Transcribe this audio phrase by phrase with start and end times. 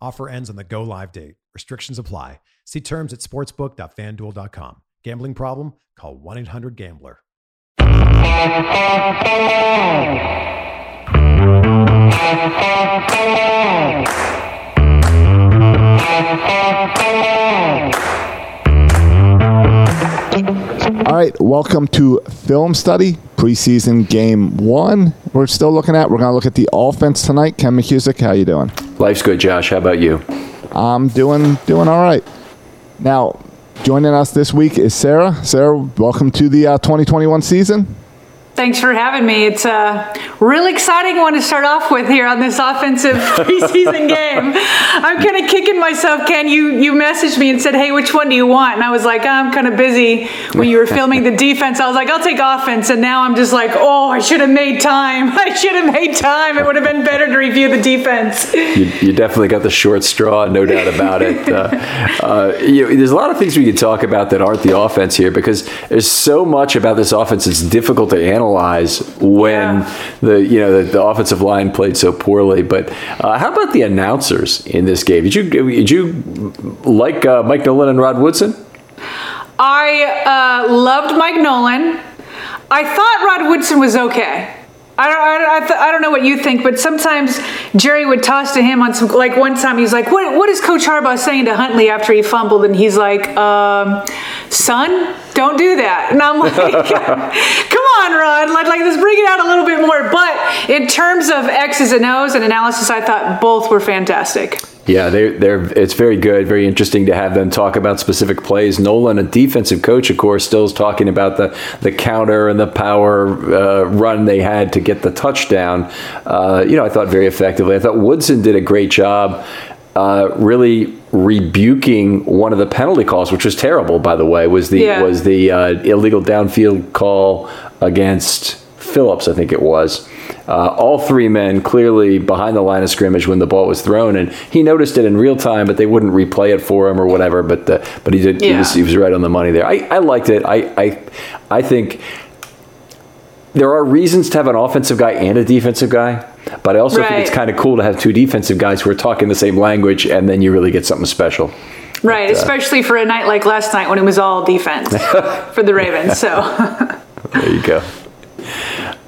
[0.00, 1.36] Offer ends on the go live date.
[1.54, 2.40] Restrictions apply.
[2.64, 4.82] See terms at sportsbook.fanduel.com.
[5.02, 5.74] Gambling problem?
[5.96, 7.20] Call 1 800 Gambler.
[21.06, 25.14] All right, welcome to Film Study, preseason game one.
[25.32, 26.10] We're still looking at.
[26.10, 27.56] We're going to look at the offense tonight.
[27.56, 28.70] Ken McKusick, how you doing?
[28.98, 29.70] Life's good, Josh.
[29.70, 30.22] How about you?
[30.72, 32.24] I'm doing doing all right.
[32.98, 33.38] Now,
[33.84, 35.34] joining us this week is Sarah.
[35.44, 37.94] Sarah, welcome to the uh, 2021 season.
[38.58, 39.46] Thanks for having me.
[39.46, 44.52] It's a really exciting one to start off with here on this offensive preseason game.
[44.52, 46.48] I'm kind of kicking myself, Ken.
[46.48, 49.04] You you messaged me and said, "Hey, which one do you want?" And I was
[49.04, 52.08] like, oh, "I'm kind of busy." When you were filming the defense, I was like,
[52.08, 55.28] "I'll take offense." And now I'm just like, "Oh, I should have made time.
[55.38, 56.58] I should have made time.
[56.58, 60.02] It would have been better to review the defense." You, you definitely got the short
[60.02, 61.48] straw, no doubt about it.
[61.48, 61.68] Uh,
[62.26, 64.76] uh, you know, there's a lot of things we could talk about that aren't the
[64.76, 69.80] offense here because there's so much about this offense that's difficult to analyze analyze when
[69.80, 70.16] yeah.
[70.20, 72.62] the you know the, the, offensive line played so poorly.
[72.62, 75.24] But uh, how about the announcers in this game?
[75.24, 76.52] Did you did you
[76.84, 78.54] like uh, Mike Nolan and Rod Woodson?
[79.58, 82.00] I uh, loved Mike Nolan.
[82.70, 84.54] I thought Rod Woodson was okay.
[85.00, 87.38] I don't, I, I, th- I, don't know what you think, but sometimes
[87.76, 90.60] Jerry would toss to him on some, like one time he's like, what, what is
[90.60, 92.64] Coach Harbaugh saying to Huntley after he fumbled?
[92.64, 94.04] And he's like, um,
[94.50, 96.08] son, don't do that.
[96.10, 99.80] And I'm like, come on, Rod, like, like let's bring it out a little bit
[99.86, 100.10] more.
[100.10, 104.60] But in terms of X's and O's and analysis, I thought both were fantastic.
[104.88, 108.80] Yeah, they're, they're it's very good, very interesting to have them talk about specific plays.
[108.80, 112.66] Nolan, a defensive coach, of course, still is talking about the the counter and the
[112.66, 115.92] power uh, run they had to get the touchdown.
[116.24, 117.76] Uh, you know, I thought very effectively.
[117.76, 119.46] I thought Woodson did a great job.
[119.98, 124.70] Uh, really rebuking one of the penalty calls, which was terrible, by the way, was
[124.70, 125.02] the yeah.
[125.02, 127.50] was the uh, illegal downfield call
[127.80, 130.08] against Phillips, I think it was.
[130.46, 134.14] Uh, all three men clearly behind the line of scrimmage when the ball was thrown,
[134.14, 137.06] and he noticed it in real time, but they wouldn't replay it for him or
[137.06, 137.42] whatever.
[137.42, 138.40] But uh, but he did.
[138.40, 138.52] Yeah.
[138.52, 139.66] He, was, he was right on the money there.
[139.66, 140.44] I, I liked it.
[140.44, 141.02] I I
[141.50, 142.00] I think
[143.54, 146.26] there are reasons to have an offensive guy and a defensive guy,
[146.62, 147.08] but I also right.
[147.08, 149.56] think it's kind of cool to have two defensive guys who are talking the same
[149.56, 151.52] language, and then you really get something special.
[152.02, 154.90] Right, but, uh, especially for a night like last night when it was all defense
[155.54, 156.18] for the Ravens.
[156.18, 156.28] So
[157.32, 157.82] there you go.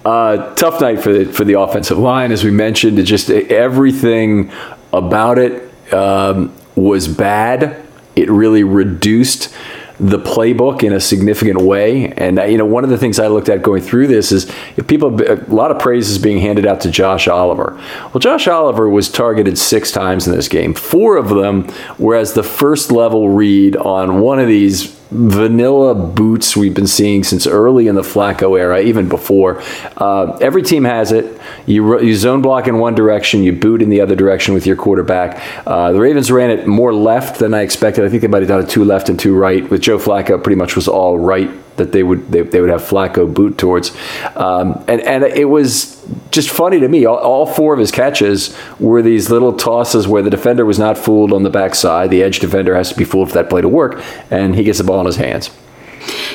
[0.05, 2.99] Uh, tough night for the for the offensive line, as we mentioned.
[2.99, 4.51] It just everything
[4.93, 7.87] about it um, was bad.
[8.17, 9.55] It really reduced
[10.01, 12.13] the playbook in a significant way.
[12.13, 14.51] And you know, one of the things I looked at going through this is
[14.87, 17.79] people a lot of praise is being handed out to Josh Oliver.
[18.13, 20.75] Well, Josh Oliver was targeted six times in this game.
[20.75, 21.69] Four of them
[21.99, 27.25] were as the first level read on one of these vanilla boots we've been seeing
[27.25, 29.63] since early in the Flacco era, even before.
[29.97, 31.41] Uh, every team has it.
[31.67, 34.77] You, you zone block in one direction, you boot in the other direction with your
[34.77, 35.43] quarterback.
[35.67, 38.05] Uh, the Ravens ran it more left than I expected.
[38.05, 39.69] I think they might have done it two left and two right.
[39.69, 41.51] With Joe Flacco, pretty much was all right
[41.81, 43.91] that they would they, they would have Flacco boot towards,
[44.37, 46.01] um, and and it was
[46.31, 47.07] just funny to me.
[47.07, 50.97] All, all, four of his catches were these little tosses where the defender was not
[50.99, 52.11] fooled on the backside.
[52.11, 54.79] The edge defender has to be fooled for that play to work, and he gets
[54.79, 55.51] the ball in his hands.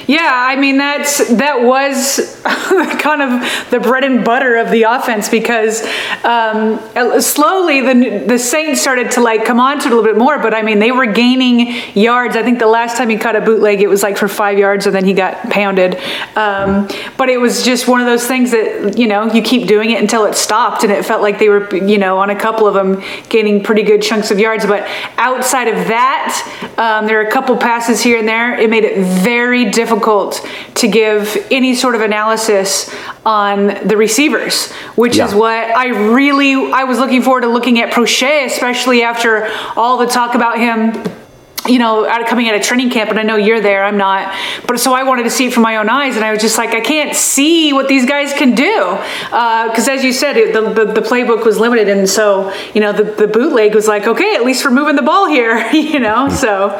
[0.08, 2.40] Yeah, I mean that's that was
[3.00, 5.82] kind of the bread and butter of the offense because
[6.24, 6.80] um,
[7.22, 10.38] slowly the the Saints started to like come on to it a little bit more.
[10.38, 12.36] But I mean they were gaining yards.
[12.36, 14.86] I think the last time he caught a bootleg, it was like for five yards,
[14.86, 15.96] and then he got pounded.
[16.36, 16.88] Um,
[17.18, 20.00] but it was just one of those things that you know you keep doing it
[20.00, 22.76] until it stopped, and it felt like they were you know on a couple of
[22.76, 24.68] them gaining pretty good chunks of yards.
[24.68, 24.88] But
[25.18, 28.56] outside of that, um, there are a couple passes here and there.
[28.60, 32.94] It made it very difficult difficult to give any sort of analysis
[33.25, 35.28] on the receivers, which yeah.
[35.28, 39.98] is what I really I was looking forward to looking at Proche, especially after all
[39.98, 41.04] the talk about him
[41.68, 43.98] you know, out of coming out of training camp, and I know you're there, I'm
[43.98, 44.31] not.
[44.68, 46.60] But so I wanted to see it from my own eyes, and I was just
[46.60, 48.98] like, I can't see what these guys can do.
[49.31, 52.81] Because uh, as you said, it, the, the, the, playbook was limited, and so, you
[52.81, 56.00] know, the, the bootleg was like, okay, at least we're moving the ball here, you
[56.00, 56.80] know, so.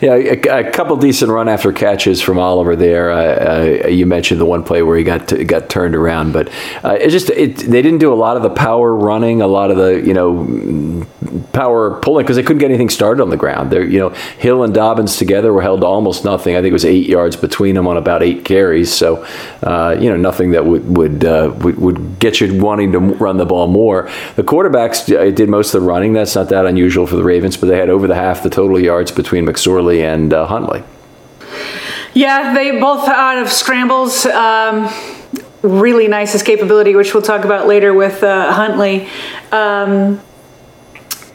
[0.00, 3.10] Yeah, a, a, couple decent run after catches from Oliver there.
[3.10, 6.48] Uh, uh, you mentioned the one play where he got to, got turned around, but
[6.84, 9.72] uh, it just it, they didn't do a lot of the power running, a lot
[9.72, 11.04] of the you know
[11.52, 13.72] power pulling because they couldn't get anything started on the ground.
[13.72, 16.54] There, you know, Hill and Dobbins together were held to almost nothing.
[16.54, 18.92] I think it was eight yards between them on about eight carries.
[18.92, 19.26] So,
[19.64, 23.36] uh, you know, nothing that would would, uh, would, would get you wanting to run
[23.36, 24.08] the ball more.
[24.36, 26.12] The quarterbacks uh, did most of the running.
[26.12, 28.78] That's not that unusual for the Ravens, but they had over the half the total
[28.78, 30.82] yards between McSorley and uh, Huntley.
[32.14, 34.26] Yeah, they both out of scrambles.
[34.26, 34.88] Um,
[35.62, 39.08] really nice escapability, which we'll talk about later with uh, Huntley.
[39.52, 40.20] Um,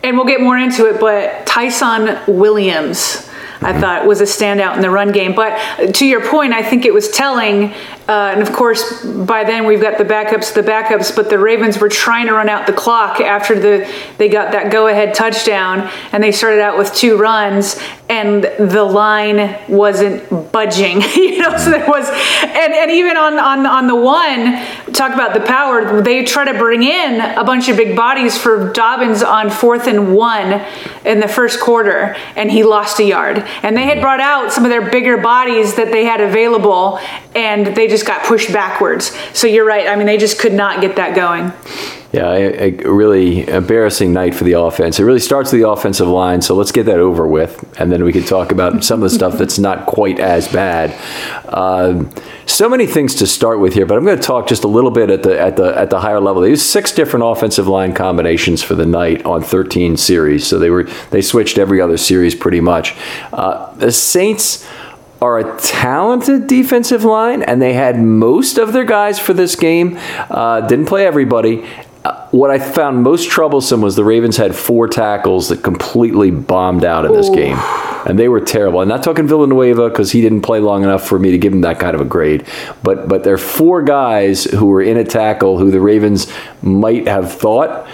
[0.03, 3.29] and we'll get more into it, but Ty'Son Williams.
[3.61, 5.33] I thought was a standout in the run game.
[5.35, 7.73] But to your point, I think it was telling
[8.07, 11.15] uh, and of course, by then we've got the backups, the backups.
[11.15, 14.73] But the Ravens were trying to run out the clock after the they got that
[14.73, 17.79] go-ahead touchdown, and they started out with two runs,
[18.09, 21.01] and the line wasn't budging.
[21.15, 24.61] you know, so there was, and, and even on on on the one,
[24.93, 26.01] talk about the power.
[26.01, 30.13] They try to bring in a bunch of big bodies for Dobbins on fourth and
[30.13, 30.61] one
[31.05, 33.37] in the first quarter, and he lost a yard.
[33.63, 36.99] And they had brought out some of their bigger bodies that they had available,
[37.33, 39.15] and they just got pushed backwards.
[39.33, 39.87] So you're right.
[39.87, 41.53] I mean, they just could not get that going.
[42.13, 44.99] Yeah, a, a, really embarrassing night for the offense.
[44.99, 48.03] It really starts with the offensive line, so let's get that over with, and then
[48.03, 50.91] we can talk about some of the stuff that's not quite as bad.
[51.45, 52.05] Uh,
[52.45, 54.91] so many things to start with here, but I'm going to talk just a little
[54.91, 56.43] bit at the at the at the higher level.
[56.43, 60.69] They used six different offensive line combinations for the night on 13 series, so they
[60.69, 62.95] were they switched every other series pretty much.
[63.31, 64.67] Uh, the Saints
[65.23, 69.97] are a talented defensive line, and they had most of their guys for this game.
[70.29, 71.65] Uh, didn't play everybody.
[72.03, 76.83] Uh, what I found most troublesome was the Ravens had four tackles that completely bombed
[76.83, 77.35] out in this Ooh.
[77.35, 77.57] game.
[78.05, 78.81] And they were terrible.
[78.81, 81.61] I'm not talking Villanueva because he didn't play long enough for me to give him
[81.61, 82.45] that kind of a grade.
[82.83, 86.29] But but there are four guys who were in a tackle who the Ravens
[86.61, 87.87] might have thought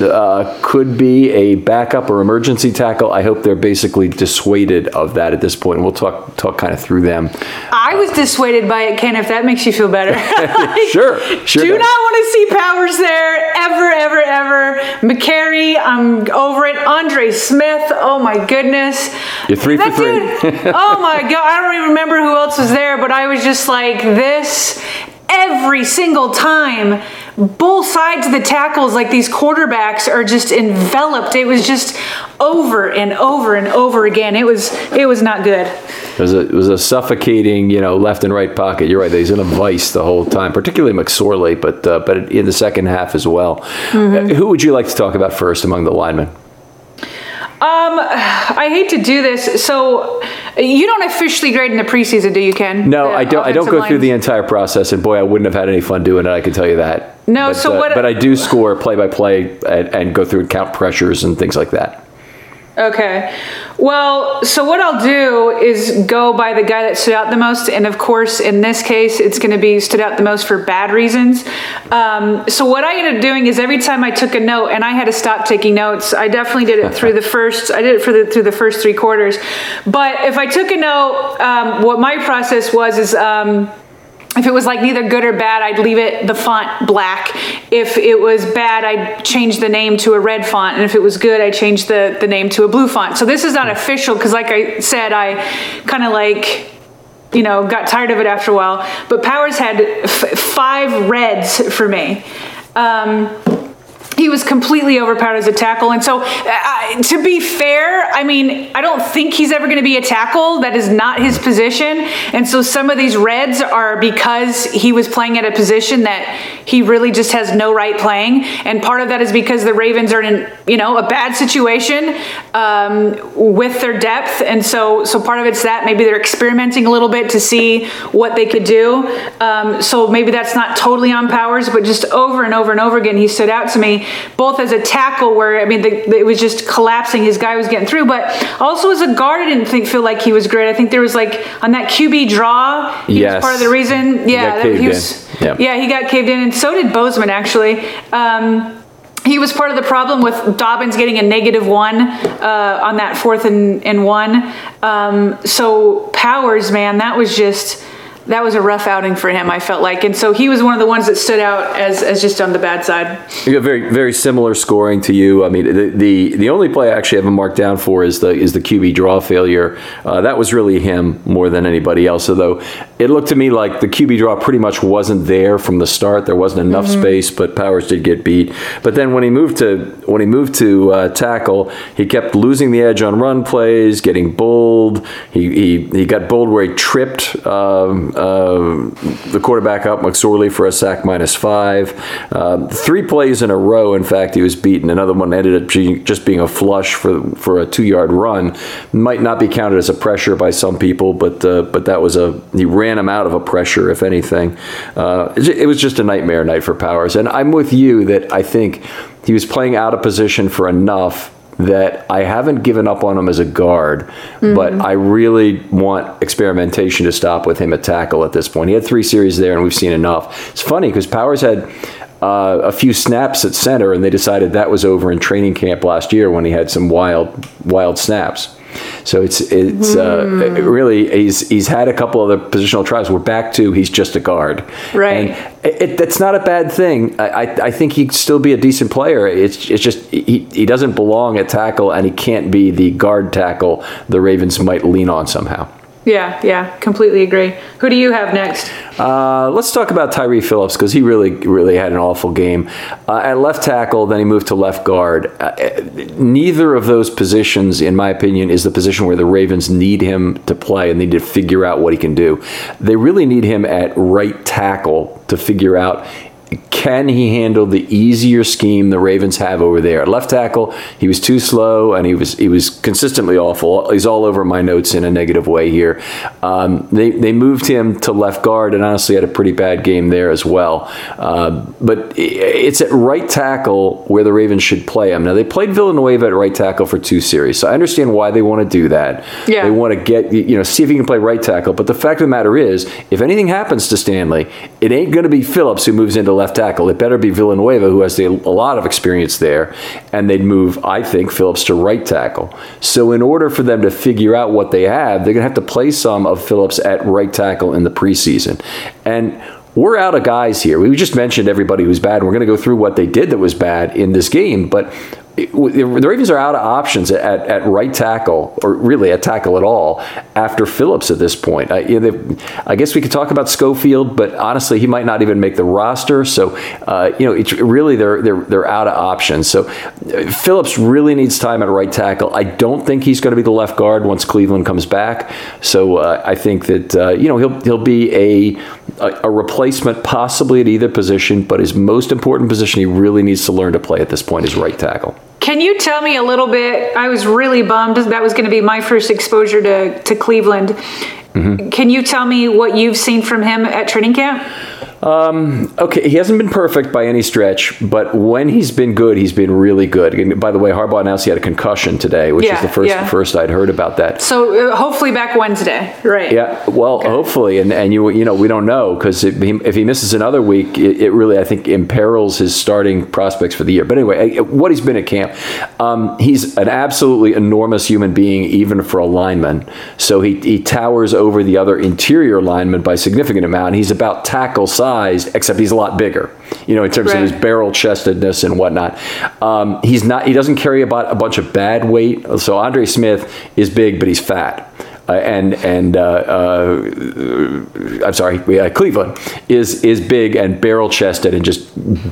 [0.00, 3.12] uh, could be a backup or emergency tackle.
[3.12, 5.78] I hope they're basically dissuaded of that at this point.
[5.78, 7.30] And we'll talk talk kind of through them.
[7.70, 9.16] I was dissuaded by it, Ken.
[9.16, 10.12] If that makes you feel better.
[10.12, 11.62] like, sure, sure.
[11.62, 11.78] Do does.
[11.78, 14.80] not want to see Powers there ever, ever, ever.
[15.06, 16.76] Mekari, I'm over it.
[16.76, 17.90] Andre Smith.
[17.94, 19.14] Oh my goodness.
[19.48, 20.50] You're three that for three.
[20.50, 23.42] Dude, oh my god, I don't even remember who else was there, but I was
[23.42, 24.82] just like this
[25.28, 27.02] every single time
[27.36, 31.34] both sides of the tackles like these quarterbacks are just enveloped.
[31.34, 31.98] It was just
[32.40, 34.36] over and over and over again.
[34.36, 35.66] It was it was not good.
[35.66, 38.88] It was a, it was a suffocating you know left and right pocket.
[38.88, 42.44] You're right he's in a vice the whole time particularly mcsorley but uh, but in
[42.44, 43.56] the second half as well.
[43.92, 44.34] Mm-hmm.
[44.34, 46.28] who would you like to talk about first among the linemen
[47.62, 49.64] Um, I hate to do this.
[49.64, 50.20] So
[50.58, 52.90] you don't officially grade in the preseason, do you, Ken?
[52.90, 53.46] No, The I don't.
[53.46, 56.02] I don't go through the entire process, and boy, I wouldn't have had any fun
[56.02, 56.30] doing it.
[56.30, 57.16] I can tell you that.
[57.28, 60.24] No, but, so uh, what- But I do score play by play and and go
[60.24, 62.04] through and count pressures and things like that.
[62.76, 63.38] Okay.
[63.76, 67.68] Well, so what I'll do is go by the guy that stood out the most,
[67.68, 70.64] and of course, in this case, it's going to be stood out the most for
[70.64, 71.44] bad reasons.
[71.90, 74.82] Um, so what I ended up doing is every time I took a note, and
[74.84, 76.14] I had to stop taking notes.
[76.14, 77.70] I definitely did it through the first.
[77.70, 79.36] I did it for the through the first three quarters.
[79.84, 83.14] But if I took a note, um, what my process was is.
[83.14, 83.70] Um,
[84.36, 87.32] if it was like neither good or bad, I'd leave it the font black.
[87.70, 91.02] If it was bad, I'd change the name to a red font, and if it
[91.02, 93.18] was good, I'd change the the name to a blue font.
[93.18, 95.42] So this is not official because, like I said, I
[95.86, 96.70] kind of like
[97.32, 98.88] you know got tired of it after a while.
[99.08, 102.24] But Powers had f- five reds for me.
[102.74, 103.28] Um,
[104.32, 105.92] was completely overpowered as a tackle.
[105.92, 109.84] And so, uh, to be fair, I mean, I don't think he's ever going to
[109.84, 110.60] be a tackle.
[110.62, 111.98] That is not his position.
[112.32, 116.24] And so, some of these reds are because he was playing at a position that
[116.66, 118.44] he really just has no right playing.
[118.64, 122.16] And part of that is because the Ravens are in, you know, a bad situation
[122.54, 124.40] um, with their depth.
[124.40, 127.86] And so, so part of it's that maybe they're experimenting a little bit to see
[128.12, 129.06] what they could do.
[129.40, 132.96] Um, so maybe that's not totally on Powers, but just over and over and over
[132.96, 136.18] again, he stood out to me both as a tackle where I mean the, the-
[136.18, 138.22] it was just collapsing, his guy was getting through, but
[138.60, 140.68] also as a guard, I didn't think feel like he was great.
[140.68, 143.34] I think there was like on that QB draw, he Yes.
[143.36, 144.28] was part of the reason.
[144.28, 145.28] Yeah, got that he was.
[145.40, 145.58] Yep.
[145.60, 147.80] Yeah, he got caved in, and so did Bozeman actually.
[148.12, 148.78] Um,
[149.24, 153.16] he was part of the problem with Dobbins getting a negative one uh, on that
[153.16, 154.52] fourth and, and one.
[154.82, 157.84] Um, so Powers, man, that was just
[158.26, 159.50] that was a rough outing for him.
[159.50, 162.02] I felt like, and so he was one of the ones that stood out as
[162.02, 163.18] as just on the bad side.
[163.46, 165.44] You got very very similar scoring to you.
[165.44, 168.20] I mean, the the, the only play I actually have him marked down for is
[168.20, 169.78] the is the QB draw failure.
[170.04, 172.28] Uh, that was really him more than anybody else.
[172.28, 172.62] Although
[172.98, 176.26] it looked to me like the QB draw pretty much wasn't there from the start.
[176.26, 178.52] There wasn't enough space, but Powers did get beat.
[178.82, 182.70] But then when he moved to when he moved to uh, tackle, he kept losing
[182.70, 185.06] the edge on run plays, getting bowled.
[185.32, 187.44] He he, he got bowled where he tripped.
[187.46, 188.90] Um, uh,
[189.30, 191.92] the quarterback up McSorley for a sack minus five.
[192.32, 194.90] Um, three plays in a row, in fact, he was beaten.
[194.90, 198.56] Another one ended up just being a flush for for a two yard run.
[198.92, 202.16] Might not be counted as a pressure by some people, but uh, but that was
[202.16, 204.56] a he ran him out of a pressure, if anything.
[204.96, 208.42] Uh, it was just a nightmare night for Powers, and I'm with you that I
[208.42, 208.84] think
[209.24, 213.28] he was playing out of position for enough that I haven't given up on him
[213.28, 218.32] as a guard, but I really want experimentation to stop with him at tackle at
[218.32, 218.68] this point.
[218.68, 220.50] He had three series there, and we've seen enough.
[220.50, 221.70] It's funny because Powers had
[222.22, 225.84] uh, a few snaps at center, and they decided that was over in training camp
[225.84, 228.56] last year when he had some wild, wild snaps.
[229.04, 230.26] So it's it's uh,
[230.62, 233.10] really he's he's had a couple of the positional tries.
[233.10, 234.64] We're back to he's just a guard,
[234.94, 235.30] Right.
[235.30, 237.18] And it, it, that's not a bad thing.
[237.20, 239.26] I, I, I think he'd still be a decent player.
[239.26, 243.32] It's it's just he, he doesn't belong at tackle, and he can't be the guard
[243.32, 245.68] tackle the Ravens might lean on somehow.
[246.04, 247.54] Yeah, yeah, completely agree.
[247.78, 248.72] Who do you have next?
[248.98, 252.68] Uh, let's talk about Tyre Phillips because he really, really had an awful game.
[253.06, 255.26] Uh, at left tackle, then he moved to left guard.
[255.40, 255.54] Uh,
[256.16, 260.42] neither of those positions, in my opinion, is the position where the Ravens need him
[260.44, 262.42] to play and they need to figure out what he can do.
[262.80, 266.04] They really need him at right tackle to figure out
[266.70, 270.02] can he handle the easier scheme the Ravens have over there?
[270.02, 273.90] At left tackle, he was too slow and he was he was consistently awful.
[273.90, 276.02] He's all over my notes in a negative way here.
[276.42, 280.08] Um, they they moved him to left guard and honestly had a pretty bad game
[280.08, 280.92] there as well.
[281.18, 285.24] Uh, but it's at right tackle where the Ravens should play him.
[285.24, 288.42] Now they played Villanueva at right tackle for two series, so I understand why they
[288.42, 289.24] want to do that.
[289.46, 289.62] Yeah.
[289.62, 291.74] They want to get you know see if he can play right tackle.
[291.74, 295.24] But the fact of the matter is, if anything happens to Stanley, it ain't going
[295.24, 296.88] to be Phillips who moves into left tackle.
[296.90, 299.74] It better be Villanueva who has a lot of experience there,
[300.12, 302.54] and they'd move, I think, Phillips to right tackle.
[302.80, 305.54] So in order for them to figure out what they have, they're going to have
[305.54, 308.60] to play some of Phillips at right tackle in the preseason,
[309.04, 309.40] and.
[309.74, 310.78] We're out of guys here.
[310.78, 312.22] We just mentioned everybody who's bad.
[312.22, 314.92] We're going to go through what they did that was bad in this game, but
[315.34, 319.64] the Ravens are out of options at, at right tackle, or really at tackle at
[319.64, 320.00] all,
[320.36, 321.70] after Phillips at this point.
[321.70, 322.36] I, you know,
[322.66, 325.64] I guess we could talk about Schofield, but honestly, he might not even make the
[325.64, 326.26] roster.
[326.26, 326.54] So,
[326.86, 329.48] uh, you know, it's really they're they're they're out of options.
[329.48, 332.34] So, Phillips really needs time at right tackle.
[332.34, 335.32] I don't think he's going to be the left guard once Cleveland comes back.
[335.62, 338.60] So, uh, I think that uh, you know he'll he'll be a,
[339.00, 343.46] a a replacement possibly at either position, but his most important position he really needs
[343.46, 345.16] to learn to play at this point is right tackle.
[345.42, 346.96] Can you tell me a little bit?
[346.96, 347.96] I was really bummed.
[347.96, 350.68] That was going to be my first exposure to, to Cleveland.
[350.68, 351.70] Mm-hmm.
[351.70, 354.40] Can you tell me what you've seen from him at training camp?
[355.02, 359.32] Um, okay, he hasn't been perfect by any stretch, but when he's been good, he's
[359.32, 360.14] been really good.
[360.14, 362.68] And by the way, Harbaugh announced he had a concussion today, which yeah, is the
[362.68, 363.08] first yeah.
[363.08, 364.22] first I'd heard about that.
[364.22, 366.30] So uh, hopefully back Wednesday, right?
[366.30, 367.08] Yeah, well, okay.
[367.08, 370.40] hopefully, and and you you know we don't know because if, if he misses another
[370.40, 373.84] week, it, it, really I think imperils his starting prospects for the year.
[373.84, 375.32] But anyway, what he's been at camp,
[375.80, 379.68] um, he's an absolutely enormous human being, even for a lineman.
[379.98, 383.74] So he he towers over the other interior linemen by significant amount.
[383.74, 386.30] He's about tackle size sized, except he's a lot bigger.
[386.66, 387.22] You know, in terms right.
[387.22, 388.98] of his barrel chestedness and whatnot.
[389.42, 390.26] Um, he's not.
[390.26, 392.26] He doesn't carry about a bunch of bad weight.
[392.38, 394.68] So Andre Smith is big, but he's fat.
[395.08, 396.82] Uh, and and uh, uh,
[398.06, 399.18] I'm sorry, uh, Cleveland
[399.48, 401.62] is is big and barrel chested and just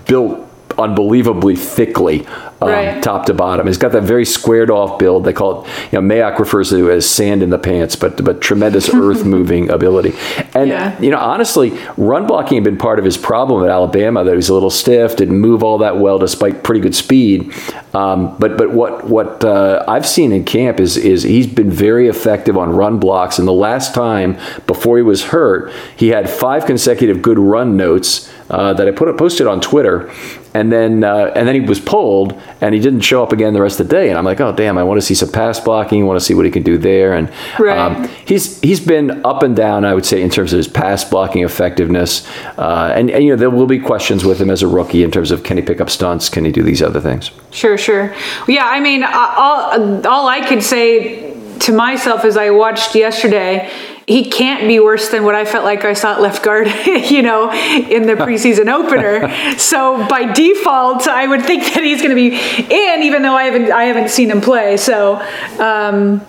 [0.07, 0.50] built
[0.81, 2.27] unbelievably thickly
[2.63, 3.03] um, right.
[3.03, 3.67] top to bottom.
[3.67, 5.25] He's got that very squared off build.
[5.25, 8.23] They call it, you know, Mayock refers to it as sand in the pants, but
[8.23, 10.13] but tremendous earth moving ability.
[10.55, 11.01] And yeah.
[11.01, 14.25] you know, honestly, run blocking had been part of his problem at Alabama.
[14.25, 17.55] That he's a little stiff, didn't move all that well despite pretty good speed.
[17.95, 22.09] Um, but but what what uh, I've seen in camp is is he's been very
[22.09, 23.39] effective on run blocks.
[23.39, 28.31] And the last time before he was hurt, he had five consecutive good run notes
[28.51, 30.11] uh, that I put posted on Twitter
[30.55, 33.61] and then uh, and then he was pulled and he didn't show up again the
[33.61, 35.61] rest of the day and i'm like oh damn i want to see some pass
[35.61, 37.79] blocking I want to see what he can do there and right.
[37.79, 41.05] um, he's he's been up and down i would say in terms of his pass
[41.05, 42.27] blocking effectiveness
[42.59, 45.11] uh, and, and, you know there will be questions with him as a rookie in
[45.11, 48.15] terms of can he pick up stunts can he do these other things sure sure
[48.49, 51.31] yeah i mean all, all i could say
[51.61, 53.71] to myself as i watched yesterday
[54.11, 57.23] he can't be worse than what I felt like I saw at left guard, you
[57.23, 59.57] know, in the preseason opener.
[59.57, 63.45] So by default, I would think that he's going to be in, even though I
[63.45, 64.77] haven't I haven't seen him play.
[64.77, 65.25] So.
[65.61, 66.27] Um,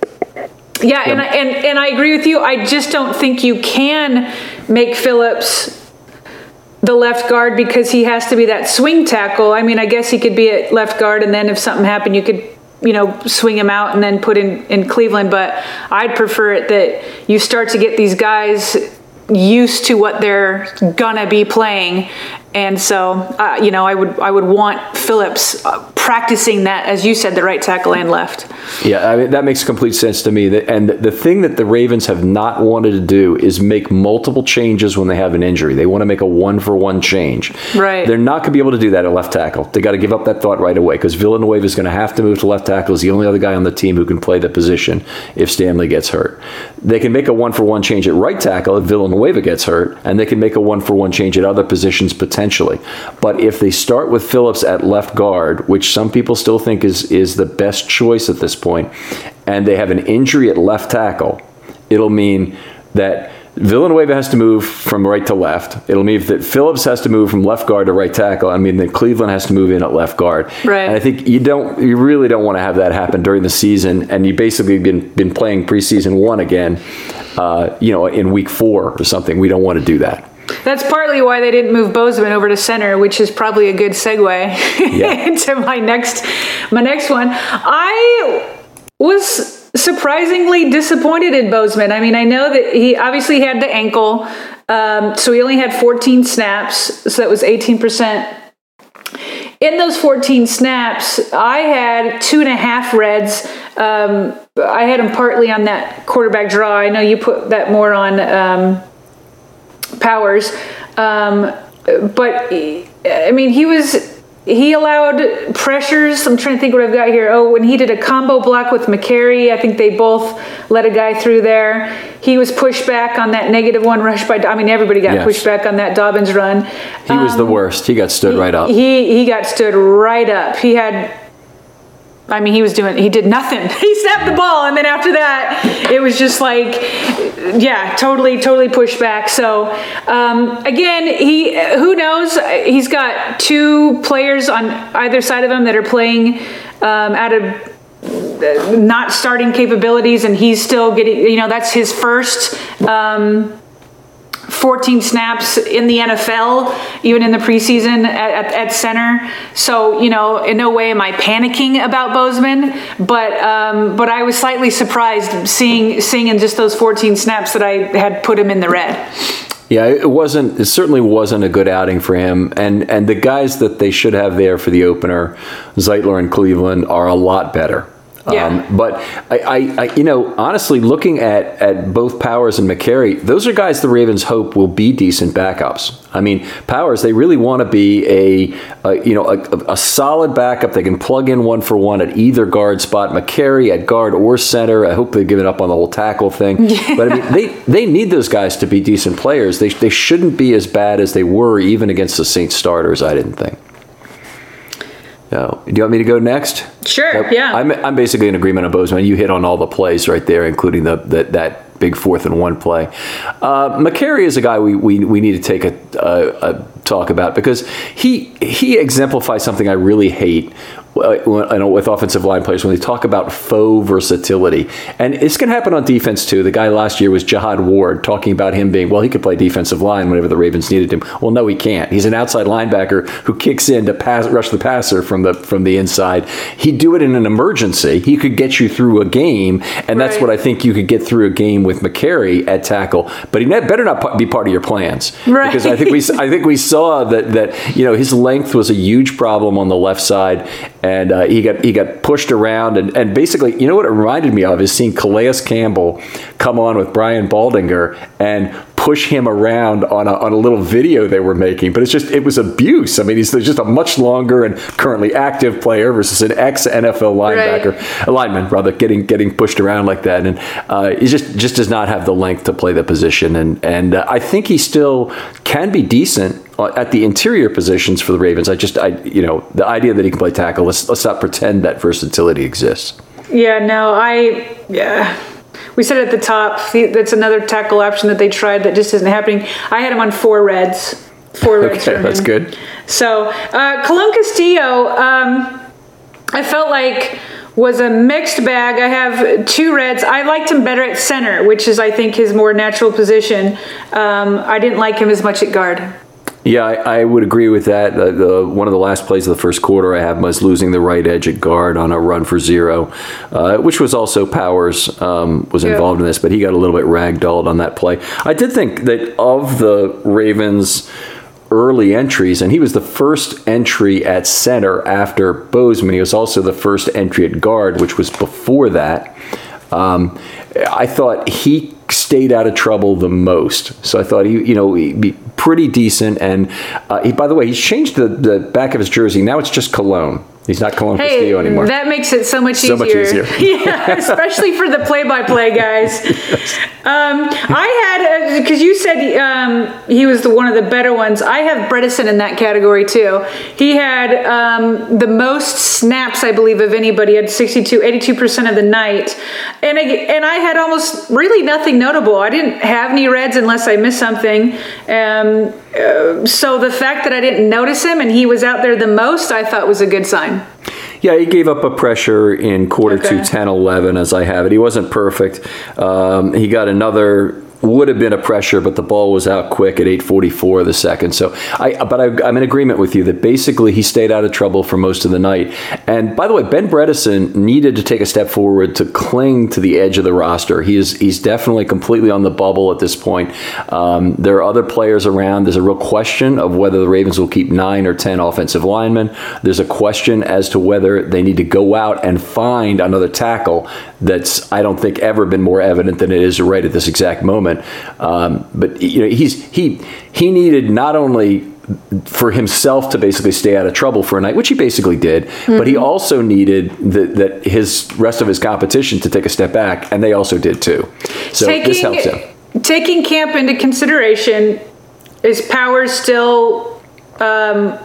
[0.83, 2.39] yeah, and, and and I agree with you.
[2.39, 4.33] I just don't think you can
[4.67, 5.91] make Phillips
[6.81, 9.53] the left guard because he has to be that swing tackle.
[9.53, 12.15] I mean, I guess he could be at left guard, and then if something happened,
[12.15, 12.43] you could
[12.81, 15.31] you know, swing him out and then put in, in Cleveland.
[15.31, 18.97] But I'd prefer it that you start to get these guys
[19.29, 20.67] used to what they're
[20.97, 22.09] gonna be playing
[22.53, 27.05] and so uh, you know I would I would want Phillips uh, practicing that as
[27.05, 28.51] you said the right tackle and left.
[28.83, 30.47] Yeah, I mean that makes complete sense to me.
[30.65, 34.97] And the thing that the Ravens have not wanted to do is make multiple changes
[34.97, 35.75] when they have an injury.
[35.75, 37.53] They want to make a one for one change.
[37.75, 38.05] Right.
[38.05, 39.65] They're not going to be able to do that at left tackle.
[39.65, 42.15] They got to give up that thought right away because Villanueva is going to have
[42.15, 42.95] to move to left tackle.
[42.95, 45.03] Is the only other guy on the team who can play the position
[45.35, 46.41] if Stanley gets hurt.
[46.81, 49.97] They can make a one for one change at right tackle if Villanueva gets hurt,
[50.03, 52.79] and they can make a one for one change at other positions potentially potentially.
[53.21, 57.11] But if they start with Phillips at left guard, which some people still think is
[57.11, 58.91] is the best choice at this point,
[59.45, 61.39] and they have an injury at left tackle,
[61.89, 62.57] it'll mean
[62.95, 65.89] that Villanueva has to move from right to left.
[65.89, 68.49] It'll mean that Phillips has to move from left guard to right tackle.
[68.49, 70.45] I mean that Cleveland has to move in at left guard.
[70.63, 70.87] Right.
[70.87, 73.49] And I think you don't, you really don't want to have that happen during the
[73.49, 74.09] season.
[74.09, 76.79] And you basically been been playing preseason one again,
[77.37, 79.37] uh, you know, in week four or something.
[79.37, 80.30] We don't want to do that.
[80.63, 83.93] That's partly why they didn't move Bozeman over to center, which is probably a good
[83.93, 84.19] segue
[84.79, 85.27] yeah.
[85.27, 86.23] into my next
[86.71, 87.29] my next one.
[87.31, 88.57] I
[88.99, 91.91] was surprisingly disappointed in Bozeman.
[91.91, 94.27] I mean, I know that he obviously had the ankle,
[94.67, 98.37] um, so he only had 14 snaps, so that was 18 percent.
[99.59, 103.45] In those 14 snaps, I had two and a half reds.
[103.77, 106.75] Um, I had him partly on that quarterback draw.
[106.75, 108.19] I know you put that more on.
[108.19, 108.83] Um,
[109.99, 110.51] powers.
[110.97, 111.53] Um,
[112.15, 116.25] but I mean, he was he allowed pressures.
[116.25, 117.29] I'm trying to think what I've got here.
[117.31, 120.89] Oh, when he did a combo block with Mekari, I think they both let a
[120.89, 121.95] guy through there.
[122.21, 124.37] He was pushed back on that negative one rush by.
[124.37, 125.23] I mean, everybody got yes.
[125.23, 126.65] pushed back on that Dobbins run.
[127.05, 127.85] He um, was the um, worst.
[127.85, 128.69] He got stood he, right up.
[128.69, 130.55] He he got stood right up.
[130.55, 131.30] He had
[132.29, 133.69] I mean, he was doing, he did nothing.
[133.81, 136.81] He snapped the ball, and then after that, it was just like,
[137.61, 139.27] yeah, totally, totally pushed back.
[139.27, 139.71] So,
[140.07, 142.37] um, again, he, who knows?
[142.65, 146.39] He's got two players on either side of him that are playing
[146.81, 147.71] um, out of
[148.79, 152.59] not starting capabilities, and he's still getting, you know, that's his first.
[152.81, 153.59] Um,
[154.51, 159.31] 14 snaps in the NFL, even in the preseason at, at, at, center.
[159.55, 164.23] So, you know, in no way am I panicking about Bozeman, but um, but I
[164.23, 168.51] was slightly surprised seeing seeing in just those 14 snaps that I had put him
[168.51, 168.95] in the red.
[169.69, 170.59] Yeah, it wasn't.
[170.59, 172.51] It certainly wasn't a good outing for him.
[172.57, 175.37] And and the guys that they should have there for the opener,
[175.75, 177.87] Zeitler and Cleveland, are a lot better.
[178.29, 178.45] Yeah.
[178.45, 178.95] Um, but
[179.31, 179.55] I, I,
[179.85, 183.89] I, you know, honestly, looking at, at both Powers and Mekari, those are guys the
[183.89, 185.97] Ravens hope will be decent backups.
[186.13, 190.35] I mean, Powers, they really want to be a, a you know, a, a, solid
[190.35, 190.73] backup.
[190.73, 193.11] They can plug in one for one at either guard spot.
[193.11, 194.85] Mekari at guard or center.
[194.85, 196.69] I hope they've given up on the whole tackle thing.
[196.69, 196.79] Yeah.
[197.01, 199.59] But I mean, they, they need those guys to be decent players.
[199.59, 203.13] They, they shouldn't be as bad as they were even against the Saints starters, I
[203.13, 203.57] didn't think.
[205.31, 205.61] No.
[205.65, 206.65] Do you want me to go next?
[206.85, 207.31] Sure.
[207.31, 207.53] Yeah.
[207.53, 209.05] I'm, I'm basically in agreement on Bozeman.
[209.05, 212.39] You hit on all the plays right there, including the, the that big fourth and
[212.39, 212.87] one play.
[213.41, 217.09] Uh, Mekari is a guy we, we, we need to take a, a, a talk
[217.09, 220.51] about because he he exemplifies something I really hate
[220.95, 221.17] uh,
[221.65, 224.69] with offensive line players when they talk about faux versatility.
[224.99, 226.43] And it's going to happen on defense too.
[226.43, 229.37] The guy last year was Jihad Ward talking about him being, well, he could play
[229.37, 231.01] defensive line whenever the Ravens needed him.
[231.21, 231.91] Well, no, he can't.
[231.91, 235.63] He's an outside linebacker who kicks in to pass, rush the passer from the from
[235.63, 236.27] the inside.
[236.57, 237.99] He'd do it in an emergency.
[237.99, 240.21] He could get you through a game, and that's right.
[240.21, 243.09] what I think you could get through a game with Mekari at tackle.
[243.31, 245.47] But he better not be part of your plans, right?
[245.47, 248.69] Because I think we I think we saw that that you know his length was
[248.69, 250.47] a huge problem on the left side
[250.83, 253.89] and uh, he got he got pushed around and, and basically you know what it
[253.89, 256.01] reminded me of is seeing Calais Campbell
[256.37, 261.07] come on with Brian Baldinger and push him around on a, on a little video
[261.07, 263.99] they were making but it's just it was abuse I mean he's just a much
[263.99, 268.07] longer and currently active player versus an ex NFL linebacker right.
[268.07, 271.69] a lineman rather getting getting pushed around like that and uh, he just just does
[271.69, 275.15] not have the length to play the position and and uh, I think he still
[275.43, 278.47] can be decent at the interior positions for the Ravens.
[278.47, 280.65] I just, I, you know, the idea that he can play tackle.
[280.65, 282.99] Let's let's not pretend that versatility exists.
[283.31, 285.17] Yeah, no, I, yeah.
[285.75, 289.07] We said at the top that's another tackle option that they tried that just isn't
[289.07, 289.47] happening.
[289.69, 291.07] I had him on four reds.
[291.33, 291.87] Four reds.
[291.87, 292.57] okay, that's good.
[292.87, 295.61] So, uh, Colon Castillo, um,
[296.33, 297.19] I felt like
[297.55, 298.81] was a mixed bag.
[298.81, 300.03] I have two reds.
[300.03, 303.57] I liked him better at center, which is, I think, his more natural position.
[303.91, 305.93] Um, I didn't like him as much at guard.
[306.43, 307.95] Yeah, I, I, would agree with that.
[307.95, 310.71] The, the, one of the last plays of the first quarter, I have was losing
[310.71, 312.91] the right edge at guard on a run for zero,
[313.31, 315.71] uh, which was also Powers um, was yeah.
[315.71, 318.01] involved in this, but he got a little bit ragdolled on that play.
[318.25, 320.89] I did think that of the Ravens'
[321.51, 325.93] early entries, and he was the first entry at center after Bozeman.
[325.93, 329.15] He was also the first entry at guard, which was before that.
[329.71, 330.19] Um,
[330.69, 333.83] I thought he stayed out of trouble the most.
[333.85, 336.19] So I thought he, you know, he'd be pretty decent.
[336.19, 336.51] And
[336.89, 339.21] uh, he, by the way, he's changed the, the back of his jersey.
[339.21, 340.23] Now it's just Colon.
[340.47, 341.67] He's not Colon hey, Castillo anymore.
[341.67, 343.23] That makes it so much so easier.
[343.23, 343.59] Much easier.
[343.65, 346.03] yeah, especially for the play-by-play guys.
[346.03, 346.57] yes.
[346.83, 350.93] um, I had because uh, you said um, he was the one of the better
[350.93, 351.21] ones.
[351.21, 353.23] I have Bredeson in that category too.
[353.55, 357.11] He had um, the most snaps, I believe, of anybody.
[357.11, 359.15] He had 62, 82 percent of the night,
[359.61, 362.15] and I, and I had almost really nothing notable.
[362.15, 364.57] I didn't have any reds unless I missed something.
[365.75, 368.87] Uh, so the fact that I didn't notice him and he was out there the
[368.87, 370.45] most, I thought was a good sign.
[371.01, 373.09] Yeah, he gave up a pressure in quarter okay.
[373.09, 374.51] two, 10 11, as I have it.
[374.51, 375.39] He wasn't perfect.
[375.79, 379.79] Um, he got another would have been a pressure, but the ball was out quick
[379.79, 381.13] at 8:44 of the second.
[381.13, 384.31] So I, but I, am in agreement with you that basically he stayed out of
[384.31, 385.53] trouble for most of the night.
[385.87, 389.59] And by the way, Ben Bredeson needed to take a step forward to cling to
[389.59, 390.61] the edge of the roster.
[390.61, 393.31] He is he's definitely completely on the bubble at this point.
[393.71, 395.43] Um, there are other players around.
[395.43, 399.15] There's a real question of whether the Ravens will keep nine or ten offensive linemen.
[399.43, 403.69] There's a question as to whether they need to go out and find another tackle.
[404.01, 407.23] That's I don't think ever been more evident than it is right at this exact
[407.23, 407.63] moment.
[407.99, 409.79] Um, but you know, he's he
[410.11, 411.51] he needed not only
[412.05, 415.25] for himself to basically stay out of trouble for a night, which he basically did,
[415.25, 415.57] mm-hmm.
[415.57, 415.83] but he mm-hmm.
[415.83, 420.03] also needed the, that his rest of his competition to take a step back, and
[420.03, 420.91] they also did too.
[421.31, 422.19] So taking, this helps him.
[422.63, 424.59] Taking camp into consideration,
[425.23, 426.81] is power still
[427.19, 427.77] um,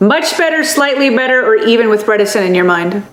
[0.00, 3.06] much better, slightly better, or even with Bredeson in your mind?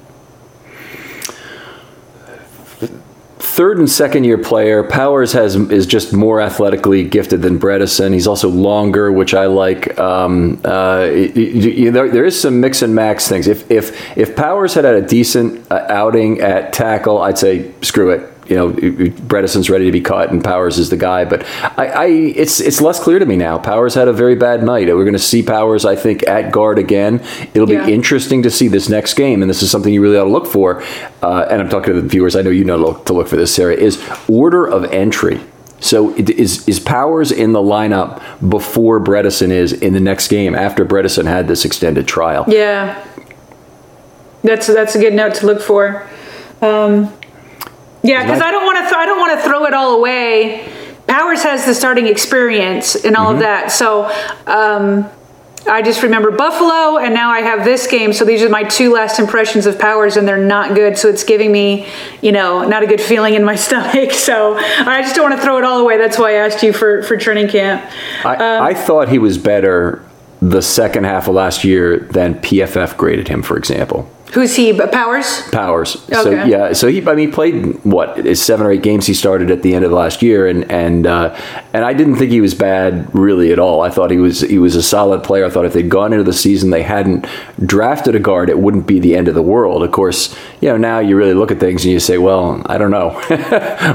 [3.53, 4.83] Third and second year player.
[4.83, 8.11] Powers has is just more athletically gifted than Bredeson.
[8.13, 9.97] He's also longer, which I like.
[9.99, 13.47] Um, uh, there, there is some mix and max things.
[13.47, 18.09] If if if Powers had had a decent uh, outing at tackle, I'd say screw
[18.09, 21.25] it you know, Bredeson's ready to be cut and Powers is the guy.
[21.25, 21.45] But
[21.77, 23.57] I, I, it's it's less clear to me now.
[23.57, 24.87] Powers had a very bad night.
[24.87, 27.23] We're going to see Powers, I think, at guard again.
[27.53, 30.25] It'll be interesting to see this next game, and this is something you really ought
[30.25, 30.83] to look for.
[31.21, 32.35] Uh, and I'm talking to the viewers.
[32.35, 33.73] I know you know to look for this, Sarah.
[33.73, 35.39] Is order of entry.
[35.79, 40.85] So is is Powers in the lineup before Bredeson is in the next game after
[40.85, 42.45] Bredeson had this extended trial?
[42.47, 43.05] Yeah,
[44.43, 46.07] that's that's a good note to look for.
[46.61, 47.13] Um,
[48.03, 50.69] yeah, because I don't want to th- I don't want to throw it all away.
[51.07, 53.35] Powers has the starting experience and all mm-hmm.
[53.35, 54.11] of that, so.
[54.47, 55.09] Um,
[55.65, 58.11] I just remember Buffalo, and now I have this game.
[58.11, 60.97] So these are my two last impressions of Powers, and they're not good.
[60.97, 61.87] So it's giving me,
[62.21, 64.11] you know, not a good feeling in my stomach.
[64.11, 65.97] So I just don't want to throw it all away.
[65.97, 67.89] That's why I asked you for for training camp.
[68.25, 70.03] I, um, I thought he was better
[70.41, 74.09] the second half of last year than PFF graded him, for example.
[74.33, 74.73] Who's he?
[74.73, 75.47] Powers.
[75.51, 75.95] Powers.
[76.05, 76.23] Okay.
[76.23, 76.73] So yeah.
[76.73, 79.05] So he, I mean, played what seven or eight games.
[79.05, 81.39] He started at the end of last year, and and uh,
[81.71, 83.81] and I didn't think he was bad really at all.
[83.81, 85.45] I thought he was he was a solid player.
[85.45, 87.27] I thought if they'd gone into the season, they hadn't
[87.63, 89.83] drafted a guard, it wouldn't be the end of the world.
[89.83, 92.79] Of course, you know now you really look at things and you say, well, I
[92.79, 93.21] don't know,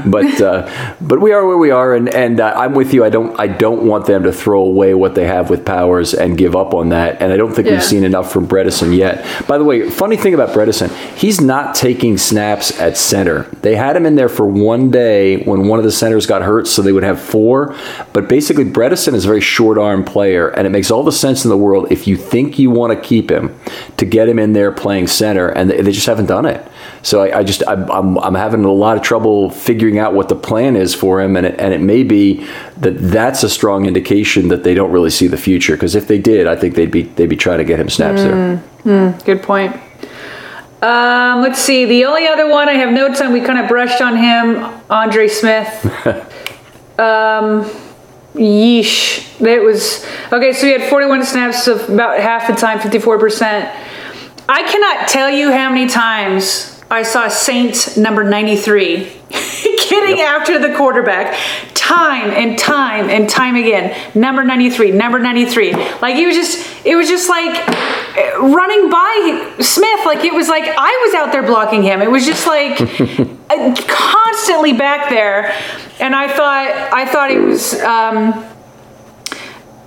[0.05, 3.03] but uh, but we are where we are, and and uh, I'm with you.
[3.03, 6.37] I don't I don't want them to throw away what they have with Powers and
[6.37, 7.21] give up on that.
[7.21, 7.73] And I don't think yeah.
[7.73, 9.25] we've seen enough from Bredeson yet.
[9.47, 13.43] By the way, funny thing thing about Bredeson, he's not taking snaps at center.
[13.61, 16.67] They had him in there for one day when one of the centers got hurt,
[16.67, 17.75] so they would have four.
[18.13, 21.43] But basically, Bredeson is a very short arm player, and it makes all the sense
[21.43, 23.57] in the world if you think you want to keep him
[23.97, 26.65] to get him in there playing center, and they, just haven't done it.
[27.01, 30.29] So I, I just I'm, I'm, I'm having a lot of trouble figuring out what
[30.29, 32.45] the plan is for him, and it, and it may be
[32.77, 35.73] that that's a strong indication that they don't really see the future.
[35.73, 38.21] Because if they did, I think they'd be they'd be trying to get him snaps
[38.21, 38.63] mm, there.
[38.85, 39.75] Mm, good point.
[40.81, 41.85] Um, let's see.
[41.85, 45.27] The only other one I have notes on, we kind of brushed on him, Andre
[45.27, 45.85] Smith.
[46.99, 47.65] um,
[48.33, 49.41] yeesh.
[49.41, 50.53] It was okay.
[50.53, 53.75] So he had 41 snaps of about half the time, 54%.
[54.47, 58.97] I cannot tell you how many times I saw Saints number 93
[59.29, 60.41] getting yep.
[60.41, 61.37] after the quarterback
[61.75, 63.95] time and time and time again.
[64.15, 65.73] Number 93, number 93.
[65.73, 67.57] Like it was just, it was just like
[68.39, 70.05] running by Smith.
[70.05, 72.01] Like it was like I was out there blocking him.
[72.01, 72.77] It was just like
[73.87, 75.53] constantly back there.
[75.99, 78.45] And I thought, I thought it was, um,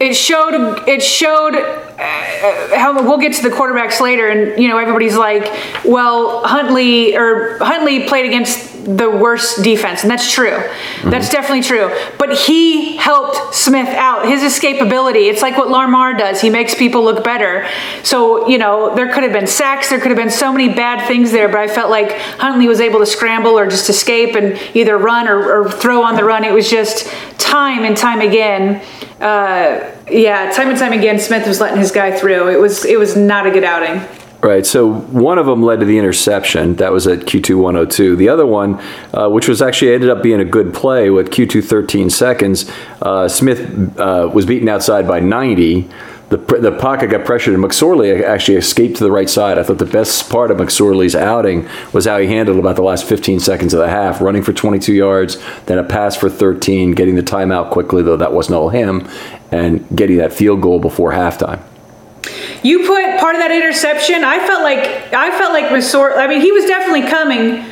[0.02, 4.76] it showed, it showed uh, how we'll get to the quarterbacks later, and you know
[4.76, 5.44] everybody's like,
[5.84, 10.50] well, Huntley or Huntley played against the worst defense, and that's true.
[10.50, 11.10] Mm-hmm.
[11.10, 11.96] That's definitely true.
[12.18, 14.26] But he helped Smith out.
[14.26, 15.30] His escapability.
[15.30, 16.40] It's like what Lamar does.
[16.40, 17.68] He makes people look better.
[18.02, 19.88] So you know there could have been sacks.
[19.88, 22.80] There could have been so many bad things there, but I felt like Huntley was
[22.80, 26.42] able to scramble or just escape and either run or, or throw on the run.
[26.42, 27.06] It was just
[27.38, 28.82] time and time again.
[29.22, 32.48] Uh, yeah, time and time again, Smith was letting his guy through.
[32.48, 34.02] It was it was not a good outing.
[34.42, 34.66] Right.
[34.66, 36.74] So one of them led to the interception.
[36.76, 38.16] That was at Q2 102.
[38.16, 38.82] The other one,
[39.14, 42.68] uh, which was actually ended up being a good play with Q2 13 seconds,
[43.00, 45.88] uh, Smith uh, was beaten outside by 90.
[46.32, 49.58] The, the pocket got pressured, and McSorley actually escaped to the right side.
[49.58, 53.04] I thought the best part of McSorley's outing was how he handled about the last
[53.04, 57.16] 15 seconds of the half, running for 22 yards, then a pass for 13, getting
[57.16, 59.06] the timeout quickly, though that wasn't all him,
[59.50, 61.60] and getting that field goal before halftime.
[62.62, 64.24] You put part of that interception.
[64.24, 66.16] I felt like I felt like McSorley.
[66.16, 67.62] I mean, he was definitely coming,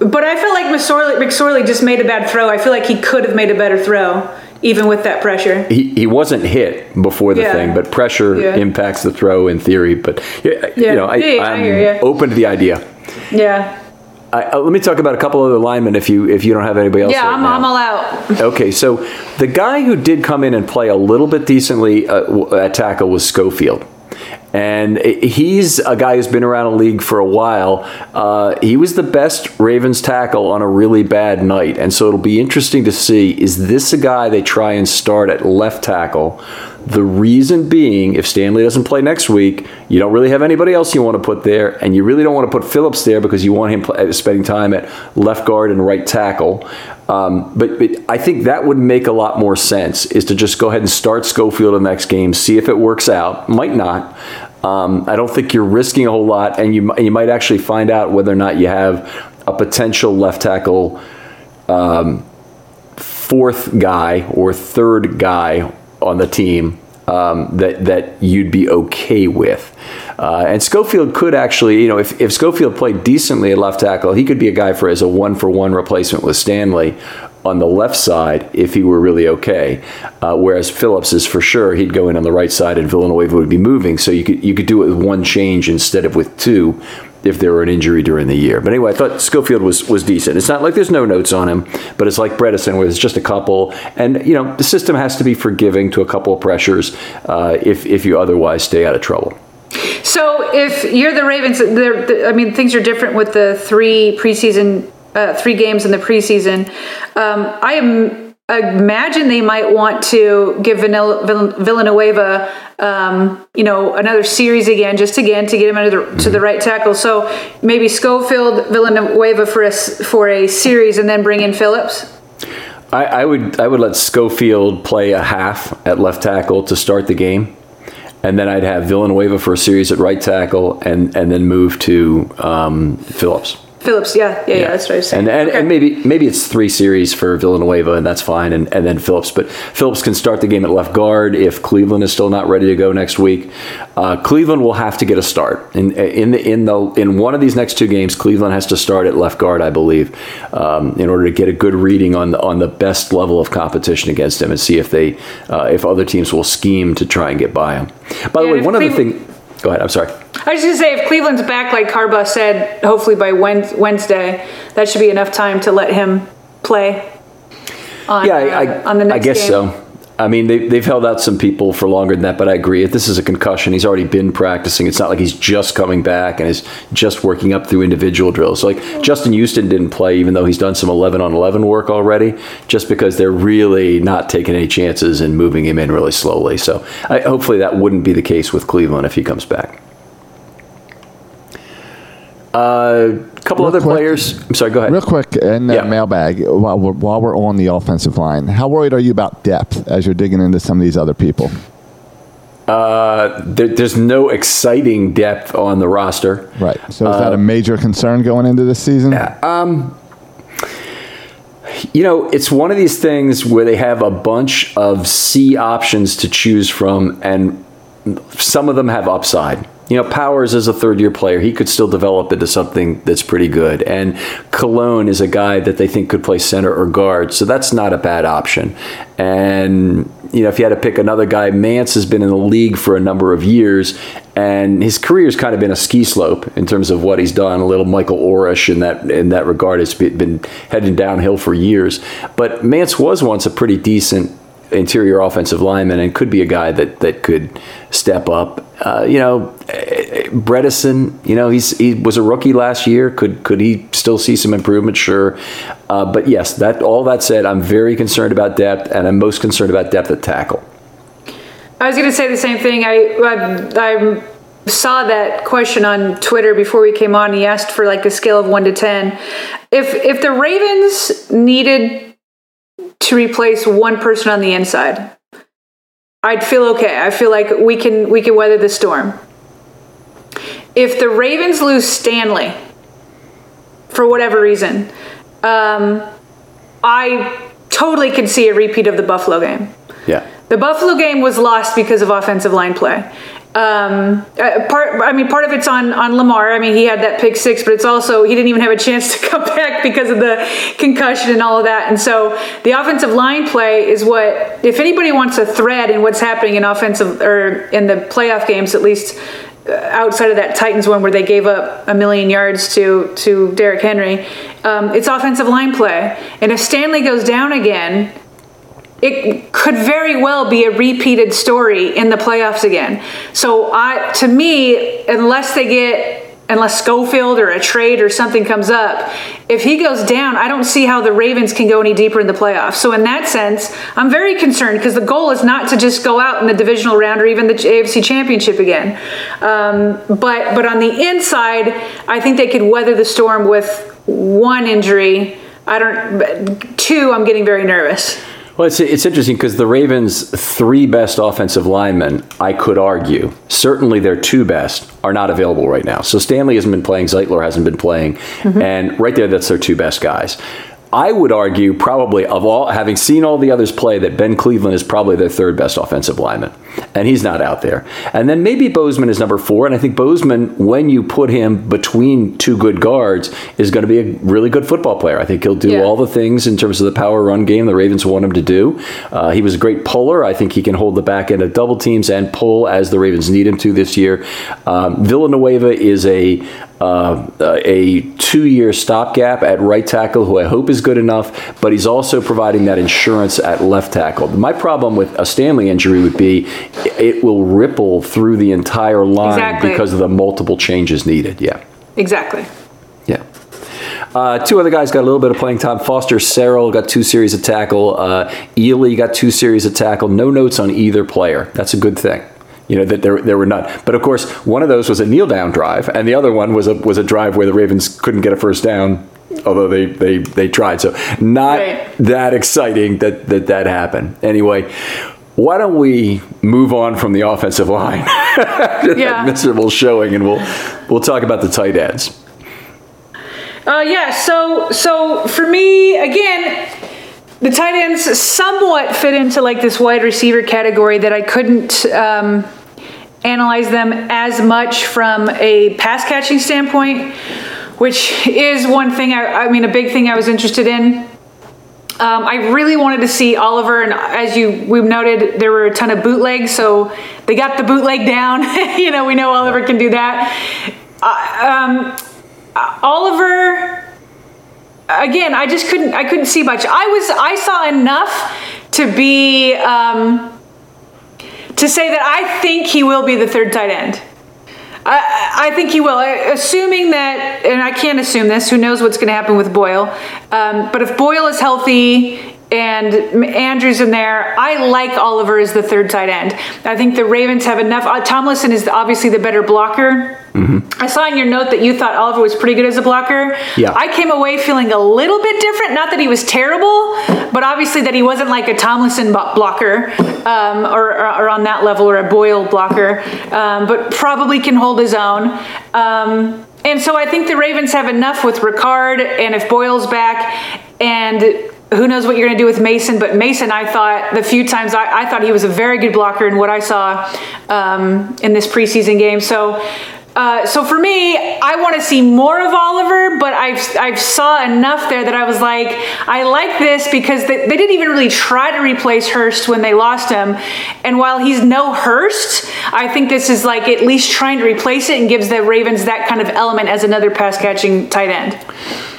[0.00, 2.50] but I felt like McSorley, McSorley just made a bad throw.
[2.50, 4.28] I feel like he could have made a better throw
[4.62, 5.64] even with that pressure.
[5.68, 7.52] He, he wasn't hit before the yeah.
[7.52, 8.56] thing, but pressure yeah.
[8.56, 9.94] impacts the throw in theory.
[9.94, 12.86] But yeah, you know, I, am open to the idea.
[13.30, 13.84] Yeah.
[14.32, 16.64] I, uh, let me talk about a couple other linemen if you if you don't
[16.64, 17.12] have anybody else.
[17.12, 18.40] Yeah, right I'm, I'm, all out.
[18.42, 18.96] okay, so
[19.38, 23.08] the guy who did come in and play a little bit decently uh, at tackle
[23.08, 23.86] was Schofield.
[24.52, 27.80] And he's a guy who's been around the league for a while.
[28.14, 31.76] Uh, he was the best Ravens tackle on a really bad night.
[31.76, 35.28] And so it'll be interesting to see is this a guy they try and start
[35.28, 36.42] at left tackle
[36.88, 40.94] the reason being, if Stanley doesn't play next week, you don't really have anybody else
[40.94, 43.44] you want to put there, and you really don't want to put Phillips there because
[43.44, 46.66] you want him uh, spending time at left guard and right tackle.
[47.08, 50.58] Um, but, but, I think that would make a lot more sense is to just
[50.58, 53.48] go ahead and start Schofield in the next game, see if it works out.
[53.48, 54.14] Might not.
[54.62, 57.90] Um, I don't think you're risking a whole lot, and you you might actually find
[57.90, 59.06] out whether or not you have
[59.46, 61.00] a potential left tackle.
[61.68, 62.24] Um,
[62.96, 69.74] fourth guy or third guy on the team um, that that you'd be okay with.
[70.18, 74.14] Uh, and Schofield could actually, you know, if, if Schofield played decently at left tackle,
[74.14, 76.96] he could be a guy for as a one for one replacement with Stanley
[77.44, 79.82] on the left side if he were really okay.
[80.20, 83.36] Uh, whereas Phillips is for sure he'd go in on the right side and Villanueva
[83.36, 83.96] would be moving.
[83.96, 86.82] So you could you could do it with one change instead of with two
[87.24, 88.60] if there were an injury during the year.
[88.60, 90.36] But anyway, I thought Schofield was was decent.
[90.36, 93.16] It's not like there's no notes on him, but it's like Bredeson where there's just
[93.16, 93.72] a couple.
[93.96, 97.56] And you know the system has to be forgiving to a couple of pressures uh,
[97.62, 99.38] if if you otherwise stay out of trouble.
[100.02, 105.34] So if you're the Ravens, I mean things are different with the three preseason, uh,
[105.34, 106.68] three games in the preseason.
[107.16, 114.68] Um, I am imagine they might want to give Villanueva, um, you know, another series
[114.68, 116.94] again, just again to get him under the, to the right tackle.
[116.94, 117.30] So
[117.62, 122.14] maybe Schofield, Villanueva for a for a series, and then bring in Phillips.
[122.90, 127.06] I, I would I would let Schofield play a half at left tackle to start
[127.06, 127.57] the game
[128.22, 131.78] and then I'd have Villanueva for a series at right tackle, and and then move
[131.80, 133.56] to um, Phillips.
[133.80, 135.28] Phillips, yeah, yeah, yeah, yeah, that's what I was saying.
[135.28, 135.58] And, and, okay.
[135.58, 139.30] and, maybe maybe it's three series for Villanueva, and that's fine, and, and then Phillips.
[139.30, 142.66] But Phillips can start the game at left guard if Cleveland is still not ready
[142.66, 143.50] to go next week.
[143.96, 147.34] Uh, Cleveland will have to get a start in in the, in the in one
[147.34, 148.16] of these next two games.
[148.16, 150.12] Cleveland has to start at left guard, I believe,
[150.52, 153.52] um, in order to get a good reading on the, on the best level of
[153.52, 155.16] competition against him, and see if they
[155.48, 157.86] uh, if other teams will scheme to try and get by him.
[158.32, 159.24] By the way, one other thing.
[159.62, 159.82] Go ahead.
[159.82, 160.12] I'm sorry.
[160.46, 164.88] I was just gonna say if Cleveland's back, like Harbaugh said, hopefully by Wednesday, that
[164.88, 166.26] should be enough time to let him
[166.62, 167.12] play.
[168.08, 169.32] On, yeah, I, uh, on the next game.
[169.32, 169.48] I guess game.
[169.48, 169.84] so.
[170.20, 172.82] I mean, they, they've held out some people for longer than that, but I agree.
[172.82, 174.88] If this is a concussion, he's already been practicing.
[174.88, 178.62] It's not like he's just coming back and is just working up through individual drills.
[178.62, 181.88] So like Justin Houston didn't play, even though he's done some 11 on 11 work
[181.88, 182.34] already,
[182.66, 186.56] just because they're really not taking any chances and moving him in really slowly.
[186.56, 189.80] So I, hopefully that wouldn't be the case with Cleveland if he comes back.
[192.58, 194.42] A uh, couple real other quick, players.
[194.48, 194.72] I'm sorry.
[194.72, 194.92] Go ahead.
[194.92, 195.82] Real quick in the yeah.
[195.84, 198.48] mailbag while we're, while we're on the offensive line.
[198.48, 201.52] How worried are you about depth as you're digging into some of these other people?
[202.66, 206.52] Uh, there, there's no exciting depth on the roster.
[206.58, 206.80] Right.
[206.92, 209.12] So is uh, that a uh, major concern going into this season?
[209.12, 209.38] Yeah.
[209.42, 209.96] Um,
[211.94, 216.16] you know, it's one of these things where they have a bunch of C options
[216.16, 217.64] to choose from, and
[218.30, 221.40] some of them have upside you know, Powers is a third year player.
[221.40, 223.82] He could still develop into something that's pretty good.
[223.82, 224.18] And
[224.50, 227.32] Colon is a guy that they think could play center or guard.
[227.32, 228.76] So that's not a bad option.
[229.16, 232.36] And, you know, if you had to pick another guy, Mancz has been in the
[232.36, 233.98] league for a number of years.
[234.36, 237.60] And his career's kind of been a ski slope in terms of what he's done.
[237.60, 242.00] A little Michael Orish in that in that regard has been heading downhill for years.
[242.36, 244.38] But Mancz was once a pretty decent
[244.70, 248.64] interior offensive lineman and could be a guy that that could step up.
[248.84, 251.26] Uh, you know, Bredeson.
[251.26, 253.10] You know, he's he was a rookie last year.
[253.10, 254.96] Could could he still see some improvement?
[254.96, 255.38] Sure,
[255.88, 256.54] uh, but yes.
[256.54, 260.10] That all that said, I'm very concerned about depth, and I'm most concerned about depth
[260.10, 260.62] at tackle.
[261.80, 262.84] I was going to say the same thing.
[262.84, 264.22] I, I, I
[264.66, 267.32] saw that question on Twitter before we came on.
[267.32, 269.18] He asked for like a scale of one to ten.
[269.70, 272.07] If if the Ravens needed
[273.00, 275.16] to replace one person on the inside,
[276.22, 277.00] I'd feel okay.
[277.00, 279.18] I feel like we can we can weather the storm.
[280.74, 282.52] If the Ravens lose Stanley
[283.88, 284.90] for whatever reason,
[285.42, 286.02] um,
[286.82, 289.72] I totally could see a repeat of the Buffalo game.
[290.06, 290.28] Yeah.
[290.48, 293.10] The Buffalo game was lost because of offensive line play
[293.54, 296.52] um, uh, part, I mean, part of it's on on Lamar.
[296.52, 298.76] I mean, he had that pick six, but it's also he didn't even have a
[298.76, 300.46] chance to come back because of the
[300.78, 301.88] concussion and all of that.
[301.88, 306.20] And so the offensive line play is what, if anybody wants a thread in what's
[306.20, 309.18] happening in offensive or in the playoff games, at least
[309.66, 313.52] uh, outside of that Titans one where they gave up a million yards to to
[313.54, 314.26] Derrick Henry,
[314.62, 316.22] um, it's offensive line play.
[316.42, 318.12] And if Stanley goes down again
[319.00, 323.02] it could very well be a repeated story in the playoffs again.
[323.32, 328.70] So I to me, unless they get unless Schofield or a trade or something comes
[328.70, 329.12] up,
[329.48, 332.26] if he goes down, I don't see how the Ravens can go any deeper in
[332.26, 332.74] the playoffs.
[332.74, 336.18] So in that sense, I'm very concerned because the goal is not to just go
[336.18, 338.98] out in the divisional round or even the AFC Championship again.
[339.42, 341.68] Um, but but on the inside,
[342.08, 345.36] I think they could weather the storm with one injury.
[345.66, 347.12] I don't two.
[347.12, 348.24] I'm getting very nervous.
[348.58, 354.00] Well, it's, it's interesting because the Ravens' three best offensive linemen, I could argue, certainly
[354.00, 356.00] their two best, are not available right now.
[356.00, 358.60] So Stanley hasn't been playing, Zeitler hasn't been playing, mm-hmm.
[358.60, 360.38] and right there, that's their two best guys.
[360.92, 364.74] I would argue, probably of all, having seen all the others play, that Ben Cleveland
[364.74, 366.50] is probably their third best offensive lineman,
[366.94, 367.86] and he's not out there.
[368.14, 371.68] And then maybe Bozeman is number four, and I think Bozeman, when you put him
[371.68, 375.20] between two good guards, is going to be a really good football player.
[375.20, 375.82] I think he'll do Yeah.
[375.82, 378.42] all the things in terms of the power run game the Ravens want him to
[378.42, 378.80] do.
[379.12, 380.24] Uh, he was a great puller.
[380.24, 382.98] I think he can hold the back end of double teams and pull as the
[382.98, 384.24] Ravens need him to this year.
[384.66, 386.42] Um, Villanueva is a
[386.80, 391.86] uh, a two-year stopgap at right tackle, who I hope is good enough, but he's
[391.86, 394.28] also providing that insurance at left tackle.
[394.28, 396.46] My problem with a Stanley injury would be
[396.98, 399.70] it will ripple through the entire line Exactly.
[399.70, 401.40] because of the multiple changes needed.
[401.40, 401.64] Yeah.
[401.96, 402.46] Exactly.
[403.06, 403.24] Yeah.
[404.14, 405.78] Uh, two other guys got a little bit of playing time.
[405.78, 407.98] Foster Sarell got two series of tackle.
[407.98, 410.08] Uh, Ealy got two series of tackle.
[410.08, 411.50] No notes on either player.
[411.54, 412.22] That's a good thing.
[412.68, 413.64] You know that there, there were none.
[413.86, 416.52] But of course, one of those was a kneel down drive, and the other one
[416.54, 419.08] was a was a drive where the Ravens couldn't get a first down,
[419.46, 420.80] although they they, they tried.
[420.82, 420.90] So
[421.20, 421.88] not Right.
[421.98, 424.16] that exciting that, that that happened.
[424.22, 424.70] Anyway,
[425.36, 428.04] why don't we move on from the offensive line?
[428.96, 429.24] Yeah.
[429.24, 430.44] miserable showing, and we'll
[430.88, 432.22] we'll talk about the tight ends.
[433.66, 434.10] Uh, yeah.
[434.12, 436.68] So so for me again,
[437.40, 441.84] the tight ends somewhat fit into like this wide receiver category that I couldn't.
[441.86, 442.44] Um,
[443.24, 447.14] analyze them as much from a pass catching standpoint,
[447.78, 451.08] which is one thing I, I mean, a big thing I was interested in.
[452.00, 455.74] Um, I really wanted to see Oliver, and as you we've noted, there were a
[455.74, 456.96] ton of bootlegs, so
[457.26, 458.42] they got the bootleg down.
[458.78, 460.32] you know, we know Oliver can do that.
[461.02, 463.84] Uh, um, Oliver,
[464.88, 465.92] again, I just couldn't.
[465.92, 466.64] I couldn't see much.
[466.64, 467.10] I was.
[467.10, 470.37] I saw enough to be um,
[471.58, 474.00] to say that I think he will be the third tight end.
[474.86, 478.48] I, I think he will, assuming that, and I can't assume this.
[478.48, 479.94] Who knows what's going to happen with Boyle?
[480.32, 482.94] Um, but if Boyle is healthy and
[483.24, 486.32] Andrews in there, I like Oliver as the third tight end.
[486.64, 487.84] I think the Ravens have enough.
[487.84, 490.18] Uh, Tomlinson is obviously the better blocker.
[490.80, 493.36] I saw in your note that you thought Oliver was pretty good as a blocker.
[493.56, 493.72] Yeah.
[493.74, 495.72] I came away feeling a little bit different.
[495.74, 496.94] Not that he was terrible,
[497.32, 499.90] but obviously that he wasn't like a Tomlinson blocker
[500.24, 503.00] um, or, or, or on that level or a Boyle blocker,
[503.32, 505.30] um, but probably can hold his own.
[505.74, 510.70] Um, and so I think the Ravens have enough with Ricard, and if Boyle's back,
[510.80, 511.22] and
[511.70, 514.46] who knows what you're going to do with Mason, but Mason, I thought the few
[514.46, 517.14] times I, I thought he was a very good blocker in what I saw
[517.48, 519.20] um, in this preseason game.
[519.20, 519.64] So.
[520.16, 524.42] Uh, so for me, I want to see more of Oliver, but I've I've saw
[524.42, 525.68] enough there that I was like,
[526.08, 529.74] I like this because they, they didn't even really try to replace Hurst when they
[529.74, 530.36] lost him,
[530.82, 534.88] and while he's no Hurst, I think this is like at least trying to replace
[534.88, 538.97] it and gives the Ravens that kind of element as another pass catching tight end.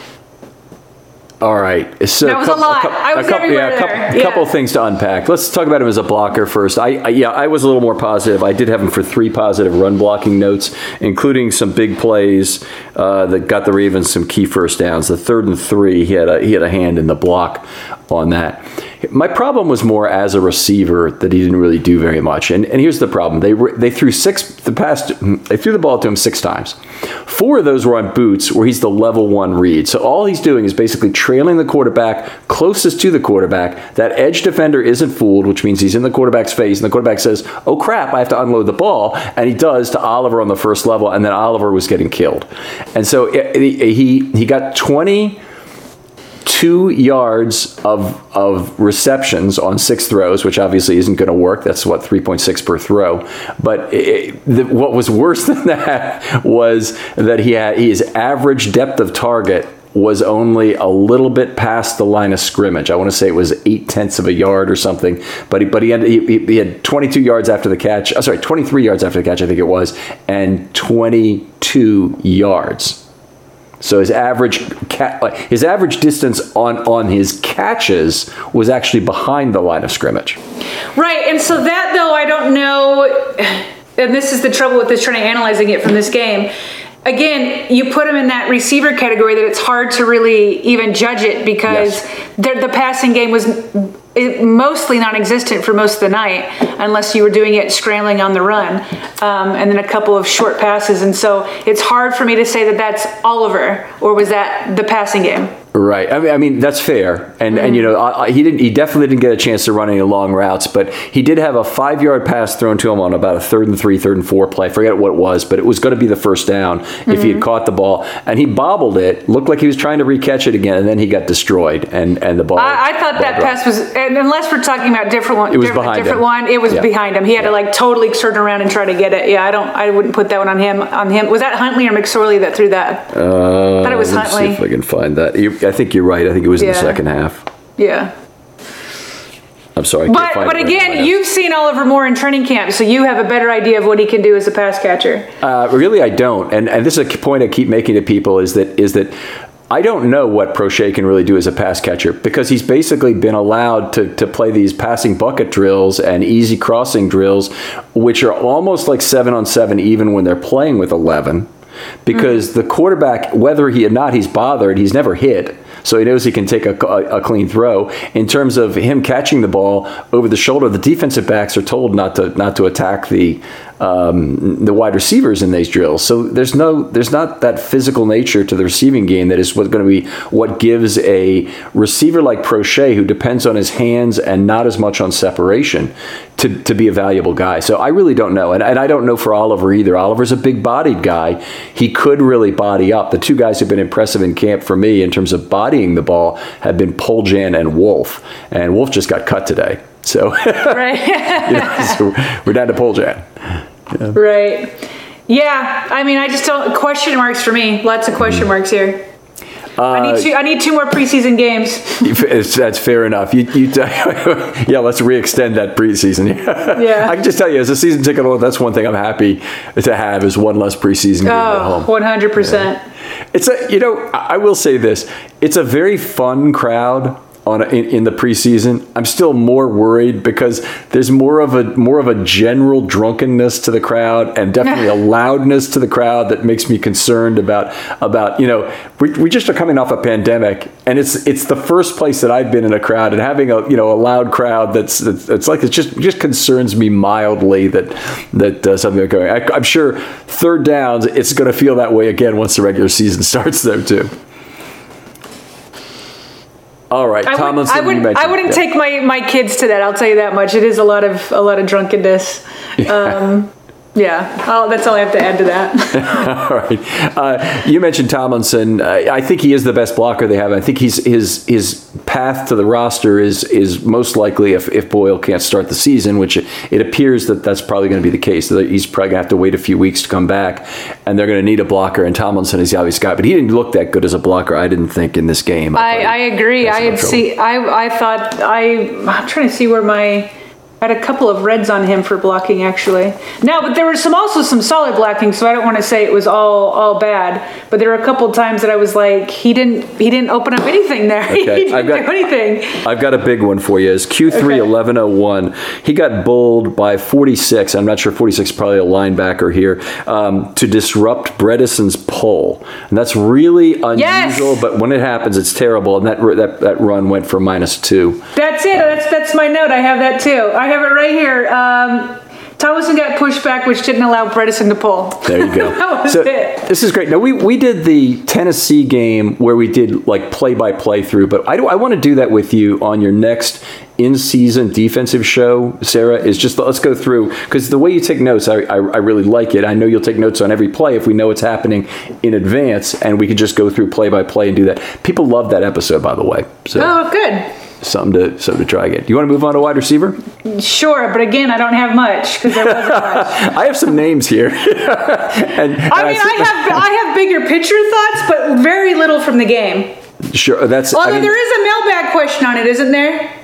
[1.42, 1.88] All right.
[2.10, 2.86] So That was a lot.
[2.86, 4.20] I was a couple, everywhere yeah, there.
[4.20, 4.46] a couple Yeah.
[4.48, 5.30] of things to unpack.
[5.30, 6.78] Let's talk about him as a blocker first.
[6.78, 8.44] I, I yeah, I was a little more positive.
[8.44, 12.62] I did have him for three positive run blocking notes, including some big plays
[12.98, 15.08] uh, that got the Ravens some key first downs.
[15.08, 17.66] The third and three, he had a he had a hand in the block
[18.12, 18.64] on that.
[19.12, 22.52] My problem was more as a receiver that he didn't really do very much.
[22.52, 25.14] And, and here's the problem: they were- they threw six the past
[25.48, 26.74] they threw the ball to him six times.
[27.26, 29.88] Four of those were on boots, where he's the level one read.
[29.88, 33.96] So all he's doing is basically trailing the quarterback closest to the quarterback.
[33.96, 37.20] That edge defender isn't fooled, which means he's in the quarterback's face, and the quarterback
[37.20, 40.50] says, "Oh crap, I have to unload the ball," and he does to Oliver on
[40.50, 42.46] the first level, and then Oliver was getting killed.
[42.96, 45.40] And so it- it- he he got twenty
[46.50, 51.64] two yards of of receptions on six throws, which obviously isn't going to work.
[51.64, 53.28] That's what three point six per throw.
[53.62, 59.00] But it, the, what was worse than that was that he had his average depth
[59.00, 62.92] of target was only a little bit past the line of scrimmage.
[62.92, 65.24] I want to say it was eight tenths of a yard or something.
[65.50, 68.14] But he, but he had he, he had 22 yards after the catch.
[68.16, 69.98] Oh, sorry, 23 yards after the catch, I think it was,
[70.28, 73.09] and 22 yards.
[73.80, 74.60] So his average
[75.50, 80.38] his average distance on on his catches was actually behind the line of scrimmage.
[80.98, 83.06] Right, and so that though I don't know,
[83.98, 86.52] and this is the trouble with this trying to analyzing it from this game.
[87.06, 91.22] Again, you put him in that receiver category that it's hard to really even judge
[91.22, 92.36] it because Yes.
[92.36, 93.48] the, the passing game was
[94.42, 98.42] mostly non-existent for most of the night, unless you were doing it scrambling on the
[98.42, 98.82] run,
[99.22, 101.02] um, and then a couple of short passes.
[101.02, 104.84] And so it's hard for me to say that that's Oliver or was that the
[104.84, 105.48] passing game.
[105.72, 106.12] Right.
[106.12, 108.60] I mean, I mean that's fair, and and you know I, I- he didn't.
[108.60, 111.54] He definitely didn't get a chance to run any long routes, but he did have
[111.56, 114.28] a five yard pass thrown to him on about a third and three, third and
[114.28, 114.66] four play.
[114.66, 117.22] I forget what it was, but it was going to be the first down if
[117.22, 119.30] he had caught the ball, and he bobbled it.
[119.30, 122.22] Looked like he was trying to recatch it again, and then he got destroyed, and
[122.24, 122.58] and the ball.
[122.58, 123.44] I, I thought that dropped.
[123.44, 126.24] pass was, and unless we're talking about different one, It was different, behind different him.
[126.24, 126.82] one, it was Yeah.
[126.82, 127.26] behind him.
[127.26, 129.30] He had to like totally turn around and try to get it.
[129.30, 130.82] Yeah, I don't, I wouldn't put that one on him.
[130.82, 133.12] On him, was that Huntley or McSorley that threw that?
[133.16, 135.38] Uh, thought it was let's see if I can find that.
[135.38, 136.28] You, I think you're right.
[136.28, 136.82] I think it was in the Yeah.
[136.82, 137.46] second half.
[137.78, 138.12] Yeah,
[139.78, 140.04] I'm sorry.
[140.04, 140.76] I can't but find but it right now.
[140.94, 143.86] again, you've seen Oliver more in training camp, so you have a better idea of
[143.86, 145.26] what he can do as a pass catcher.
[145.42, 146.54] Uh, really, I don't.
[146.54, 149.08] And and this is a point I keep making to people is that is that
[149.72, 153.14] I don't know what Proche can really do as a pass catcher because he's basically
[153.14, 157.54] been allowed to, to play these passing bucket drills and easy crossing drills,
[157.94, 161.48] which are almost like seven on seven, even when they're playing with 11.
[162.06, 165.58] Because the quarterback, whether he or not he's bothered, he's never hit.
[165.84, 167.90] So he knows he can take a, a, a clean throw.
[168.14, 171.96] In terms of him catching the ball over the shoulder, the defensive backs are told
[171.96, 173.42] not to not to attack the
[173.80, 176.04] um, the wide receivers in these drills.
[176.04, 179.70] So there's no there's not that physical nature to the receiving game that is what's
[179.70, 184.46] going to be what gives a receiver like Proche, who depends on his hands and
[184.46, 185.94] not as much on separation,
[186.38, 187.60] to, to be a valuable guy.
[187.60, 189.96] So I really don't know, and, and I don't know for Oliver either.
[189.96, 191.42] Oliver's a big bodied guy.
[191.74, 193.12] He could really body up.
[193.12, 196.02] The two guys who've been impressive in camp for me in terms of bodying the
[196.02, 199.82] ball have been Poljan and Wolf, and Wolf just got cut today.
[200.02, 201.00] So, Right.
[201.52, 203.24] you know, so we're down to Poljan.
[204.00, 204.90] Right.
[205.28, 205.88] Yeah.
[205.92, 207.82] I mean, I just don't question marks for me.
[207.84, 209.06] Lots of question marks here.
[209.78, 210.34] I Uh, need two.
[210.34, 211.70] I need two more preseason games.
[212.56, 213.34] That's fair enough.
[213.34, 213.80] You, you t-
[214.68, 216.28] yeah, let's re-extend that preseason.
[216.84, 217.08] Yeah.
[217.10, 219.42] I can just tell you, as a season ticket holder, that's one thing I'm happy
[219.82, 221.84] to have is one less preseason game at Oh, home.
[221.88, 222.82] 100 percent.
[223.34, 225.10] It's a, you know, I I will say this:
[225.40, 228.86] it's a very fun crowd on a, in, in the preseason.
[228.96, 233.72] I'm still more worried because there's more of a more of a general drunkenness to
[233.72, 238.40] the crowd and definitely a loudness to the crowd that makes me concerned about about
[238.40, 241.98] you know we, we just are coming off a pandemic and it's it's the first
[241.98, 244.74] place that I've been in a crowd and having a you know a loud crowd
[244.74, 247.90] that's it's, it's like it just just concerns me mildly that
[248.34, 249.30] that uh, something is going.
[249.30, 252.90] I, I'm sure third downs it's going to feel that way again once the regular
[252.90, 254.10] season starts though too.
[256.92, 257.76] All right, I, would, Tomlinson.
[257.78, 258.56] I, you would, mentioned- I wouldn't yeah.
[258.56, 259.82] take my, my kids to that.
[259.82, 260.56] I'll tell you that much.
[260.56, 262.46] It is a lot of a lot of drunkenness.
[262.90, 263.52] Um,
[264.00, 266.50] yeah, I'll, that's all I have to add to that.
[266.52, 267.18] All right.
[267.18, 268.80] Uh, you mentioned Tomlinson.
[268.80, 270.54] Uh, I think he is the best blocker they have.
[270.54, 274.90] I think he's his his path to the roster is is most likely if, if
[274.90, 278.10] Boyle can't start the season, which it, it appears that that's probably going to be
[278.10, 278.50] the case.
[278.50, 280.66] That he's probably going to have to wait a few weeks to come back,
[281.06, 282.06] and they're going to need a blocker.
[282.06, 284.56] And Tomlinson is the obvious guy, but he didn't look that good as a blocker.
[284.56, 285.76] I didn't think in this game.
[285.76, 286.70] I, thought I agree.
[286.70, 287.36] I had see.
[287.36, 288.90] I I thought I.
[289.06, 290.32] I'm trying to see where my.
[290.82, 293.14] I had a couple of reds on him for blocking actually.
[293.44, 296.06] No, but there was some also some solid blocking, so I don't want to say
[296.06, 297.42] it was all all bad.
[297.70, 300.30] But there were a couple of times that I was like, he didn't he didn't
[300.30, 301.24] open up anything there.
[301.36, 302.88] he Okay, didn't I've got- do anything.
[302.88, 303.92] I've got a big one for you.
[303.92, 304.62] Is Q3 Okay.
[304.62, 305.54] 1101.
[305.84, 307.76] He got bowled by 46.
[307.76, 312.66] I'm not sure 46 is probably a linebacker here um, to disrupt Bredeson's pull.
[312.90, 314.62] And that's really unusual, Yes!
[314.62, 315.98] but when it happens, it's terrible.
[315.98, 318.24] And that, that, that run went for minus two.
[318.36, 318.78] That's it.
[318.78, 319.72] That's that's my note.
[319.72, 320.52] I have that too.
[320.54, 321.48] I have it right here.
[321.48, 322.20] Um,
[322.60, 325.12] Thomason got pushed back, which didn't allow Bredeson to pull.
[325.26, 325.70] There you go.
[325.76, 326.68] that was so it.
[326.68, 327.08] This is great.
[327.08, 331.28] Now we, we did the Tennessee game where we did like play by play through,
[331.28, 333.64] but I do I want to do that with you on your next
[333.98, 336.18] in season defensive show, Sarah.
[336.18, 339.24] Is just let's go through because the way you take notes, I, I I really
[339.24, 339.64] like it.
[339.64, 341.88] I know you'll take notes on every play if we know what's happening
[342.24, 344.82] in advance, and we could just go through play by play and do that.
[345.04, 346.44] People love that episode, by the way.
[346.66, 347.69] So Oh, good.
[347.82, 349.02] Something to something to try again.
[349.02, 350.18] Do you want to move on to wide receiver?
[350.60, 353.28] Sure, but again, I don't have much because there wasn't much.
[353.58, 354.48] I have some names here.
[354.50, 354.60] and,
[355.74, 359.46] and I mean, I have I have bigger picture thoughts, but very little from the
[359.46, 359.98] game.
[360.34, 360.94] sure that's.
[360.94, 363.36] Although I mean, there is a mailbag question on it, isn't there?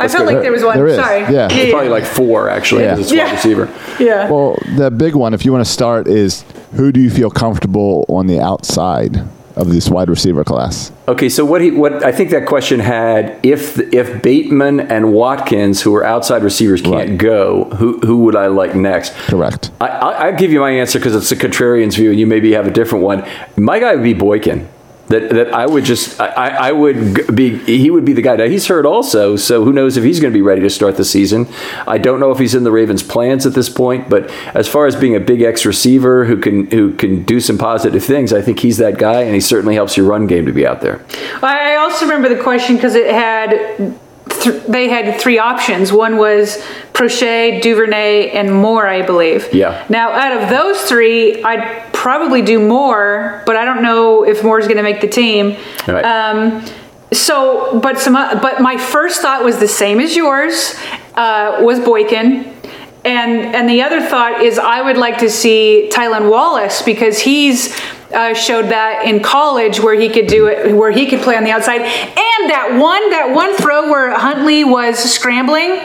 [0.00, 0.76] I felt like there was one.
[0.76, 1.22] There is, Sorry.
[1.22, 1.48] yeah.
[1.50, 2.84] yeah, Probably like four actually.
[2.84, 2.94] Yeah.
[2.94, 3.24] because It's Yeah.
[3.24, 3.74] wide receiver.
[3.98, 4.30] yeah.
[4.30, 6.44] Well, the big one, if you want to start, is
[6.76, 9.20] who do you feel comfortable on the outside
[9.58, 10.90] of this wide receiver class?
[11.06, 15.82] Okay, so what he what I think that question had if if Bateman and Watkins,
[15.82, 17.18] who are outside receivers, can't Right.
[17.18, 19.12] go, who who would I like next?
[19.28, 19.70] Correct.
[19.80, 22.52] I, I I'll give you my answer because it's a contrarian's view, and you maybe
[22.52, 23.26] have a different one.
[23.56, 24.68] My guy would be Boykin.
[25.08, 28.36] That that I would just I, I would be he would be the guy.
[28.36, 30.96] Now he's hurt also, so who knows if he's going to be ready to start
[30.96, 31.48] the season.
[31.86, 34.86] I don't know if he's in the Ravens' plans at this point, but as far
[34.86, 38.42] as being a big X receiver who can who can do some positive things, I
[38.42, 41.04] think he's that guy, and he certainly helps your run game to be out there.
[41.42, 43.98] I also remember the question because it had
[44.28, 45.92] th- they had three options.
[45.92, 46.58] One was
[46.92, 49.52] Proche, Duvernay, and Moore, I believe.
[49.52, 49.86] Yeah.
[49.88, 54.66] Now, out of those three, I'd probably do Moore, but I don't know if Moore's
[54.66, 55.56] going to make the team.
[55.88, 56.04] Right.
[56.04, 56.64] Um,
[57.12, 60.76] so, but some, uh, but my first thought was the same as yours.
[61.14, 62.54] Uh, was Boykin.
[63.04, 67.76] And and the other thought is I would like to see Tylan Wallace because he's
[68.12, 71.44] uh, showed that in college where he could do it, where he could play on
[71.44, 71.80] the outside.
[71.80, 75.80] And that one, that one throw where Huntley was scrambling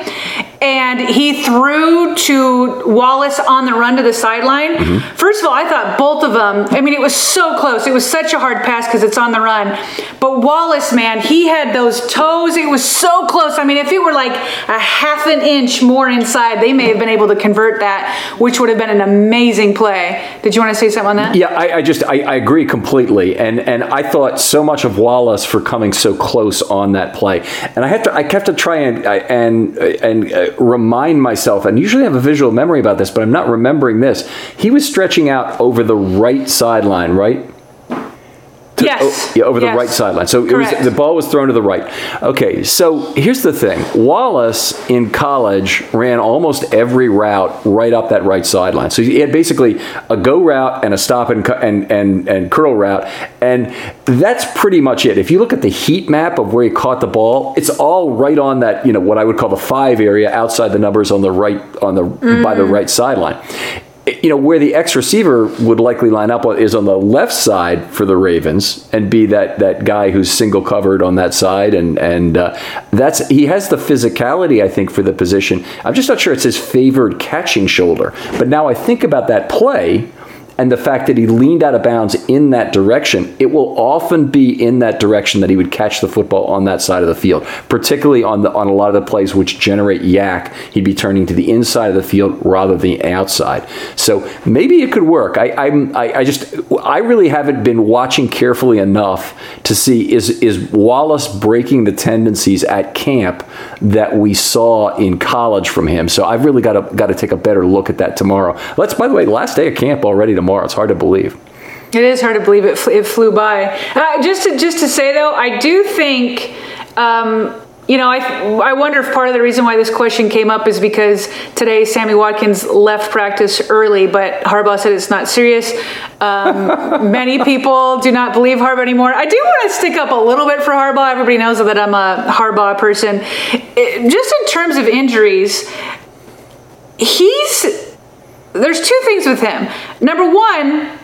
[0.64, 4.76] and he threw to Wallace on the run to the sideline.
[4.76, 5.16] Mm-hmm.
[5.16, 7.86] First of all, I thought both of them, I mean, it was so close.
[7.86, 9.78] It was such a hard pass because it's on the run.
[10.22, 12.56] But Wallace, man, he had those toes.
[12.56, 13.60] It was so close.
[13.60, 17.00] I mean, if it were like a half an inch more inside, they may have
[17.00, 20.26] been able to convert that, which would have been an amazing play.
[20.44, 21.36] Did you want to say something on that?
[21.36, 24.98] Yeah, I, I just I, I agree completely, and and I thought so much of
[24.98, 27.42] Wallace for coming so close on that play,
[27.76, 32.04] and I have to I have to try and and and remind myself, and usually
[32.04, 34.30] I have a visual memory about this, but I'm not remembering this.
[34.58, 37.53] He was stretching out over the right sideline, right?
[38.84, 39.30] To- Yes.
[39.30, 39.78] oh, yeah, over the Yes.
[39.78, 40.28] right sideline.
[40.28, 40.78] So it Correct.
[40.78, 41.86] was the ball was thrown to the right.
[42.22, 48.24] Okay, so here's the thing: Wallace in college ran almost every route right up that
[48.26, 48.90] right sideline.
[48.92, 49.80] So he had basically
[50.10, 53.08] a go route and a stop and and and and curl route,
[53.42, 53.74] and
[54.06, 55.18] that's pretty much it.
[55.18, 58.12] If you look at the heat map of where he caught the ball, it's all
[58.12, 61.12] right on that you know what I would call the five area outside the numbers
[61.12, 62.72] on the right on the by the mm-hmm.
[62.72, 63.38] right sideline
[64.06, 67.90] you know where the X receiver would likely line up is on the left side
[67.90, 71.98] for the Ravens and be that that guy who's single covered on that side and
[71.98, 72.60] and uh,
[72.92, 75.64] that's he has the physicality I think for the position.
[75.86, 78.14] I'm just not sure it's his favored catching shoulder.
[78.38, 80.12] But now I think about that play
[80.58, 84.28] and the fact that he leaned out of bounds in that direction, it will often
[84.28, 87.16] be in that direction that he would catch the football on that side of the
[87.16, 87.44] field.
[87.70, 91.26] Particularly on the on a lot of the plays which generate YAC, he'd be turning
[91.26, 93.68] to the inside of the field rather than the outside.
[93.96, 95.38] So maybe it could work.
[95.38, 100.30] I, I'm I, I just I really haven't been watching carefully enough to see is
[100.42, 103.48] is Wallace breaking the tendencies at camp
[103.82, 106.08] that we saw in college from him.
[106.08, 108.60] So I've really got to got to take a better look at that tomorrow.
[108.78, 110.43] Let's by the way, last day of camp already tomorrow.
[110.64, 111.38] It's hard to believe.
[111.94, 113.66] It is hard to believe it, it flew by.
[113.96, 116.54] Uh, just to just to say though, I do think.
[116.98, 118.20] Um, you know, I,
[118.70, 121.84] I wonder if part of the reason why this question came up is because today
[121.84, 125.74] Sammy Watkins left practice early, but Harbaugh said it's not serious.
[126.22, 129.14] Um, many people do not believe Harbaugh anymore.
[129.14, 131.12] I do want to stick up a little bit for Harbaugh.
[131.12, 133.20] Everybody knows that I'm a Harbaugh person.
[133.22, 135.70] It- just in terms of injuries,
[136.98, 137.83] he's
[138.54, 139.68] there's two things with him.
[140.02, 141.00] Number one,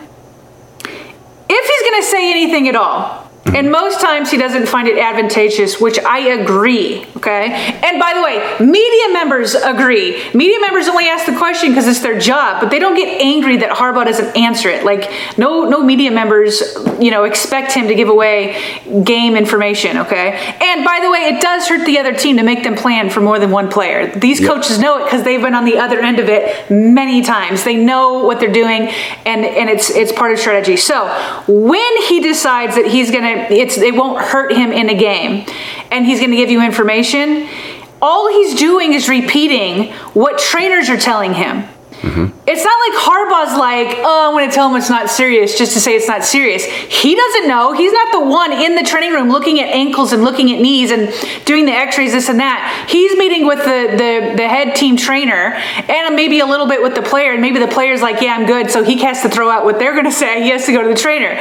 [1.48, 4.98] if he's going to say anything at all, and most times he doesn't find it
[4.98, 7.52] advantageous, which I agree, okay?
[7.84, 10.22] And by the way, media members agree.
[10.34, 13.56] Media members only ask the question because it's their job, but they don't get angry
[13.58, 14.84] that Harbaugh doesn't answer it.
[14.84, 16.62] Like no no media members,
[17.00, 18.60] you know, expect him to give away
[19.04, 20.32] game information, okay?
[20.60, 23.20] And by the way, it does hurt the other team to make them plan for
[23.20, 24.14] more than one player.
[24.14, 27.64] These coaches know it because they've been on the other end of it many times.
[27.64, 28.88] They know what they're doing
[29.26, 30.76] and and it's it's part of strategy.
[30.76, 31.08] So,
[31.48, 35.46] when he decides that he's going to it's it won't hurt him in a game
[35.90, 37.48] and he's going to give you information,
[38.02, 41.64] all he's doing is repeating what trainers are telling him.
[42.00, 42.38] Mm-hmm.
[42.46, 45.74] It's not like Harbaugh's like, oh, I'm going to tell him it's not serious just
[45.74, 46.64] to say it's not serious.
[46.64, 47.72] He doesn't know.
[47.72, 50.90] He's not the one in the training room looking at ankles and looking at knees
[50.90, 51.12] and
[51.44, 52.86] doing the x-rays, this and that.
[52.88, 55.52] He's meeting with the, the, the head team trainer
[55.88, 57.32] and maybe a little bit with the player.
[57.32, 58.70] And maybe the player's like, yeah, I'm good.
[58.70, 60.42] So he has to throw out what they're going to say.
[60.42, 61.38] He has to go to the trainer.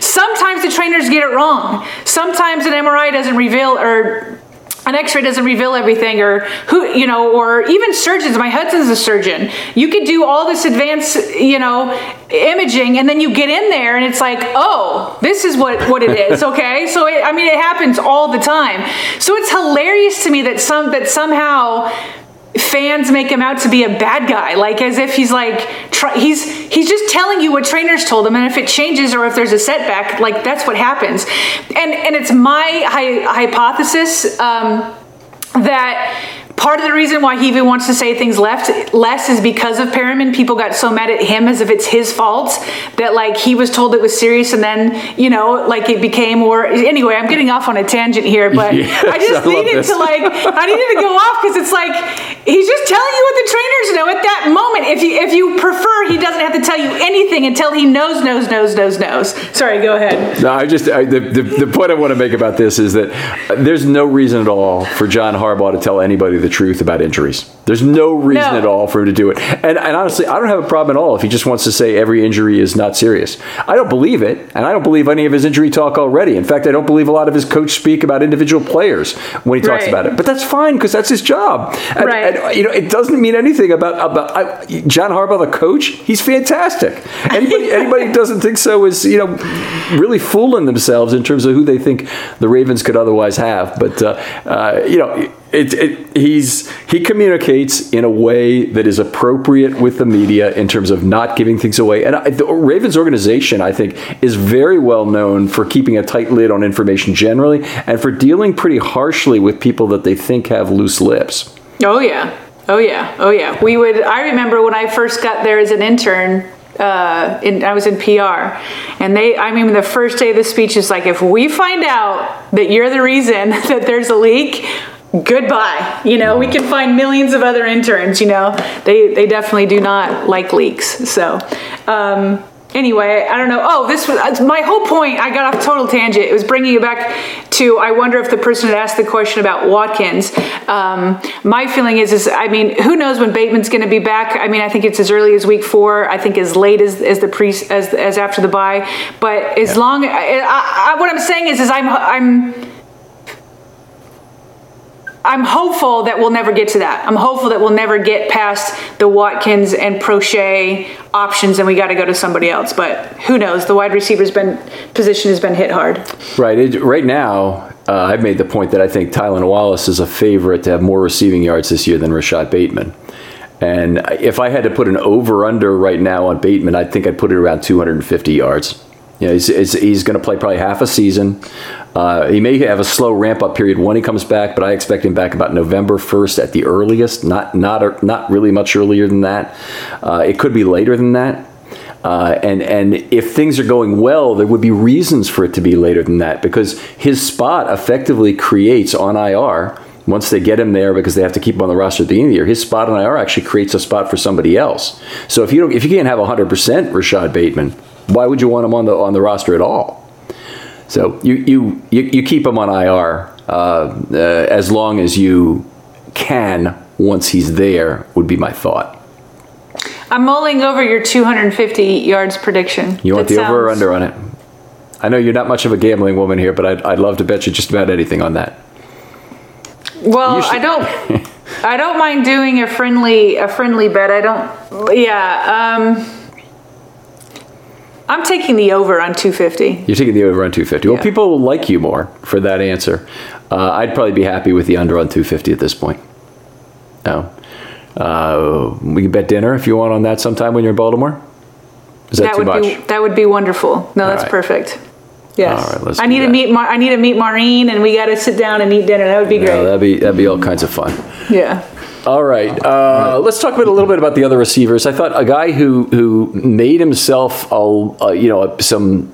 [0.00, 1.86] Sometimes the trainers get it wrong.
[2.04, 4.37] Sometimes an MRI doesn't reveal or
[4.88, 8.96] an x-ray doesn't reveal everything or who you know or even surgeons my husband's a
[8.96, 9.50] surgeon.
[9.74, 11.92] You could do all this advanced you know
[12.30, 16.02] imaging and then you get in there and it's like oh this is what what
[16.02, 16.86] it is okay?
[16.86, 18.88] So it, i mean it happens all the time.
[19.20, 21.92] So it's hilarious to me that some that somehow
[22.56, 24.54] fans make him out to be a bad guy.
[24.54, 28.36] Like as if he's like try, he's he's just telling you what trainers told him
[28.36, 31.24] and if it changes or if there's a setback like that's what happens.
[31.74, 34.94] And and it's my hy- hypothesis um,
[35.54, 39.40] that part of the reason why he even wants to say things left less is
[39.40, 40.34] because of Perriman.
[40.34, 42.50] People got so mad at him as if it's his fault
[42.96, 46.42] that like he was told it was serious and then you know like it became
[46.42, 47.14] or anyway.
[47.14, 50.22] I'm getting off on a tangent here, but yes, I just I needed to like
[50.24, 51.94] I needed to go off because it's like
[52.44, 54.84] he's just telling you what the trainers know at that moment.
[54.96, 58.22] If you if you prefer, he doesn't have to tell you anything until he knows
[58.24, 59.30] knows knows knows knows.
[59.56, 60.42] Sorry, go ahead.
[60.42, 62.94] No, I just I, the, the the point I want to make about this is
[62.94, 63.08] that
[63.56, 67.54] there's no reason at all for John Harbaugh to tell anybody the truth about injuries.
[67.66, 68.58] There's no reason no.
[68.58, 69.38] at all for him to do it.
[69.38, 71.72] And, and honestly, I don't have a problem at all if he just wants to
[71.72, 73.36] say every injury is not serious.
[73.66, 76.36] I don't believe it, and I don't believe any of his injury talk already.
[76.36, 79.60] In fact, I don't believe a lot of his coach speak about individual players when
[79.60, 79.88] he talks right.
[79.88, 80.16] about it.
[80.16, 81.76] But that's fine because that's his job.
[81.94, 82.36] And, right.
[82.36, 85.86] and, you know, it doesn't mean anything about about I, John Harbaugh, the coach.
[85.86, 87.04] He's fantastic.
[87.30, 89.26] Anybody anybody who doesn't think so is you know
[89.98, 93.78] really fooling themselves in terms of who they think the Ravens could otherwise have.
[93.78, 94.12] But uh,
[94.46, 99.98] uh, you know it, it, he's he communicates in a way that is appropriate with
[99.98, 102.04] the media in terms of not giving things away.
[102.04, 106.30] And I, the Ravens organization, I think, is very well known for keeping a tight
[106.30, 110.70] lid on information generally, and for dealing pretty harshly with people that they think have
[110.70, 111.54] loose lips.
[111.82, 112.36] Oh yeah,
[112.68, 113.62] oh yeah, oh yeah.
[113.62, 114.02] We would.
[114.02, 116.50] I remember when I first got there as an intern.
[116.78, 118.56] Uh, in, I was in PR,
[119.02, 121.82] and they, I mean, the first day of the speech is like, if we find
[121.82, 124.64] out that you're the reason that there's a leak,
[125.12, 126.00] goodbye.
[126.04, 128.20] You know, we can find millions of other interns.
[128.20, 131.08] You know, they they definitely do not like leaks.
[131.10, 131.38] So.
[131.86, 132.44] Um,
[132.74, 133.64] anyway, I don't know.
[133.66, 135.18] Oh, this was uh, my whole point.
[135.18, 136.24] I got off total tangent.
[136.24, 137.14] It was bringing you back
[137.52, 137.78] to.
[137.78, 140.36] I wonder if the person had asked the question about Watkins.
[140.68, 144.36] Um, my feeling is, is I mean, who knows when Bateman's going to be back?
[144.36, 146.08] I mean, I think it's as early as week four.
[146.08, 148.88] I think as late as, as the pre as as after the bye.
[149.20, 149.78] But as yeah.
[149.78, 152.67] long, I, I, what I'm saying is, is I'm I'm
[155.24, 157.06] I'm hopeful that we'll never get to that.
[157.06, 161.88] I'm hopeful that we'll never get past the Watkins and Proche options and we got
[161.88, 162.72] to go to somebody else.
[162.72, 163.66] But who knows?
[163.66, 164.58] The wide receiver's been
[164.94, 165.98] position has been hit hard.
[166.38, 166.58] Right.
[166.58, 170.06] It, right now, uh, I've made the point that I think Tylan Wallace is a
[170.06, 172.94] favorite to have more receiving yards this year than Rashod Bateman.
[173.60, 177.06] And if I had to put an over under right now on Bateman, I think
[177.06, 178.84] I'd put it around 250 yards.
[179.20, 181.40] You know, he's, he's going to play probably half a season.
[181.94, 184.72] Uh, he may have a slow ramp up period when he comes back, but I
[184.72, 187.24] expect him back about November 1st at the earliest.
[187.24, 189.56] Not not not really much earlier than that.
[190.02, 191.48] Uh, it could be later than that.
[192.04, 195.60] Uh, and and if things are going well, there would be reasons for it to
[195.60, 200.72] be later than that because his spot effectively creates on IR once they get him
[200.72, 202.34] there because they have to keep him on the roster at the end of the
[202.36, 202.46] year.
[202.46, 205.02] His spot on IR actually creates a spot for somebody else.
[205.26, 207.74] So if you don't, if you can't have 100% Rashod Bateman,
[208.08, 210.08] why would you want him on the on the roster at all?
[210.88, 214.16] So you you you, you keep him on IR uh, uh,
[214.50, 215.64] as long as you
[216.14, 216.84] can.
[216.98, 219.00] Once he's there, would be my thought.
[220.10, 222.98] I'm mulling over your 250 yards prediction.
[223.04, 223.50] You want that the sounds...
[223.50, 224.14] over or under on it?
[225.00, 227.24] I know you're not much of a gambling woman here, but I'd, I'd love to
[227.24, 228.58] bet you just about anything on that.
[230.02, 231.28] Well, I don't.
[231.64, 234.10] I don't mind doing a friendly a friendly bet.
[234.10, 234.96] I don't.
[234.96, 235.76] Yeah.
[235.78, 236.17] Um,
[238.08, 239.84] I'm taking the over on 250.
[239.86, 240.88] You're taking the over on 250.
[240.88, 240.94] Yeah.
[240.94, 243.06] Well, people will like you more for that answer.
[243.50, 246.00] Uh, I'd probably be happy with the under on 250 at this point.
[247.04, 247.30] No.
[247.96, 251.22] Uh, we can bet dinner if you want on that sometime when you're in Baltimore.
[252.10, 252.62] Is that, that too would much?
[252.62, 253.92] Be, that would be wonderful.
[253.94, 254.30] No, All that's right.
[254.30, 254.78] perfect.
[255.36, 255.62] Yes.
[255.66, 256.26] All right, let's I need that.
[256.26, 256.50] to meet.
[256.50, 259.04] Mar- I need to meet Maureen, and we got to sit down and eat dinner.
[259.04, 259.62] That would be great.
[259.62, 260.90] that'd be that'd be all kinds of fun.
[261.30, 261.62] Yeah.
[262.08, 262.58] All right.
[262.64, 264.86] Uh, let's talk about a little bit about the other receivers.
[264.86, 267.56] I thought a guy who who made himself a,
[268.00, 269.12] a you know a, some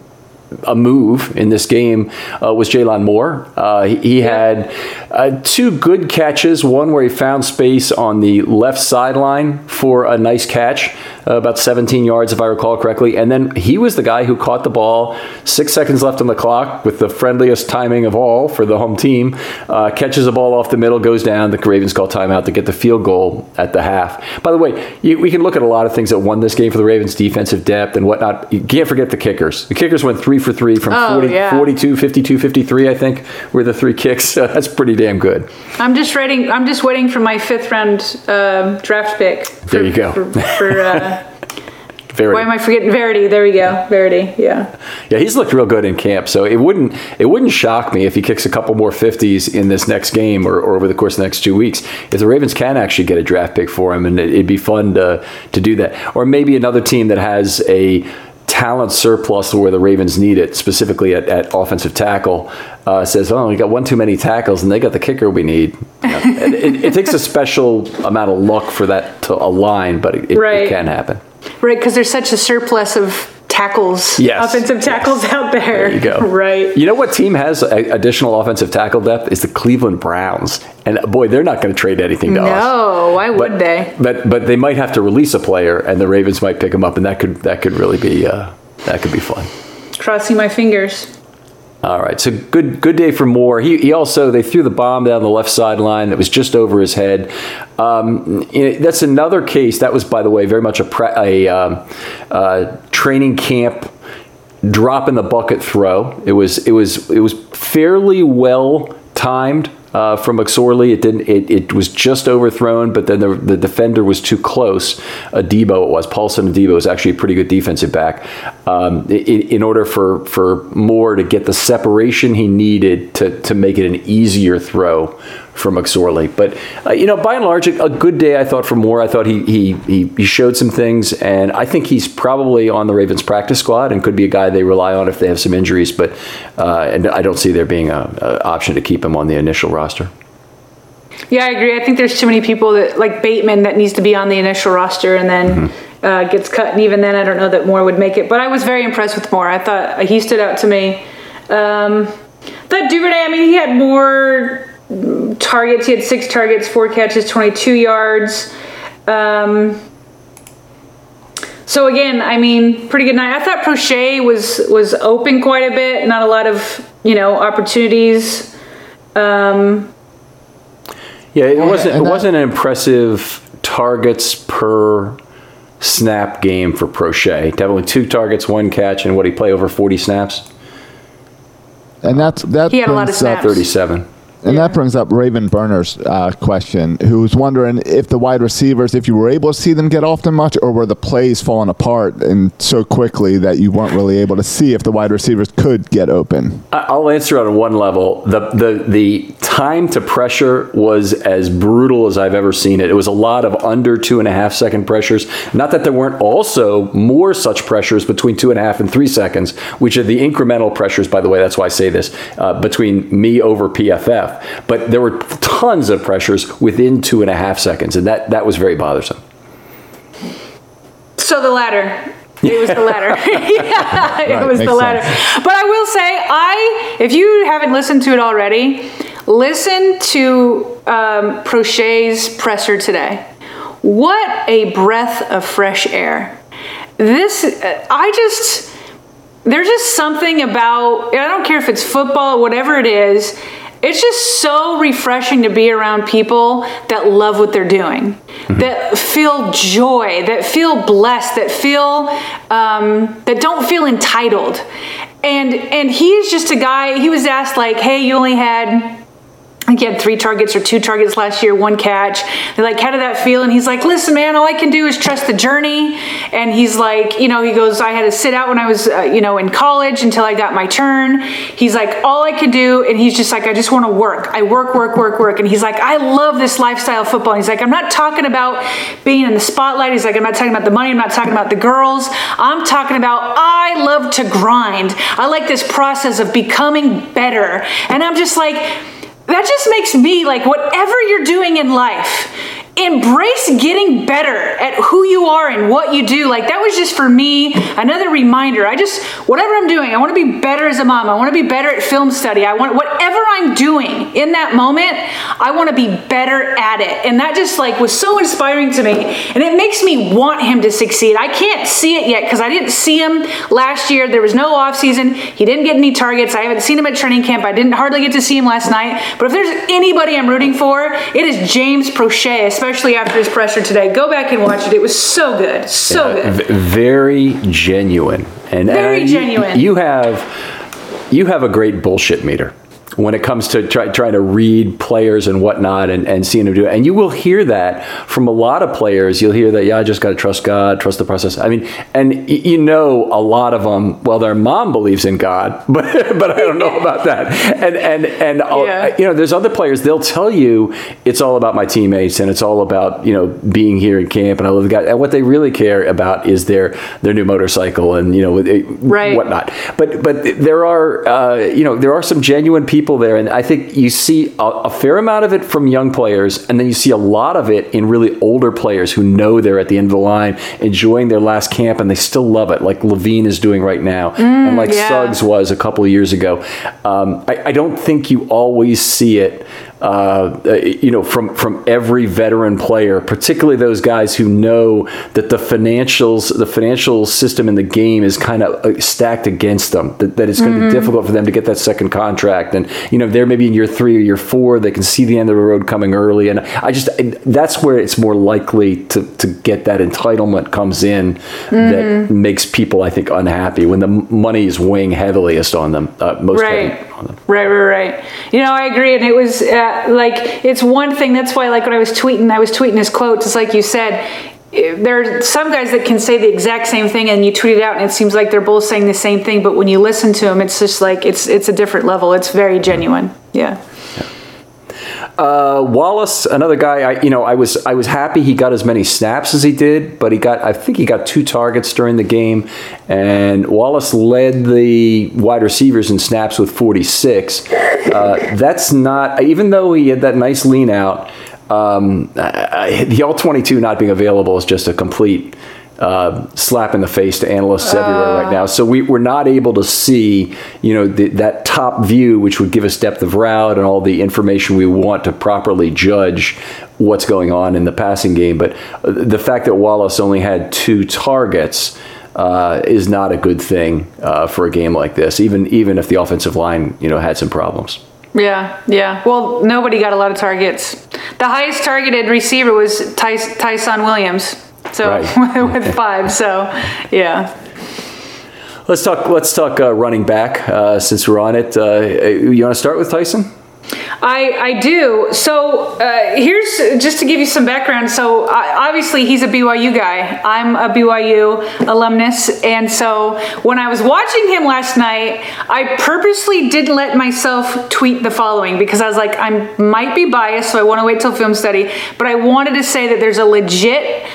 [0.63, 3.51] a move in this game uh, was Jaylon Moore.
[3.57, 4.73] Uh, he, he had
[5.11, 6.63] uh, two good catches.
[6.63, 10.95] One where he found space on the left sideline for a nice catch
[11.27, 13.17] uh, about 17 yards, if I recall correctly.
[13.17, 16.35] And then he was the guy who caught the ball, six seconds left on the
[16.35, 19.37] clock, with the friendliest timing of all for the home team.
[19.69, 21.51] Uh, catches the ball off the middle, goes down.
[21.51, 24.43] The Ravens call timeout to get the field goal at the half.
[24.43, 26.55] By the way, you, we can look at a lot of things that won this
[26.55, 28.53] game for the Ravens' defensive depth and whatnot.
[28.53, 29.69] You can't forget the kickers.
[29.69, 31.51] The kickers went three for three from oh, 40, yeah.
[31.51, 34.35] 42, 52, 53, I think, were the three kicks.
[34.55, 35.51] that's pretty damn good.
[35.79, 36.51] I'm just waiting.
[36.51, 39.47] I'm just waiting for my fifth round um, draft pick.
[39.47, 40.13] For, there you go.
[40.13, 41.14] For, for uh,
[42.15, 42.35] Verity.
[42.35, 43.27] Why am I forgetting Verity?
[43.27, 44.33] There we go, Verity.
[44.41, 44.79] Yeah.
[45.11, 46.29] Yeah, he's looked real good in camp.
[46.29, 49.67] So it wouldn't it wouldn't shock me if he kicks a couple more fifties in
[49.67, 51.83] this next game or, or over the course of the next two weeks.
[52.13, 54.57] If the Ravens can actually get a draft pick for him, and it, it'd be
[54.57, 56.15] fun to to do that.
[56.15, 58.07] Or maybe another team that has a
[58.47, 62.49] talent surplus where the Ravens need it, specifically at, at offensive tackle,
[62.87, 65.43] uh, says, "Oh, we got one too many tackles, and they got the kicker we
[65.43, 69.35] need." You know, it, it, it, takes a special amount of luck for that to
[69.35, 70.67] align, but it, right.
[70.67, 71.21] it can happen.
[71.61, 74.45] Right, because there's such a surplus of tackles, yes.
[74.45, 75.33] offensive tackles yes.
[75.33, 75.89] out there.
[75.89, 76.19] There you go.
[76.35, 76.77] Right.
[76.77, 81.29] You know what team has additional offensive tackle depth is the Cleveland Browns, and boy,
[81.29, 82.65] they're not going to trade anything to no, us.
[82.65, 83.95] No, why would but, they?
[84.01, 86.83] But but they might have to release a player, and the Ravens might pick him
[86.83, 88.53] up, and that could that could really be uh,
[88.87, 89.47] that could be fun.
[89.99, 91.17] Crossing my fingers.
[91.85, 93.61] All right, so good good day for Moore.
[93.61, 96.81] He, he also they threw the bomb down the left sideline that was just over
[96.81, 97.31] his head.
[97.79, 99.81] Um, you know, that's another case.
[99.81, 101.87] That was, by the way, very much a, pre, a um,
[102.31, 103.93] uh, training camp
[104.71, 106.23] drop in the bucket throw.
[106.25, 110.93] It was it was it was fairly well timed uh, from McSorley.
[110.93, 111.29] It didn't.
[111.29, 115.01] It, it was just overthrown, but then the, the defender was too close.
[115.31, 116.07] Adebo it was.
[116.07, 118.27] Paulson Adebo was actually a pretty good defensive back.
[118.67, 123.55] Um, in, in, order for for Moore to get the separation he needed to to
[123.55, 125.19] make it an easier throw
[125.55, 126.35] for McSorley.
[126.35, 129.01] But uh, you know, by and large, a, a, good day I thought for Moore.
[129.01, 132.87] I thought he, he he he showed some things, and I think he's probably on
[132.87, 135.41] the Ravens practice squad and could be a guy they rely on if they have
[135.41, 135.93] some injuries.
[135.93, 136.13] But
[136.59, 139.37] uh, and I don't see there being a, a, option to keep him on the
[139.37, 140.11] initial roster.
[141.31, 141.81] Yeah, I agree.
[141.81, 144.39] I think there's too many people that like Bateman that needs to be on the
[144.39, 145.69] initial roster and then.
[145.69, 145.91] Mm-hmm.
[146.05, 148.29] Uh, gets cut, and even then, I don't know that Moore would make it.
[148.29, 149.49] But I was very impressed with Moore.
[149.49, 151.03] I thought he stood out to me.
[151.49, 152.05] Um,
[152.69, 154.74] that Duvernay, I mean, he had more
[155.39, 155.87] targets.
[155.87, 158.55] He had six targets, four catches, 22 yards.
[159.07, 159.81] Um,
[161.67, 163.35] so again, I mean, pretty good night.
[163.35, 166.07] I thought Proche was was open quite a bit.
[166.07, 168.55] Not a lot of you know opportunities.
[169.17, 169.93] Um,
[171.33, 171.97] yeah, it wasn't.
[171.97, 175.17] It wasn't an impressive targets per
[175.81, 177.51] snap game for Proche.
[177.51, 180.51] Definitely two targets, one catch, and what he play over forty snaps.
[182.03, 182.73] And that's that.
[182.73, 183.43] He had a lot of snaps.
[183.43, 184.07] Thirty-seven.
[184.45, 184.69] And yeah.
[184.69, 189.17] that brings up Raven Burner's uh, question, who's wondering if the wide receivers, if you
[189.17, 192.23] were able to see them get off them much, or were the plays falling apart
[192.23, 195.89] and so quickly that you weren't really able to see if the wide receivers could
[195.91, 196.63] get open?
[196.73, 198.23] I'll answer on one level.
[198.27, 202.91] The the the time to pressure was as brutal as I've ever seen it.
[202.91, 205.27] It was a lot of under two and a half second pressures.
[205.55, 209.07] Not that there weren't also more such pressures between two and a half and three
[209.07, 211.07] seconds, which are the incremental pressures.
[211.07, 214.34] By the way, that's why I say this uh, between me over PFF.
[214.67, 218.47] But there were tons of pressures within two and a half seconds, and that, that
[218.47, 219.21] was very bothersome.
[221.17, 222.15] So the latter.
[222.43, 223.09] It was the latter.
[223.31, 225.01] yeah, it right, was the latter.
[225.03, 225.45] Sense.
[225.45, 228.91] But I will say, I if you haven't listened to it already,
[229.27, 233.27] listen to um, Proche's presser today.
[233.83, 236.39] What a breath of fresh air!
[236.97, 237.45] This,
[237.91, 238.75] I just,
[239.45, 241.15] there's just something about.
[241.15, 243.41] I don't care if it's football, whatever it is
[243.85, 248.59] it's just so refreshing to be around people that love what they're doing, mm-hmm.
[248.59, 252.09] that feel joy, that feel blessed, that feel
[252.51, 254.57] um, that don't feel entitled.
[255.23, 256.99] And and he's just a guy.
[256.99, 259.04] He was asked like, "Hey, you only had."
[259.65, 262.21] I think he had three targets or two targets last year, one catch.
[262.55, 263.43] They're like, how did that feel?
[263.43, 265.95] And he's like, listen, man, all I can do is trust the journey.
[266.35, 268.87] And he's like, you know, he goes, I had to sit out when I was,
[268.87, 271.23] uh, you know, in college until I got my turn.
[271.23, 274.27] He's like, all I can do, and he's just like, I just want to work.
[274.33, 275.39] I work, work, work, work.
[275.39, 277.33] And he's like, I love this lifestyle of football.
[277.33, 278.63] And he's like, I'm not talking about
[279.03, 279.93] being in the spotlight.
[279.93, 280.91] He's like, I'm not talking about the money.
[280.91, 282.07] I'm not talking about the girls.
[282.11, 284.95] I'm talking about I love to grind.
[285.17, 287.65] I like this process of becoming better.
[287.89, 288.57] And I'm just like,
[289.27, 292.31] that just makes me like whatever you're doing in life
[292.77, 296.29] embrace getting better at who you are and what you do.
[296.29, 298.67] Like that was just for me another reminder.
[298.67, 301.09] I just whatever I'm doing, I want to be better as a mom.
[301.09, 302.45] I want to be better at film study.
[302.45, 304.93] I want whatever I'm doing in that moment,
[305.41, 307.07] I want to be better at it.
[307.07, 308.93] And that just like was so inspiring to me.
[308.93, 311.17] And it makes me want him to succeed.
[311.17, 314.09] I can't see it yet because I didn't see him last year.
[314.09, 315.15] There was no off season.
[315.15, 316.35] He didn't get any targets.
[316.35, 317.45] I haven't seen him at training camp.
[317.45, 319.01] I didn't hardly get to see him last night.
[319.19, 323.63] But if there's anybody I'm rooting for, it is James Proche, especially after his pressure
[323.63, 323.93] today.
[323.93, 324.73] Go back and watch it.
[324.73, 326.47] It was so good, so yeah, good.
[326.49, 329.59] V- very genuine, and very and genuine.
[329.59, 332.55] You, you have you have a great bullshit meter.
[332.97, 336.55] When it comes to try, trying to read players and whatnot and, and seeing them
[336.55, 336.75] do it.
[336.75, 339.21] And you will hear that from a lot of players.
[339.21, 341.39] You'll hear that, yeah, I just got to trust God, trust the process.
[341.39, 345.65] I mean, and you know, a lot of them, well, their mom believes in God,
[345.69, 345.85] but,
[346.19, 347.33] but I don't know about that.
[347.57, 348.97] And, and, and, yeah.
[348.97, 350.75] you know, there's other players, they'll tell you
[351.05, 354.41] it's all about my teammates and it's all about, you know, being here in camp
[354.41, 354.83] and I love the guy.
[354.83, 356.71] And what they really care about is their,
[357.03, 358.41] their new motorcycle and, you know,
[358.79, 359.17] right.
[359.17, 359.53] whatnot.
[359.77, 363.31] But, but there are, uh, you know, there are some genuine people people there, and
[363.31, 366.67] I think you see a, a, fair amount of it from young players, and then
[366.67, 369.79] you see a lot of it in really older players who know they're at the
[369.79, 373.25] end of the line, enjoying their last camp, and they still love it, like Levine
[373.25, 374.89] is doing right now, mm, and like yeah.
[374.89, 376.45] Suggs was a couple of years ago.
[376.85, 379.44] Um, I, I don't think you always see it
[379.81, 385.37] uh, you know, from from every veteran player, particularly those guys who know that the
[385.37, 389.97] financials, the financial system in the game is kind of uh, stacked against them.
[389.99, 390.69] That, that it's going to mm-hmm.
[390.69, 393.53] be difficult for them to get that second contract, and you know, they're maybe in
[393.53, 396.29] year three or year four, they can see the end of the road coming early,
[396.29, 396.89] and I just
[397.27, 401.57] that's where it's more likely to to get that entitlement comes in mm-hmm.
[401.57, 406.19] that makes people, I think, unhappy when the money is weighing heaviest on them, uh,
[406.21, 406.94] most right.
[406.95, 407.17] On them.
[407.27, 408.05] Right, right, right.
[408.33, 409.43] You know, I agree, and it was.
[409.43, 411.13] Uh, like it's one thing.
[411.13, 413.27] That's why, like when I was tweeting, I was tweeting his quotes.
[413.27, 414.33] It's like you said.
[414.53, 417.63] There are some guys that can say the exact same thing, and you tweet it
[417.63, 419.43] out, and it seems like they're both saying the same thing.
[419.43, 422.13] But when you listen to them, it's just like it's it's a different level.
[422.13, 423.11] It's very genuine.
[423.33, 423.61] Yeah.
[425.17, 426.81] Uh, Wallace, another guy.
[426.81, 429.53] I you know I was I was happy he got as many snaps as he
[429.53, 432.49] did, but he got I think he got two targets during the game,
[432.89, 437.53] and Wallace led the wide receivers in snaps with 46.
[437.53, 441.11] Uh, that's not even though he had that nice lean out.
[441.49, 445.37] Um, the all 22 not being available is just a complete
[445.79, 447.81] uh, slap in the face to analysts uh.
[447.81, 448.47] everywhere right now.
[448.47, 452.51] So we, we're not able to see, you know, the, that top view, which would
[452.51, 456.37] give us depth of route and all the information we want to properly judge
[456.79, 458.39] what's going on in the passing game.
[458.39, 461.79] But uh, the fact that Wallace only had two targets.
[462.17, 465.89] Uh, is not a good thing uh, for a game like this, even even if
[465.89, 467.81] the offensive line, you know, had some problems.
[468.15, 469.03] Yeah, yeah.
[469.05, 470.87] Well, nobody got a lot of targets.
[471.19, 474.37] The highest targeted receiver was Ty- Ty'Son Williams.
[474.75, 475.53] So right.
[475.53, 476.43] with five, so
[476.91, 477.41] yeah.
[478.67, 479.09] Let's talk.
[479.09, 481.57] Let's talk uh, running back uh, since we're on it.
[481.57, 483.31] Uh, you want to start with Ty'Son?
[484.03, 485.09] I, I do.
[485.13, 487.91] So uh, here's just to give you some background.
[487.91, 490.21] So uh, obviously he's a BYU guy.
[490.25, 496.51] I'm a BYU alumnus, and so when I was watching him last night, I purposely
[496.51, 500.59] didn't let myself tweet the following because I was like, I might be biased, so
[500.59, 501.71] I want to wait till film study.
[501.97, 504.07] But I wanted to say that there's a legit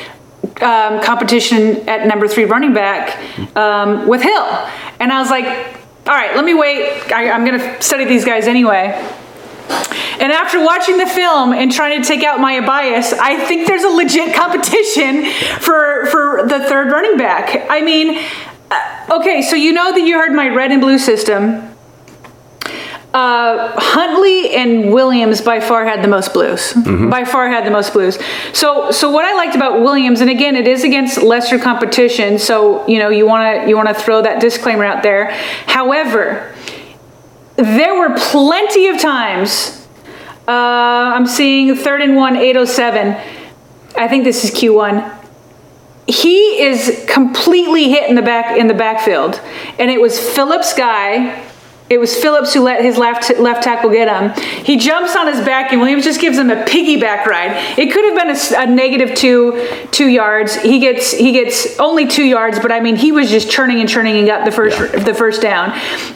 [0.61, 3.17] um, competition at number three running back
[3.55, 4.45] um, with Hill.
[4.99, 5.45] And I was like,
[6.07, 7.11] all right, let me wait.
[7.11, 8.87] I, I'm going to study these guys anyway.
[10.19, 13.83] And after watching the film and trying to take out my bias, I think there's
[13.83, 15.25] a legit competition
[15.59, 17.67] for for the third running back.
[17.69, 18.19] I mean,
[18.69, 21.75] uh, okay, so you know that you heard my red and blue system.
[23.11, 26.73] Uh, Huntley and Williams by far had the most blues.
[26.73, 27.09] Mm-hmm.
[27.09, 28.19] By far had the most blues.
[28.53, 32.85] So, so what I liked about Williams, and again, it is against lesser competition, so
[32.87, 35.31] you know you want to you want to throw that disclaimer out there.
[35.65, 36.53] However,
[37.55, 39.87] there were plenty of times.
[40.47, 43.15] Uh, I'm seeing third and one, 807.
[43.95, 45.17] I think this is Q1
[46.07, 49.39] he is completely hit in the back in the backfield
[49.77, 51.47] and it was phillips guy
[51.89, 54.43] it was Phillips who let his left left tackle get him.
[54.63, 57.77] He jumps on his back, and Williams just gives him a piggyback ride.
[57.77, 60.55] It could have been a, a negative two two yards.
[60.55, 63.89] He gets he gets only two yards, but I mean he was just churning and
[63.89, 65.03] churning and got the first yeah.
[65.03, 65.71] the first down.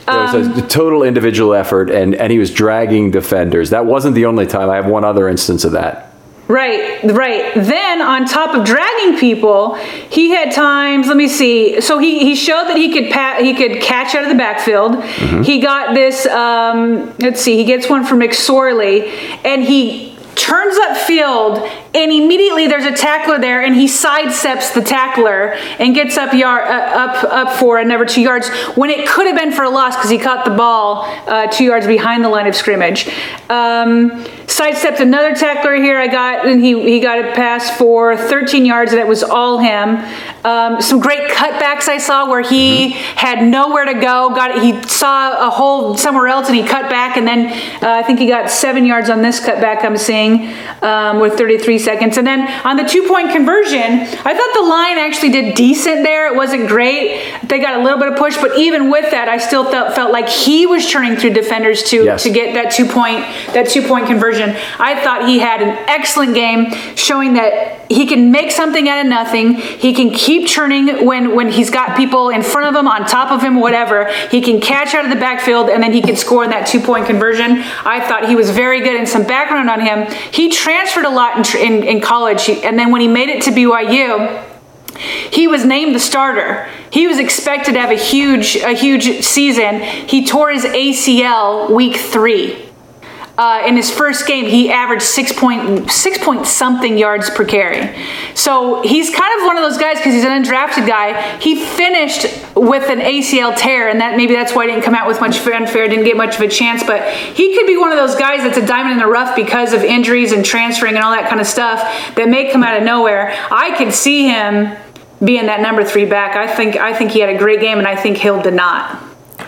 [0.08, 3.72] Um, it was a um, total individual effort, and and he was dragging defenders.
[3.72, 4.70] That wasn't the only time.
[4.70, 6.13] I have one other instance of that.
[6.48, 7.54] Right, right.
[7.56, 11.08] Then on top of dragging people, he had times.
[11.08, 11.80] Let me see.
[11.80, 14.94] So he, he showed that he could pat, he could catch out of the backfield.
[14.94, 15.44] Mm-hmm.
[15.44, 16.26] He got this.
[16.26, 17.56] Um, let's see.
[17.56, 19.08] He gets one from McSorley,
[19.46, 25.54] and he turns upfield and immediately there's a tackler there and he sidesteps the tackler
[25.80, 29.36] and gets up yard uh, up up for another two yards when it could have
[29.36, 32.48] been for a loss because he caught the ball uh, two yards behind the line
[32.48, 33.08] of scrimmage
[33.50, 38.66] um, sidestepped another tackler here i got and he, he got a pass for 13
[38.66, 39.98] yards and it was all him
[40.46, 43.18] um, some great cutbacks i saw where he mm-hmm.
[43.18, 47.18] had nowhere to go got he saw a hole somewhere else and he cut back
[47.18, 47.48] and then
[47.84, 51.83] uh, i think he got seven yards on this cutback i'm seeing um, with 33
[51.84, 52.18] seconds.
[52.18, 56.32] And then on the two point conversion, I thought the line actually did decent there.
[56.32, 57.34] It wasn't great.
[57.44, 60.12] They got a little bit of push, but even with that, I still felt felt
[60.12, 62.24] like he was churning through defenders to yes.
[62.24, 63.20] to get that two point
[63.54, 64.56] that two point conversion.
[64.80, 69.08] I thought he had an excellent game, showing that he can make something out of
[69.08, 69.56] nothing.
[69.56, 73.32] He can keep churning when when he's got people in front of him, on top
[73.32, 74.12] of him, whatever.
[74.30, 76.80] He can catch out of the backfield, and then he can score in that two
[76.80, 77.64] point conversion.
[77.86, 78.96] I thought he was very good.
[78.96, 82.92] And some background on him, he transferred a lot in, in, in college, and then
[82.92, 84.52] when he made it to BYU
[85.32, 86.70] he was named the starter.
[86.92, 89.82] He was expected to have a huge, a huge season.
[89.82, 92.70] He tore his ACL week three.
[93.36, 97.90] Uh, in his first game, he averaged six point six point something yards per carry.
[98.36, 101.40] So he's kind of one of those guys because he's an undrafted guy.
[101.40, 105.08] He finished with an ACL tear, and that maybe that's why he didn't come out
[105.08, 106.84] with much fanfare, didn't get much of a chance.
[106.84, 109.74] But he could be one of those guys that's a diamond in the rough because
[109.74, 111.82] of injuries and transferring and all that kind of stuff
[112.16, 113.34] that may come out of nowhere.
[113.50, 114.78] I could see him
[115.24, 116.36] being that number three back.
[116.36, 119.03] I think I think he had a great game, and I think Hill did not.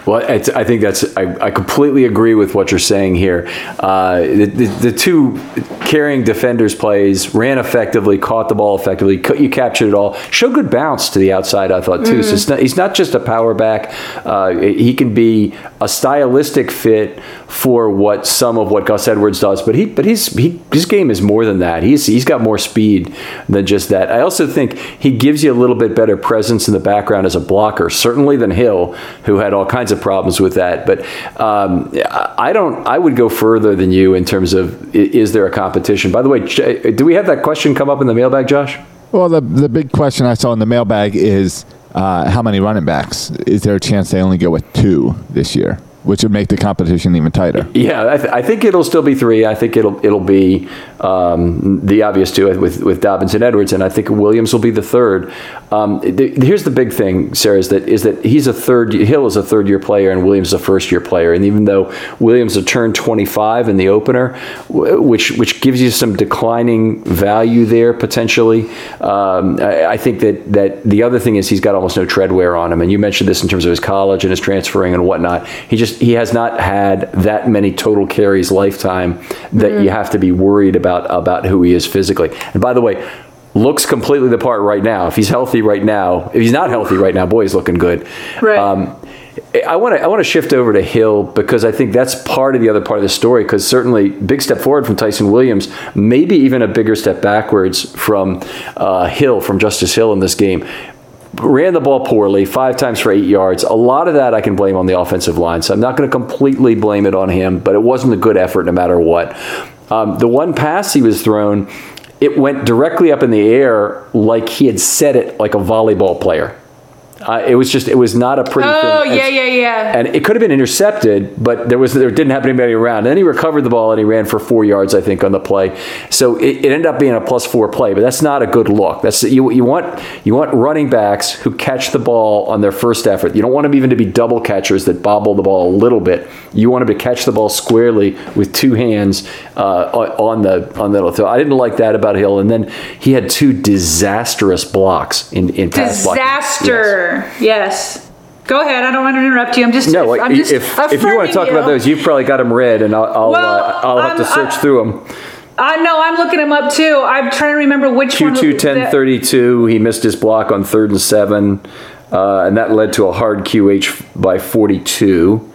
[0.06, 3.48] Well, I think that's I, I, completely agree with what you're saying here.
[3.80, 5.40] Uh, the, the, the, two
[5.82, 10.14] carrying defenders plays ran effectively, caught the ball effectively, you captured it all.
[10.30, 12.20] Showed good bounce to the outside, I thought too.
[12.20, 12.38] Mm-hmm.
[12.38, 13.94] So not, he's not just a power back.
[14.26, 19.62] Uh, he can be a stylistic fit for what some of what Gus Edwards does,
[19.64, 21.84] but he but he's he, his game is more than that.
[21.84, 23.16] He's he's got more speed
[23.48, 24.12] than just that.
[24.12, 27.36] I also think he gives you a little bit better presence in the background as
[27.36, 28.94] a blocker, certainly than Hill,
[29.24, 30.86] who had all kinds of problems with that.
[30.86, 31.06] But
[31.40, 31.92] um,
[32.38, 32.86] I don't.
[32.88, 36.12] I would go further than you in terms of is there a competition?
[36.12, 36.40] By the way,
[36.92, 38.78] do we have that question come up in the mailbag, Josh?
[39.12, 42.86] Well, the the big question I saw in the mailbag is uh, how many running
[42.86, 43.32] backs?
[43.48, 45.80] Is there a chance they only go with two this year?
[46.06, 47.68] Which would make the competition even tighter.
[47.74, 49.46] Yeah, I, th- I, think it'll still be three.
[49.46, 53.84] I think it'll it'll be um, the obvious two with with Dobbins and Edwards, and
[53.84, 55.34] I think Williams will be the third.
[55.72, 58.94] Um, th- here's the big thing, Sarah, is that is that he's a third.
[58.94, 61.34] Hill is a third year player, and Williams is a first year player.
[61.34, 64.38] And even though Williams has turned 25 in the opener,
[64.70, 68.70] which which gives you some declining value there potentially,
[69.02, 72.32] um, I, I think that that the other thing is he's got almost no tread
[72.32, 72.82] wear on him.
[72.82, 75.48] And you mentioned this in terms of his college and his transferring and whatnot.
[75.48, 79.18] He just he has not had that many total carries lifetime
[79.54, 79.84] that mm-hmm.
[79.84, 82.30] you have to be worried about about who he is physically.
[82.54, 83.10] And by the way,
[83.54, 85.08] looks completely the part right now.
[85.08, 88.08] If he's healthy right now, if he's not healthy right now, boy, he's looking good.
[88.42, 88.58] Right.
[88.58, 89.00] Um,
[89.68, 92.56] I want to I want to shift over to Hill because I think that's part
[92.56, 93.44] of the other part of the story.
[93.44, 98.42] Because certainly, big step forward from Ty'Son Williams, maybe even a bigger step backwards from
[98.78, 100.66] uh, Hill, from Justice Hill in this game
[101.40, 103.64] ran the ball poorly, five times for eight yards.
[103.64, 106.10] A lot of that I can blame on the offensive line, so I'm not going
[106.10, 109.36] to completely blame it on him, but it wasn't a good effort no matter what.
[109.92, 111.70] Um, the one pass he was thrown,
[112.20, 116.20] it went directly up in the air like he had set it like a volleyball
[116.20, 116.60] player.
[117.22, 118.68] Uh, it was just it was not a pretty.
[118.70, 119.14] Oh thing.
[119.14, 119.98] yeah, yeah, yeah.
[119.98, 123.00] And it could have been intercepted, but there was there didn't have anybody around.
[123.00, 125.32] And then he recovered the ball and he ran for four yards, I think, on
[125.32, 125.80] the play.
[126.10, 128.68] So it, it ended up being a plus four play, but that's not a good
[128.68, 129.02] look.
[129.02, 133.08] That's you you want you want running backs who catch the ball on their first
[133.08, 133.34] effort.
[133.34, 136.02] You don't want them even to be double catchers that bobble the ball a little
[136.02, 136.30] bit.
[136.52, 139.90] You want them to catch the ball squarely with two hands uh,
[140.20, 141.28] on the on the throw.
[141.28, 145.70] I didn't like that about Hill, and then he had two disastrous blocks in in
[145.70, 146.66] pass disaster.
[146.66, 147.05] Yes.
[148.48, 148.84] Go ahead.
[148.84, 149.64] I don't want to interrupt you.
[149.64, 150.20] I'm just no.
[150.20, 151.54] I'm just if, if you want to talk you.
[151.54, 154.26] about those, you've probably got them read, and I'll I'll, well, uh, I'll have to
[154.26, 155.18] search I, through them.
[155.58, 156.00] I know.
[156.02, 157.04] I'm looking them up too.
[157.06, 158.36] I'm trying to remember which Q2 one.
[158.36, 159.66] Q2 10 32.
[159.66, 161.62] He missed his block on third and seven,
[162.12, 165.54] uh, and that led to a hard QH by 42.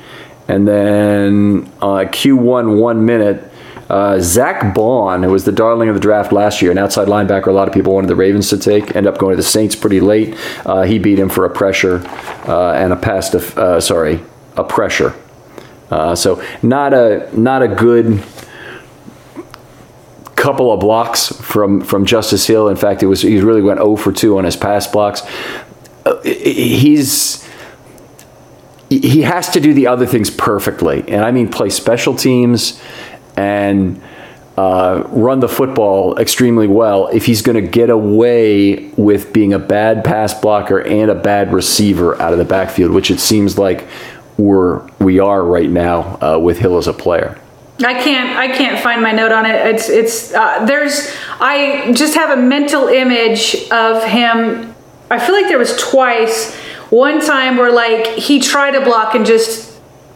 [0.48, 3.49] And then uh, Q1 one minute
[3.90, 7.48] uh, Zack Baun, who was the darling of the draft last year, an outside linebacker,
[7.48, 9.74] a lot of people wanted the Ravens to take, end up going to the Saints
[9.74, 10.36] pretty late.
[10.64, 12.00] Uh, he beat him for a pressure
[12.46, 14.20] uh, and a pass to, uh, sorry,
[14.56, 15.14] a pressure.
[15.90, 18.22] Uh, so not a not a good
[20.36, 22.68] couple of blocks from from Justice Hill.
[22.68, 25.22] In fact, it was he really went 0 for 2 on his pass blocks.
[26.22, 27.44] He's
[28.88, 32.80] he has to do the other things perfectly, and I mean play special teams
[33.40, 34.02] and
[34.58, 39.58] uh, run the football extremely well if he's going to get away with being a
[39.58, 43.86] bad pass blocker and a bad receiver out of the backfield, which it seems like
[44.36, 47.38] we're we are right now uh, with Hill as a player.
[47.78, 49.54] I can't I can't find my note on it.
[49.66, 51.10] It's it's uh, there's
[51.40, 54.74] I just have a mental image of him.
[55.10, 56.54] I feel like there was twice.
[56.90, 59.69] One time where like he tried to block and just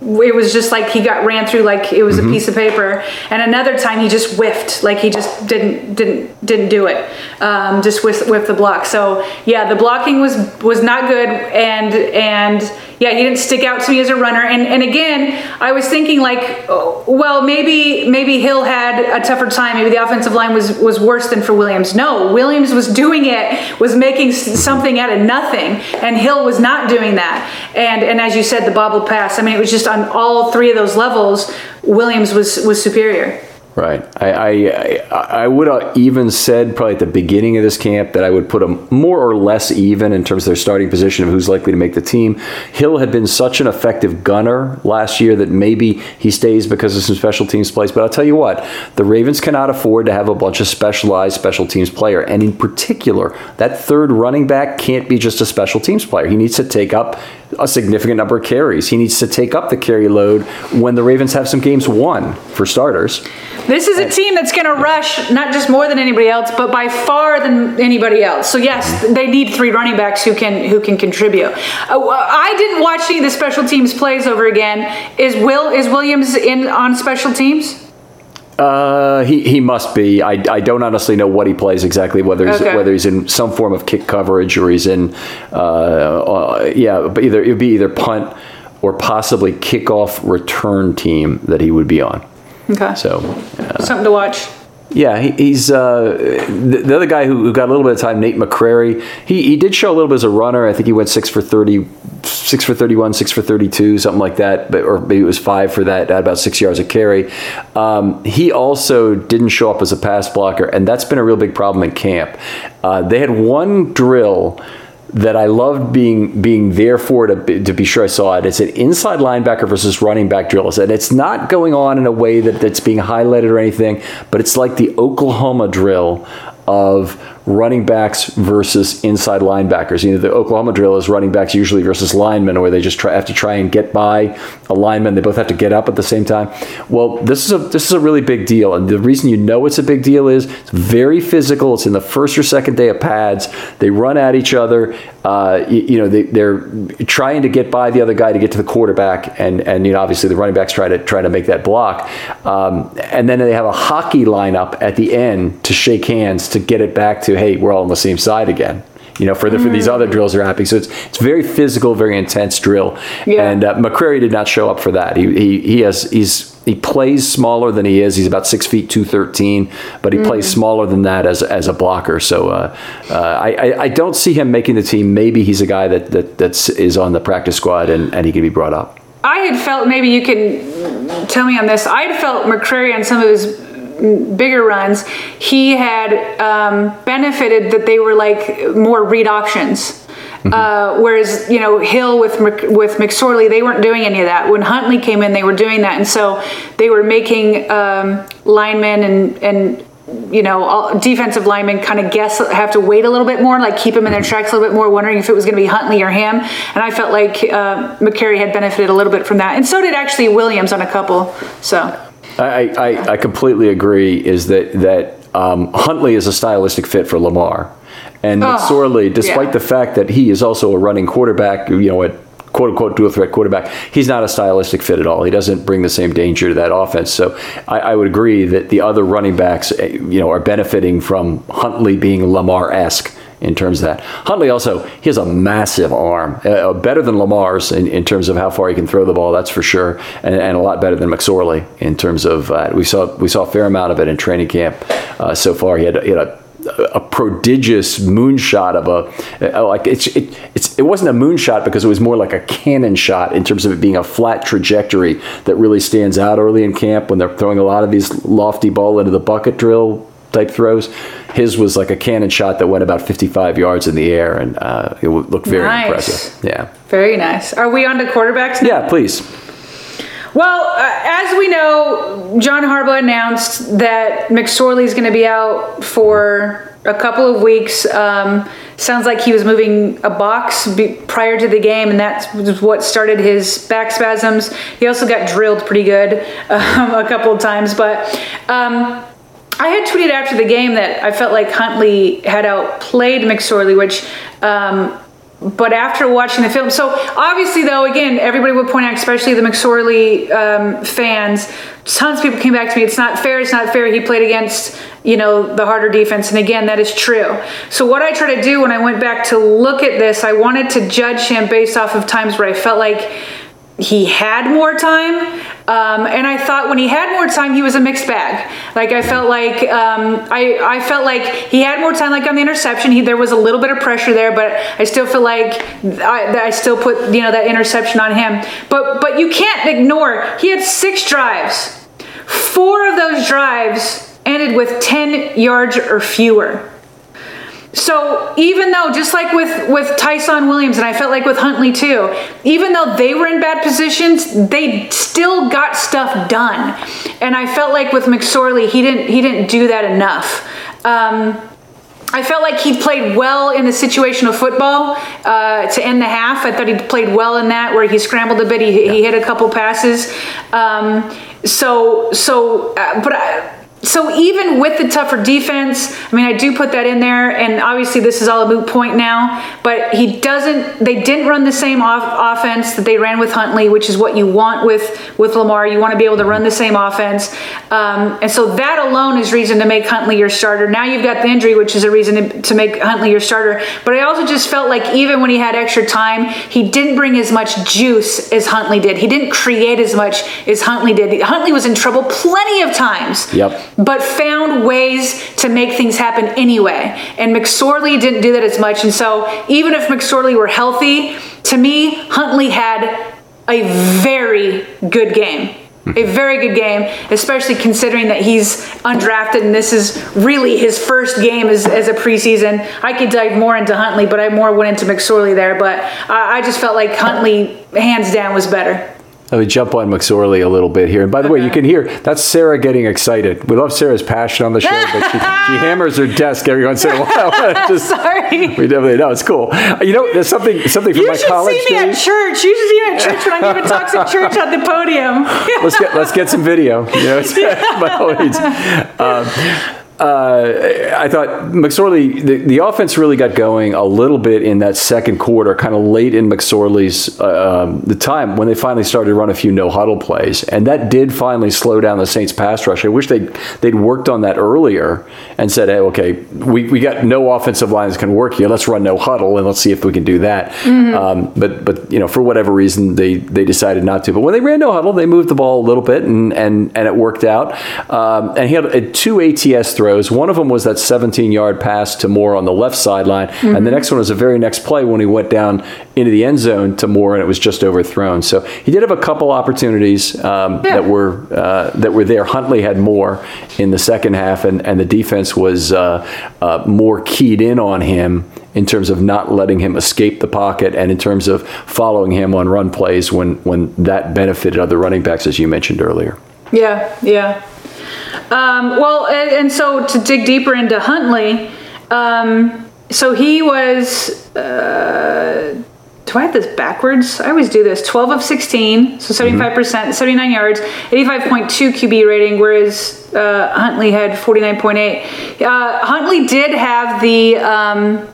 [0.04, 3.02] it was just like he got ran through like it was a piece of paper.
[3.30, 7.82] And another time he just whiffed like he just didn't didn't didn't do it um,
[7.82, 8.84] just whiffed, whiffed the block.
[8.84, 11.28] So yeah the blocking was was not good.
[11.28, 12.62] And and
[13.00, 14.40] yeah he didn't stick out to me as a runner.
[14.40, 19.48] And and again i was thinking like oh, well maybe maybe hill had a tougher
[19.48, 19.76] time.
[19.76, 21.94] Maybe the offensive line was was worse than for williams.
[21.94, 26.88] No williams was doing it was making something out of nothing and hill was not
[26.88, 27.50] doing that.
[27.74, 30.52] And and as you said the bobble pass i mean it was just on all
[30.52, 33.40] three of those levels williams was was superior
[33.76, 34.06] Right.
[34.22, 38.22] I I, I, would have even said probably at the beginning of this camp that
[38.22, 41.32] I would put them more or less even in terms of their starting position of
[41.32, 42.36] who's likely to make the team.
[42.72, 47.02] Hill had been such an effective gunner last year that maybe he stays because of
[47.02, 47.90] some special teams plays.
[47.90, 48.64] But I'll tell you what,
[48.94, 52.56] the Ravens cannot afford to have a bunch of specialized special teams player, and in
[52.56, 56.28] particular, that third running back can't be just a special teams player.
[56.28, 57.18] He needs to take up
[57.58, 58.88] a significant number of carries.
[58.88, 62.34] He needs to take up the carry load when the Ravens have some games won
[62.34, 63.26] for starters.
[63.66, 66.70] This is a team that's going to rush not just more than anybody else, but
[66.70, 68.50] by far than anybody else.
[68.50, 71.52] So yes, they need three running backs who can who can contribute.
[71.88, 75.12] Uh, I didn't watch any of the special teams plays over again.
[75.18, 77.83] Is Will is Williams in on special teams?
[78.58, 80.22] Uh, he, he must be.
[80.22, 82.22] I, I don't honestly know what he plays exactly.
[82.22, 82.76] Whether he's Okay.
[82.76, 85.14] whether he's in some form of kick coverage or he's in,
[85.52, 88.36] uh, uh, yeah, but either it would be either punt
[88.82, 92.24] or possibly kickoff return team that he would be on.
[92.70, 93.20] Okay, So
[93.80, 94.46] something to watch.
[94.90, 97.98] Yeah, he, he's uh, the, the other guy who, who got a little bit of
[97.98, 99.02] time, Nate McCrary.
[99.26, 100.66] He, he did show a little bit as a runner.
[100.66, 101.88] I think he went six for 30,
[102.22, 104.70] six for 31, six for 32, something like that.
[104.70, 107.32] But, or maybe it was five for that, at about six yards of carry.
[107.74, 111.36] Um, he also didn't show up as a pass blocker, and that's been a real
[111.36, 112.38] big problem in camp.
[112.82, 114.60] Uh, they had one drill
[115.14, 118.46] that I loved being being there for to be, to be sure I saw it.
[118.46, 122.12] It's an inside linebacker versus running back drill, and it's not going on in a
[122.12, 126.26] way that, that's being highlighted or anything, but it's like the Oklahoma drill
[126.66, 130.02] of running backs versus inside linebackers.
[130.02, 133.12] You know, the Oklahoma drill is running backs usually versus linemen, where they just try,
[133.12, 134.38] have to try and get by
[134.70, 135.14] a lineman.
[135.14, 136.50] They both have to get up at the same time.
[136.88, 139.66] Well, this is a this is a really big deal, and the reason you know
[139.66, 141.74] it's a big deal is it's very physical.
[141.74, 143.48] It's in the first or second day of pads.
[143.78, 144.96] They run at each other.
[145.24, 146.68] Uh, you, you know, they, they're
[147.06, 149.92] trying to get by the other guy to get to the quarterback, and and you
[149.92, 152.08] know, obviously the running backs try to try to make that block,
[152.46, 156.58] um, and then they have a hockey lineup at the end to shake hands to
[156.58, 158.82] get it back to hey, we're all on the same side again.
[159.18, 161.94] You know, for the, for these other drills are happening, so it's it's very physical,
[161.94, 162.98] very intense drill.
[163.26, 163.48] Yeah.
[163.48, 165.16] And uh, McCrary did not show up for that.
[165.16, 168.16] He he, he has he's he plays smaller than he is.
[168.16, 169.70] He's about six feet two thirteen,
[170.02, 172.18] but he plays smaller than that as as a blocker.
[172.18, 172.76] So uh,
[173.08, 175.14] uh, I, I I don't see him making the team.
[175.14, 178.32] Maybe he's a guy that that that's is on the practice squad and, and he
[178.32, 178.98] can be brought up.
[179.22, 181.86] I had felt maybe you can tell me on this.
[181.86, 183.63] I had felt McCrary on some of his
[183.98, 185.06] bigger runs.
[185.38, 190.00] He had um, benefited that they were like more read options.
[190.44, 194.50] Uh, whereas you know Hill with Mc, with McSorley, they weren't doing any of that.
[194.50, 196.44] When Huntley came in, they were doing that, and so
[196.76, 199.84] they were making um, linemen and and
[200.30, 203.58] you know, all, defensive linemen kind of guess, have to wait a little bit more,
[203.58, 205.56] like keep them in their tracks a little bit more, wondering if it was going
[205.56, 206.36] to be Huntley or him.
[206.36, 209.80] And I felt like uh, McCrary had benefited a little bit from that, and so
[209.80, 211.32] did actually Williams on a couple.
[211.62, 214.24] So I, I, I completely agree.
[214.24, 217.72] Is that that um, Huntley is a stylistic fit for Lamar,
[218.22, 219.52] and Oh, McSorley, despite yeah.
[219.52, 222.12] the fact that he is also a running quarterback, you know, at
[222.52, 225.24] quote unquote dual threat quarterback, he's not a stylistic fit at all.
[225.24, 227.10] He doesn't bring the same danger to that offense.
[227.12, 227.36] So
[227.66, 231.44] I, I would agree that the other running backs, eh, you know, are benefiting from
[231.48, 233.12] Huntley being Lamar esque
[233.44, 234.00] in terms of that.
[234.00, 238.36] Huntley also he has a massive arm, uh, better than Lamar's in, in terms of
[238.36, 239.32] how far he can throw the ball.
[239.32, 242.84] That's for sure, and, and a lot better than McSorley in terms of uh, we
[242.84, 244.76] saw we saw a fair amount of it in training camp
[245.20, 245.76] uh, so far.
[245.78, 246.44] He had, he had a
[246.94, 251.84] a prodigious moonshot of a uh, like it's it, it's it wasn't a moonshot because
[251.84, 255.20] it was more like a cannon shot in terms of it being a flat trajectory
[255.44, 258.70] that really stands out early in camp when they're throwing a lot of these lofty
[258.70, 260.92] ball into the bucket drill type throws.
[261.32, 264.58] His was like a cannon shot that went about 55 yards in the air, and
[264.58, 265.86] uh, it would look very Nice.
[265.86, 266.44] impressive.
[266.44, 267.54] Yeah, very nice.
[267.54, 268.68] Are we on to quarterbacks now?
[268.68, 268.88] yeah.
[268.88, 269.22] Please.
[270.34, 275.84] Well, uh, as we know, John Harbaugh announced that McSorley is going to be out
[275.84, 277.86] for a couple of weeks.
[277.86, 282.34] Um, sounds like he was moving a box be- prior to the game, and that
[282.34, 284.52] was what started his back spasms.
[284.80, 286.14] He also got drilled pretty good
[286.50, 287.96] um, a couple of times, but.
[288.48, 289.04] Um,
[289.58, 294.04] I had tweeted after the game that I felt like Huntley had outplayed McSorley, which
[294.42, 295.00] um,
[295.40, 299.42] but after watching the film, so obviously though, again, everybody would point out, especially the
[299.42, 301.52] McSorley um, fans,
[301.84, 302.84] tons of people came back to me.
[302.84, 303.40] It's not fair.
[303.40, 303.92] It's not fair.
[303.92, 307.38] He played against you know the harder defense, and again, that is true.
[307.68, 310.32] So what I try to do when I went back to look at this, I
[310.32, 313.10] wanted to judge him based off of times where I felt like
[313.78, 315.14] he had more time
[315.66, 318.50] um, and i thought when he had more time he was a mixed bag.
[318.76, 322.36] Like i felt like um, I, I felt like he had more time like on
[322.36, 322.92] the interception.
[322.92, 325.62] He, there was a little bit of pressure there but i still feel like
[326.00, 328.44] I, I still put you know that interception on him.
[328.70, 331.80] But but you can't ignore he had six drives.
[332.26, 336.70] Four of those drives ended with 10 yards or fewer
[337.74, 341.72] so even though, just like with with Ty'Son Williams, and I felt like with Huntley
[341.72, 342.14] too,
[342.44, 346.80] even though they were in bad positions, they still got stuff done.
[347.20, 350.48] And I felt like with McSorley, he didn't he didn't do that enough.
[350.84, 351.36] Um,
[352.12, 356.46] I felt like he played well in the situational football uh, to end the half.
[356.46, 358.60] I thought he played well in that, where he scrambled a bit.
[358.60, 360.14] He, he hit a couple passes.
[360.52, 361.12] Um,
[361.44, 363.14] so so, uh, but.
[363.14, 367.30] I, so even with the tougher defense, I mean, I do put that in there,
[367.36, 369.44] and obviously this is all a moot point now.
[369.62, 370.84] But he doesn't.
[370.84, 374.16] They didn't run the same off- offense that they ran with Huntley, which is what
[374.16, 375.66] you want with with Lamar.
[375.66, 377.32] You want to be able to run the same offense,
[377.70, 380.68] um, and so that alone is reason to make Huntley your starter.
[380.70, 383.62] Now you've got the injury, which is a reason to, to make Huntley your starter.
[383.84, 387.18] But I also just felt like even when he had extra time, he didn't bring
[387.18, 388.96] as much juice as Huntley did.
[388.96, 391.20] He didn't create as much as Huntley did.
[391.20, 393.32] Huntley was in trouble plenty of times.
[393.34, 396.96] Yep but found ways to make things happen anyway.
[397.18, 398.84] And McSorley didn't do that as much.
[398.84, 403.14] And so even if McSorley were healthy, to me, Huntley had
[403.48, 403.62] a
[404.02, 405.56] very good game.
[405.86, 406.14] A mm-hmm.
[406.14, 411.48] very good game, especially considering that he's undrafted and this is really his first game
[411.48, 412.66] as, as a preseason.
[412.82, 415.58] I could dive more into Huntley, but I more went into McSorley there.
[415.58, 418.93] But I, I just felt like Huntley, hands down, was better.
[419.34, 421.02] Let me jump on McSorley a little bit here.
[421.02, 423.50] And by the way, you can hear that's Sarah getting excited.
[423.50, 426.84] We love Sarah's passion on the show, but she, she hammers her desk every once
[426.84, 427.32] in a while.
[427.68, 428.46] Just, Sorry.
[428.54, 429.50] We definitely know it's cool.
[429.82, 432.44] You know, there's something something from You my should college see me at church.
[432.44, 435.24] You should see me at church when I'm giving talks at church on the podium.
[435.64, 436.86] Let's get let's get some video.
[436.94, 438.36] You know, it's- by all means.
[439.00, 444.58] Um, uh, I thought McSorley, the, the offense really got going a little bit in
[444.58, 448.84] that second quarter, kind of late in McSorley's uh, um, the time when they finally
[448.84, 452.06] started to run a few no huddle plays, and that did finally slow down the
[452.06, 452.84] Saints pass rush.
[452.84, 453.20] I wish they
[453.62, 455.08] they'd worked on that earlier
[455.38, 458.48] and said, hey, okay, we, we got no offensive lines can work here.
[458.48, 460.52] Let's run no huddle and let's see if we can do that.
[460.94, 464.12] Um, but but you know for whatever reason they they decided not to.
[464.12, 466.76] But when they ran no huddle, they moved the ball a little bit and and
[466.76, 467.52] and it worked out.
[467.90, 469.93] Um, and he had two ATS throws.
[470.10, 473.66] One of them was that 17 yard pass to Moore on the left sideline, and
[473.66, 475.64] the next one was the very next play when he went down
[475.96, 478.22] into the end zone to Moore, and it was just overthrown.
[478.22, 480.80] So he did have a couple opportunities um, Yeah.
[480.80, 482.24] that were uh, that were there.
[482.24, 483.24] Huntley had more
[483.58, 486.06] in the second half, and, and the defense was uh,
[486.42, 490.74] uh, more keyed in on him in terms of not letting him escape the pocket,
[490.74, 495.02] and in terms of following him on run plays when when that benefited other running
[495.02, 496.16] backs, as you mentioned earlier.
[496.52, 497.42] Yeah, yeah.
[498.30, 501.50] Um, well, and, and so to dig deeper into Huntley,
[501.90, 504.34] um, so he was.
[504.36, 505.62] Uh,
[506.06, 507.20] do I have this backwards?
[507.20, 507.84] I always do this.
[507.86, 515.40] 12 of 16, so 75%, 79 yards, 85.2 QB rating, whereas uh, Huntley had 49.8.
[515.40, 517.36] Uh, Huntley did have the.
[517.36, 518.13] Um,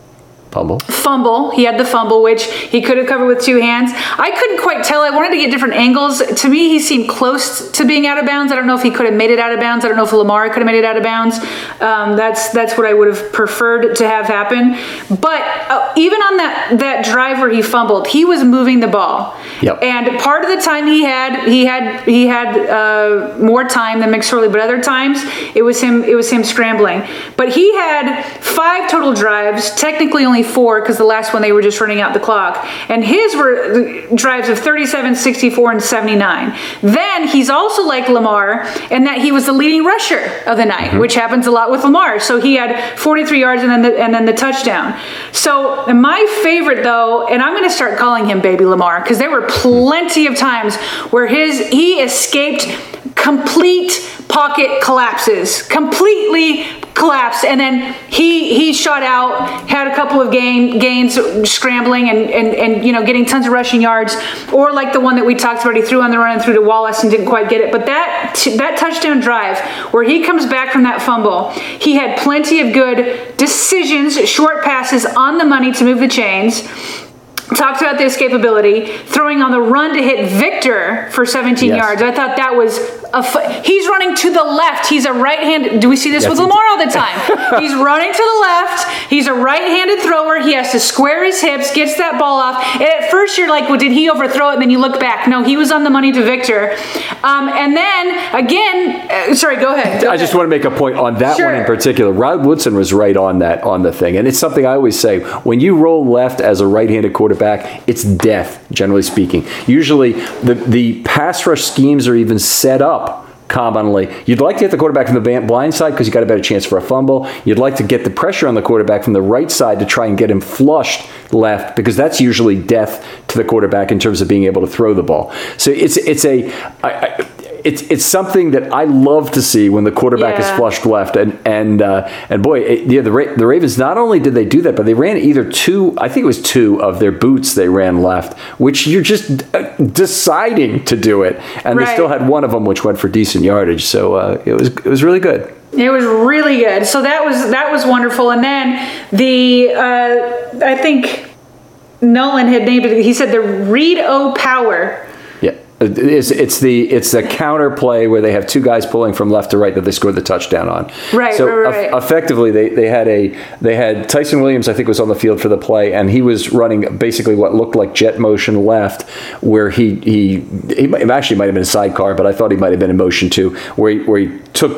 [0.50, 0.80] Fumble.
[0.80, 1.50] fumble.
[1.50, 3.92] He had the fumble, which he could have covered with two hands.
[3.94, 5.02] I couldn't quite tell.
[5.02, 6.18] I wanted to get different angles.
[6.18, 8.50] To me, he seemed close to being out of bounds.
[8.50, 9.84] I don't know if he could have made it out of bounds.
[9.84, 11.38] I don't know if Lamar could have made it out of bounds.
[11.80, 14.72] Um, that's that's what I would have preferred to have happen.
[15.20, 19.36] But uh, even on that that drive where he fumbled, he was moving the ball.
[19.62, 19.82] Yep.
[19.82, 24.10] And part of the time he had he had he had uh, more time than
[24.10, 25.20] McSorley, but other times
[25.54, 27.06] it was him it was him scrambling.
[27.36, 31.62] But he had five total drives, technically only four because the last one they were
[31.62, 32.64] just running out the clock.
[32.88, 36.58] And his were drives of 37, 64, and 79.
[36.82, 40.90] Then he's also like Lamar in that he was the leading rusher of the night,
[40.90, 40.98] mm-hmm.
[40.98, 42.20] which happens a lot with Lamar.
[42.20, 44.98] So he had 43 yards and then the, and then the touchdown.
[45.32, 49.30] So my favorite though, and I'm going to start calling him Baby Lamar because there
[49.30, 50.76] were plenty of times
[51.10, 52.66] where his he escaped
[53.14, 53.92] complete
[54.30, 60.78] pocket collapses, completely collapsed, and then he he shot out, had a couple of game
[60.78, 61.14] gains,
[61.50, 64.16] scrambling and and and you know getting tons of rushing yards,
[64.52, 66.54] or like the one that we talked about, he threw on the run and threw
[66.54, 67.72] to Wallace and didn't quite get it.
[67.72, 69.58] But that that touchdown drive
[69.92, 75.04] where he comes back from that fumble, he had plenty of good decisions, short passes
[75.04, 76.62] on the money to move the chains.
[77.56, 81.78] talked about the escapability, throwing on the run to hit Victor for 17 Yes.
[81.78, 82.00] yards.
[82.00, 82.78] I thought that was
[83.12, 83.62] a.
[83.62, 84.88] He's running to the left.
[84.88, 85.80] He's a right-handed.
[85.80, 87.18] Do we see this Yes, with Lamar all the time?
[87.60, 88.88] he's running to the left.
[89.10, 90.38] He's a right-handed thrower.
[90.40, 92.62] He has to square his hips, gets that ball off.
[92.74, 95.28] And at first, you're like, "Well, did he overthrow it?" And then you look back.
[95.28, 96.72] No, he was on the money to Victor.
[97.22, 100.02] Um, and then again, uh, sorry, go ahead.
[100.02, 100.38] Go I just ahead.
[100.38, 102.12] want to make a point on that one in particular.
[102.12, 105.20] Rod Woodson was right on that on the thing, and it's something I always say:
[105.40, 108.64] when you roll left as a right-handed quarterback, it's death.
[108.70, 110.12] Generally speaking, usually
[110.42, 112.99] the the pass rush schemes are even set up.
[113.50, 116.26] Commonly, you'd like to hit the quarterback from the blind side because you got a
[116.26, 117.28] better chance for a fumble.
[117.44, 120.06] You'd like to get the pressure on the quarterback from the right side to try
[120.06, 124.28] and get him flushed left because that's usually death to the quarterback in terms of
[124.28, 125.32] being able to throw the ball.
[125.56, 126.52] So it's it's a
[126.84, 127.26] I, I,
[127.64, 131.38] it's it's something that I love to see when the quarterback is flushed left and
[131.44, 134.62] and uh, and boy it, yeah the Ra- the Ravens not only did they do
[134.62, 137.68] that but they ran either two I think it was two of their boots they
[137.68, 142.44] ran left which you're just uh, deciding to do it and they still had one
[142.44, 145.54] of them which went for decent yardage so uh, it was it was really good.
[145.72, 146.86] It was really good.
[146.86, 148.30] So that was that was wonderful.
[148.32, 151.30] And then the uh, I think
[152.00, 153.04] Nolan had named it.
[153.04, 155.06] He said the Read O Power.
[155.82, 159.52] It's it's the it's the counter play where they have two guys pulling from left
[159.52, 160.92] to right that they scored the touchdown on.
[161.10, 162.02] Right, So right, eff- right.
[162.04, 163.28] effectively, they, they had a
[163.62, 166.20] they had Ty'Son Williams I think was on the field for the play, and he
[166.20, 169.08] was running basically what looked like jet motion left,
[169.42, 170.40] where he he
[170.76, 172.90] he might- actually might have been a sidecar, but I thought he might have been
[172.90, 174.70] in motion too, where he, where he took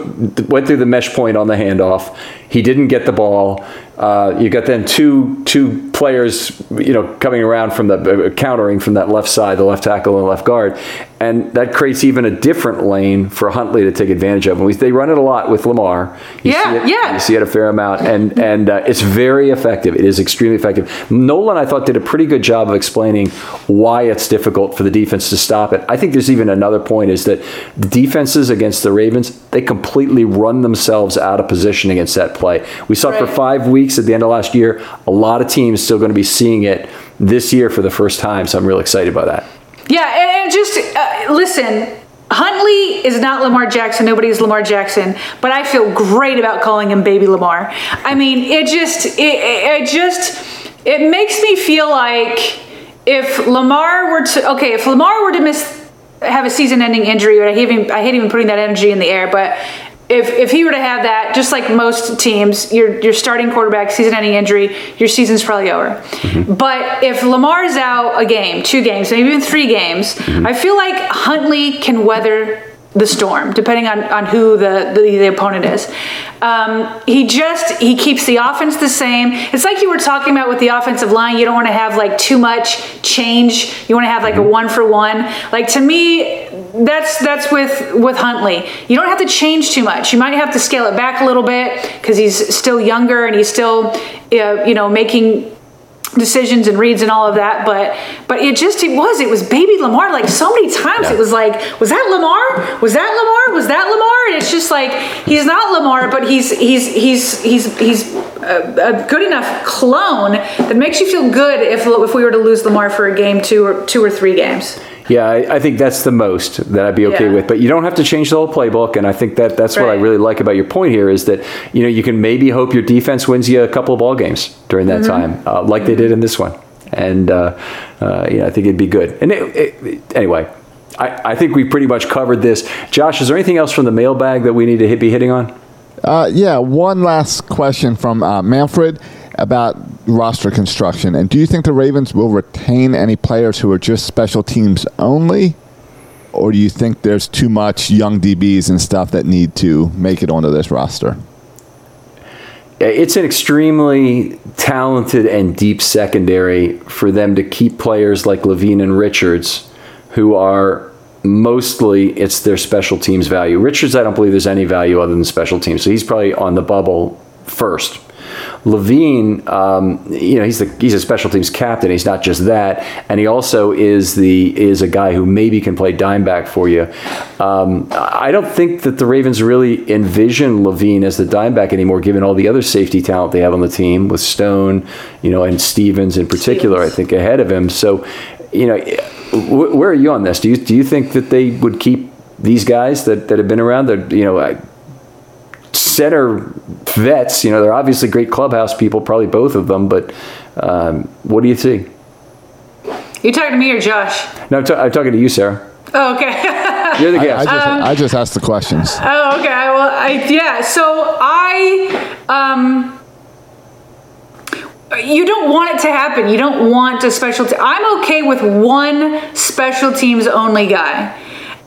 [0.49, 2.17] went through the mesh point on the handoff.
[2.53, 3.65] He didn't get the ball.
[3.97, 8.79] Uh, you got then two two players, you know, coming around from the uh, countering
[8.79, 10.79] from that left side, the left tackle and left guard,
[11.23, 14.57] and that creates even a different lane for Huntley to take advantage of.
[14.57, 16.19] And we, they run it a lot with Lamar.
[16.43, 17.15] You Yeah, see it, yeah.
[17.15, 19.95] You see it a fair amount, and and uh, it's very effective.
[19.95, 20.91] It is extremely effective.
[21.13, 23.29] Nolan, I thought, did a pretty good job of explaining
[23.69, 25.85] why it's difficult for the defense to stop it.
[25.89, 27.41] I think there's even another point is that
[27.77, 32.67] the defenses against the Ravens they completely run themselves out of position against that play.
[32.89, 34.83] We saw it for five weeks at the end of last year.
[35.07, 36.89] A lot of teams still going to be seeing it
[37.21, 39.45] this year for the first time, so I'm really excited by that.
[39.93, 41.99] Yeah, and, and just uh, listen.
[42.31, 44.07] Huntley is not Lamar Jackson.
[44.07, 47.71] Nobody is Lamar Jackson, but I feel great about calling him Baby Lamar.
[47.71, 50.43] I mean, it just, it, it, it just,
[50.87, 52.59] it makes me feel like
[53.05, 55.91] if Lamar were to, okay, if Lamar were to miss,
[56.23, 58.99] have a season-ending injury, and I hate even, I hate even putting that energy in
[58.99, 59.59] the air, but
[60.13, 63.91] if, if he were to have that, just like most teams, your your starting quarterback
[63.91, 65.97] season-ending injury, your season's probably over.
[65.97, 66.55] Mm-hmm.
[66.55, 70.47] But if Lamar's out a game, two games, maybe even three games, mm-hmm.
[70.47, 72.63] I feel like Huntley can weather
[72.95, 75.91] the storm, depending on, on who the, the, the opponent is.
[76.43, 79.33] Um, he just he keeps the offense the same.
[79.33, 81.39] It's like you were talking about with the offensive line.
[81.39, 83.89] You don't want to have like too much change.
[83.89, 84.51] You want to have like a mm-hmm.
[84.51, 85.25] one for one.
[85.53, 88.67] Like to me, that's that's with with Huntley.
[88.89, 90.13] You don't have to change too much.
[90.13, 93.35] You might have to scale it back a little bit because he's still younger and
[93.35, 93.89] he's still
[94.33, 95.55] uh, you know making
[96.17, 97.97] decisions and reads and all of that but
[98.29, 101.33] but it just it was it was baby lamar like so many times it was
[101.33, 102.81] like was that lamar?
[102.83, 103.57] Was that lamar?
[103.57, 104.27] Was that lamar?
[104.27, 104.93] And it's just like
[105.25, 110.77] he's not lamar but he's he's he's he's he's a, a good enough clone that
[110.77, 113.65] makes you feel good if if we were to lose lamar for a game two
[113.65, 114.79] or two or three games
[115.13, 117.35] Yeah, I, I think that's the most that I'd be okay Yeah.
[117.37, 117.47] with.
[117.47, 119.89] But you don't have to change the whole playbook, and I think that that's what
[119.89, 121.39] I really like about your point here is that
[121.75, 124.57] you know you can maybe hope your defense wins you a couple of ball games
[124.69, 125.11] during that Mm-hmm.
[125.17, 126.53] time, uh, like they did in this one,
[126.93, 127.59] and uh,
[128.01, 129.09] uh, you know I think it'd be good.
[129.23, 130.47] And it, it, anyway.
[130.99, 132.69] I, I think we pretty much covered this.
[132.91, 135.31] Josh, is there anything else from the mailbag that we need to hit, be hitting
[135.31, 135.59] on?
[136.05, 139.01] Uh, yeah, one last question from uh, Manfred
[139.37, 139.77] about
[140.07, 141.15] roster construction.
[141.15, 144.87] And do you think the Ravens will retain any players who are just special teams
[144.99, 145.55] only?
[146.33, 150.23] Or do you think there's too much young DBs and stuff that need to make
[150.23, 151.17] it onto this roster?
[152.81, 158.99] It's an extremely talented and deep secondary for them to keep players like Levine and
[158.99, 159.71] Richards,
[160.11, 160.91] who are
[161.23, 163.59] mostly it's their special teams value.
[163.59, 166.57] Richards, I don't believe there's any value other than special teams, so he's probably on
[166.57, 168.01] the bubble first.
[168.65, 171.91] Levine, um, you know, he's the he's a special teams captain.
[171.91, 172.79] He's not just that,
[173.09, 176.69] and he also is the is a guy who maybe can play dime back for
[176.69, 176.83] you.
[177.41, 182.01] Um, I don't think that the Ravens really envision Levine as the dime back anymore,
[182.01, 184.87] given all the other safety talent they have on the team with Stone,
[185.23, 186.83] you know, and Stephens in particular.
[186.83, 187.69] I think ahead of him.
[187.69, 188.07] So,
[188.53, 190.39] you know, wh- where are you on this?
[190.39, 193.61] Do you do you think that they would keep these guys that, that have been
[193.61, 193.87] around?
[193.87, 194.61] That you know.
[195.73, 196.53] I, center
[196.95, 197.45] vets.
[197.45, 199.89] You know, they're obviously great clubhouse people, probably both of them.
[199.89, 200.13] But
[200.57, 201.87] um, what do you see?
[203.23, 204.27] You talking to me or Josh?
[204.51, 205.71] No, I'm, t- I'm talking to you, Sarah.
[205.95, 206.31] Oh, okay.
[207.01, 207.49] You're the I, I guest.
[207.49, 208.97] just Um, I just asked the questions.
[209.01, 209.49] Oh, okay.
[209.49, 210.61] Well, I yeah.
[210.63, 212.99] So I um.
[215.03, 216.29] You don't want it to happen.
[216.29, 217.47] You don't want a special.
[217.47, 221.19] Te- I'm okay with one special teams only guy.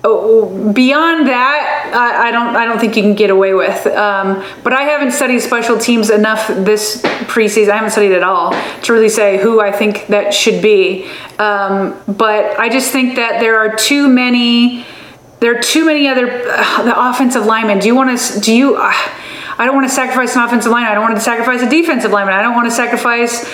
[0.05, 2.55] Beyond that, I, I don't.
[2.55, 3.87] I don't think you can get away with.
[3.87, 7.69] Um, but I haven't studied special teams enough this preseason.
[7.69, 8.51] I haven't studied at all
[8.83, 11.09] to really say who I think that should be.
[11.39, 14.85] Um, but I just think that there are too many
[15.39, 17.79] there are too many other uh, the offensive linemen.
[17.79, 18.39] Do you want to?
[18.39, 18.75] Do you?
[18.75, 18.93] Uh,
[19.57, 20.91] I don't want to sacrifice an offensive lineman.
[20.91, 22.35] I don't want to sacrifice a defensive lineman.
[22.35, 23.49] I don't want to sacrifice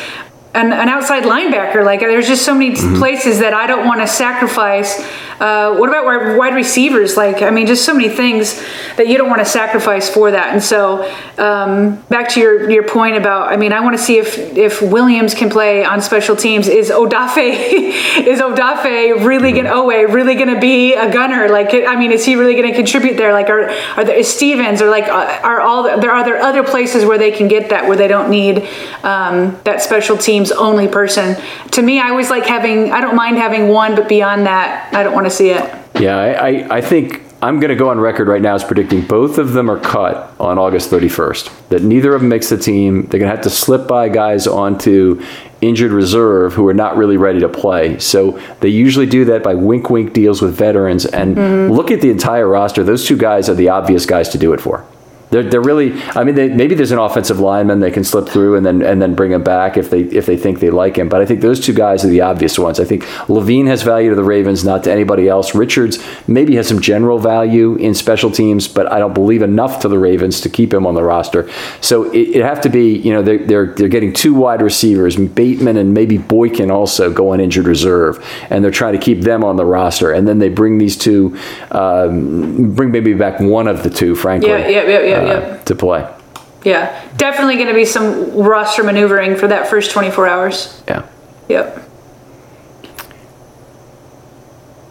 [0.53, 1.85] an, an outside linebacker.
[1.85, 4.99] Like there's just so many places that I don't want to sacrifice.
[5.39, 7.17] Uh, what about wide wide receivers?
[7.17, 8.61] Like I mean, just so many things
[8.97, 10.53] that you don't want to sacrifice for that.
[10.53, 14.17] And so um, back to your your point about, I mean, I want to see
[14.17, 16.67] if if Williams can play on special teams.
[16.67, 17.37] Is Odafe
[18.27, 21.49] is Odafe really gonna Oweh really gonna be a gunner?
[21.49, 23.33] Like I mean, is he really gonna contribute there?
[23.33, 27.05] Like are are there is Stephens or like are all there are there other places
[27.05, 28.67] where they can get that where they don't need
[29.03, 31.41] um, that special teams only person?
[31.71, 32.91] To me, I always like having.
[32.91, 35.73] I don't mind having one, but beyond that, I don't want to see it.
[35.99, 39.05] Yeah, I, I, I think I'm going to go on record right now as predicting
[39.05, 41.69] both of them are cut on August 31st.
[41.69, 43.03] That neither of them makes the team.
[43.07, 45.23] They're going to have to slip by guys onto
[45.59, 47.99] injured reserve who are not really ready to play.
[47.99, 51.05] So they usually do that by wink wink deals with veterans.
[51.05, 51.73] And mm-hmm.
[51.73, 52.83] look at the entire roster.
[52.83, 54.85] Those two guys are the obvious guys to do it for.
[55.31, 55.99] They're, they're really.
[56.15, 59.01] I mean, they, maybe there's an offensive lineman they can slip through and then and
[59.01, 61.09] then bring him back if they if they think they like him.
[61.09, 62.79] But I think those two guys are the obvious ones.
[62.79, 65.55] I think Levine has value to the Ravens, not to anybody else.
[65.55, 69.87] Richards maybe has some general value in special teams, but I don't believe enough to
[69.87, 71.49] the Ravens to keep him on the roster.
[71.79, 72.97] So it, it have to be.
[72.97, 77.33] You know, they're they're they're getting two wide receivers, Bateman and maybe Boykin also go
[77.33, 80.11] on injured reserve, and they're trying to keep them on the roster.
[80.11, 81.37] And then they bring these two,
[81.71, 85.63] um, bring maybe back one of the two, frankly Yeah, yeah, yeah, yeah, uh, yeah.
[85.63, 86.15] to play.
[86.63, 90.83] Yeah, definitely going to be some roster maneuvering for that first 24 hours.
[90.87, 91.07] Yeah.
[91.49, 91.89] Yep.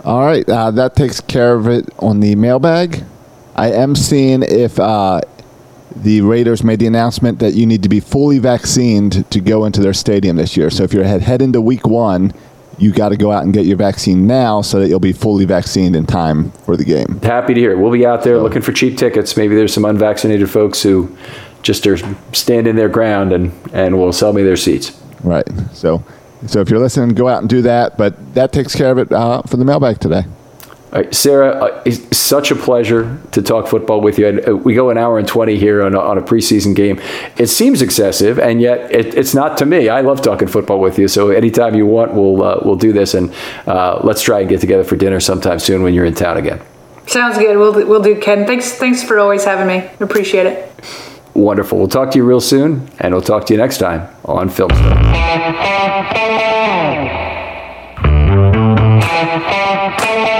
[0.04, 3.04] All right, uh, that takes care of it on the mailbag.
[3.54, 5.20] I am seeing if uh,
[5.94, 9.80] the Raiders made the announcement that you need to be fully vaccinated to go into
[9.82, 10.70] their stadium this year.
[10.70, 12.32] So if you're head, head into week one,
[12.80, 15.44] you got to go out and get your vaccine now so that you'll be fully
[15.44, 17.20] vaccinated in time for the game.
[17.22, 17.78] Happy to hear it.
[17.78, 19.36] We'll be out there looking for cheap tickets.
[19.36, 21.14] Maybe there's some unvaccinated folks who
[21.62, 21.98] just are
[22.32, 24.98] standing their ground and, and will sell me their seats.
[25.22, 25.46] Right.
[25.74, 26.02] So,
[26.46, 27.98] so if you're listening, go out and do that.
[27.98, 30.24] But that takes care of it uh, for the mailbag today.
[30.92, 34.26] All right, Sarah, uh, it's such a pleasure to talk football with you.
[34.26, 37.00] And, uh, We go an hour and 20 here on a, on a preseason game.
[37.36, 39.88] It seems excessive, and yet it, it's not to me.
[39.88, 41.06] I love talking football with you.
[41.06, 43.14] So anytime you want, we'll, uh, we'll do this.
[43.14, 43.32] And
[43.68, 46.60] uh, let's try and get together for dinner sometime soon when you're in town again.
[47.06, 47.56] Sounds good.
[47.56, 48.44] We'll do- we'll do Ken.
[48.46, 49.88] Thanks thanks for always having me.
[50.00, 50.72] Appreciate it.
[51.34, 51.78] Wonderful.
[51.78, 54.70] We'll talk to you real soon, and we'll talk to you next time on Film
[54.70, 55.00] Study.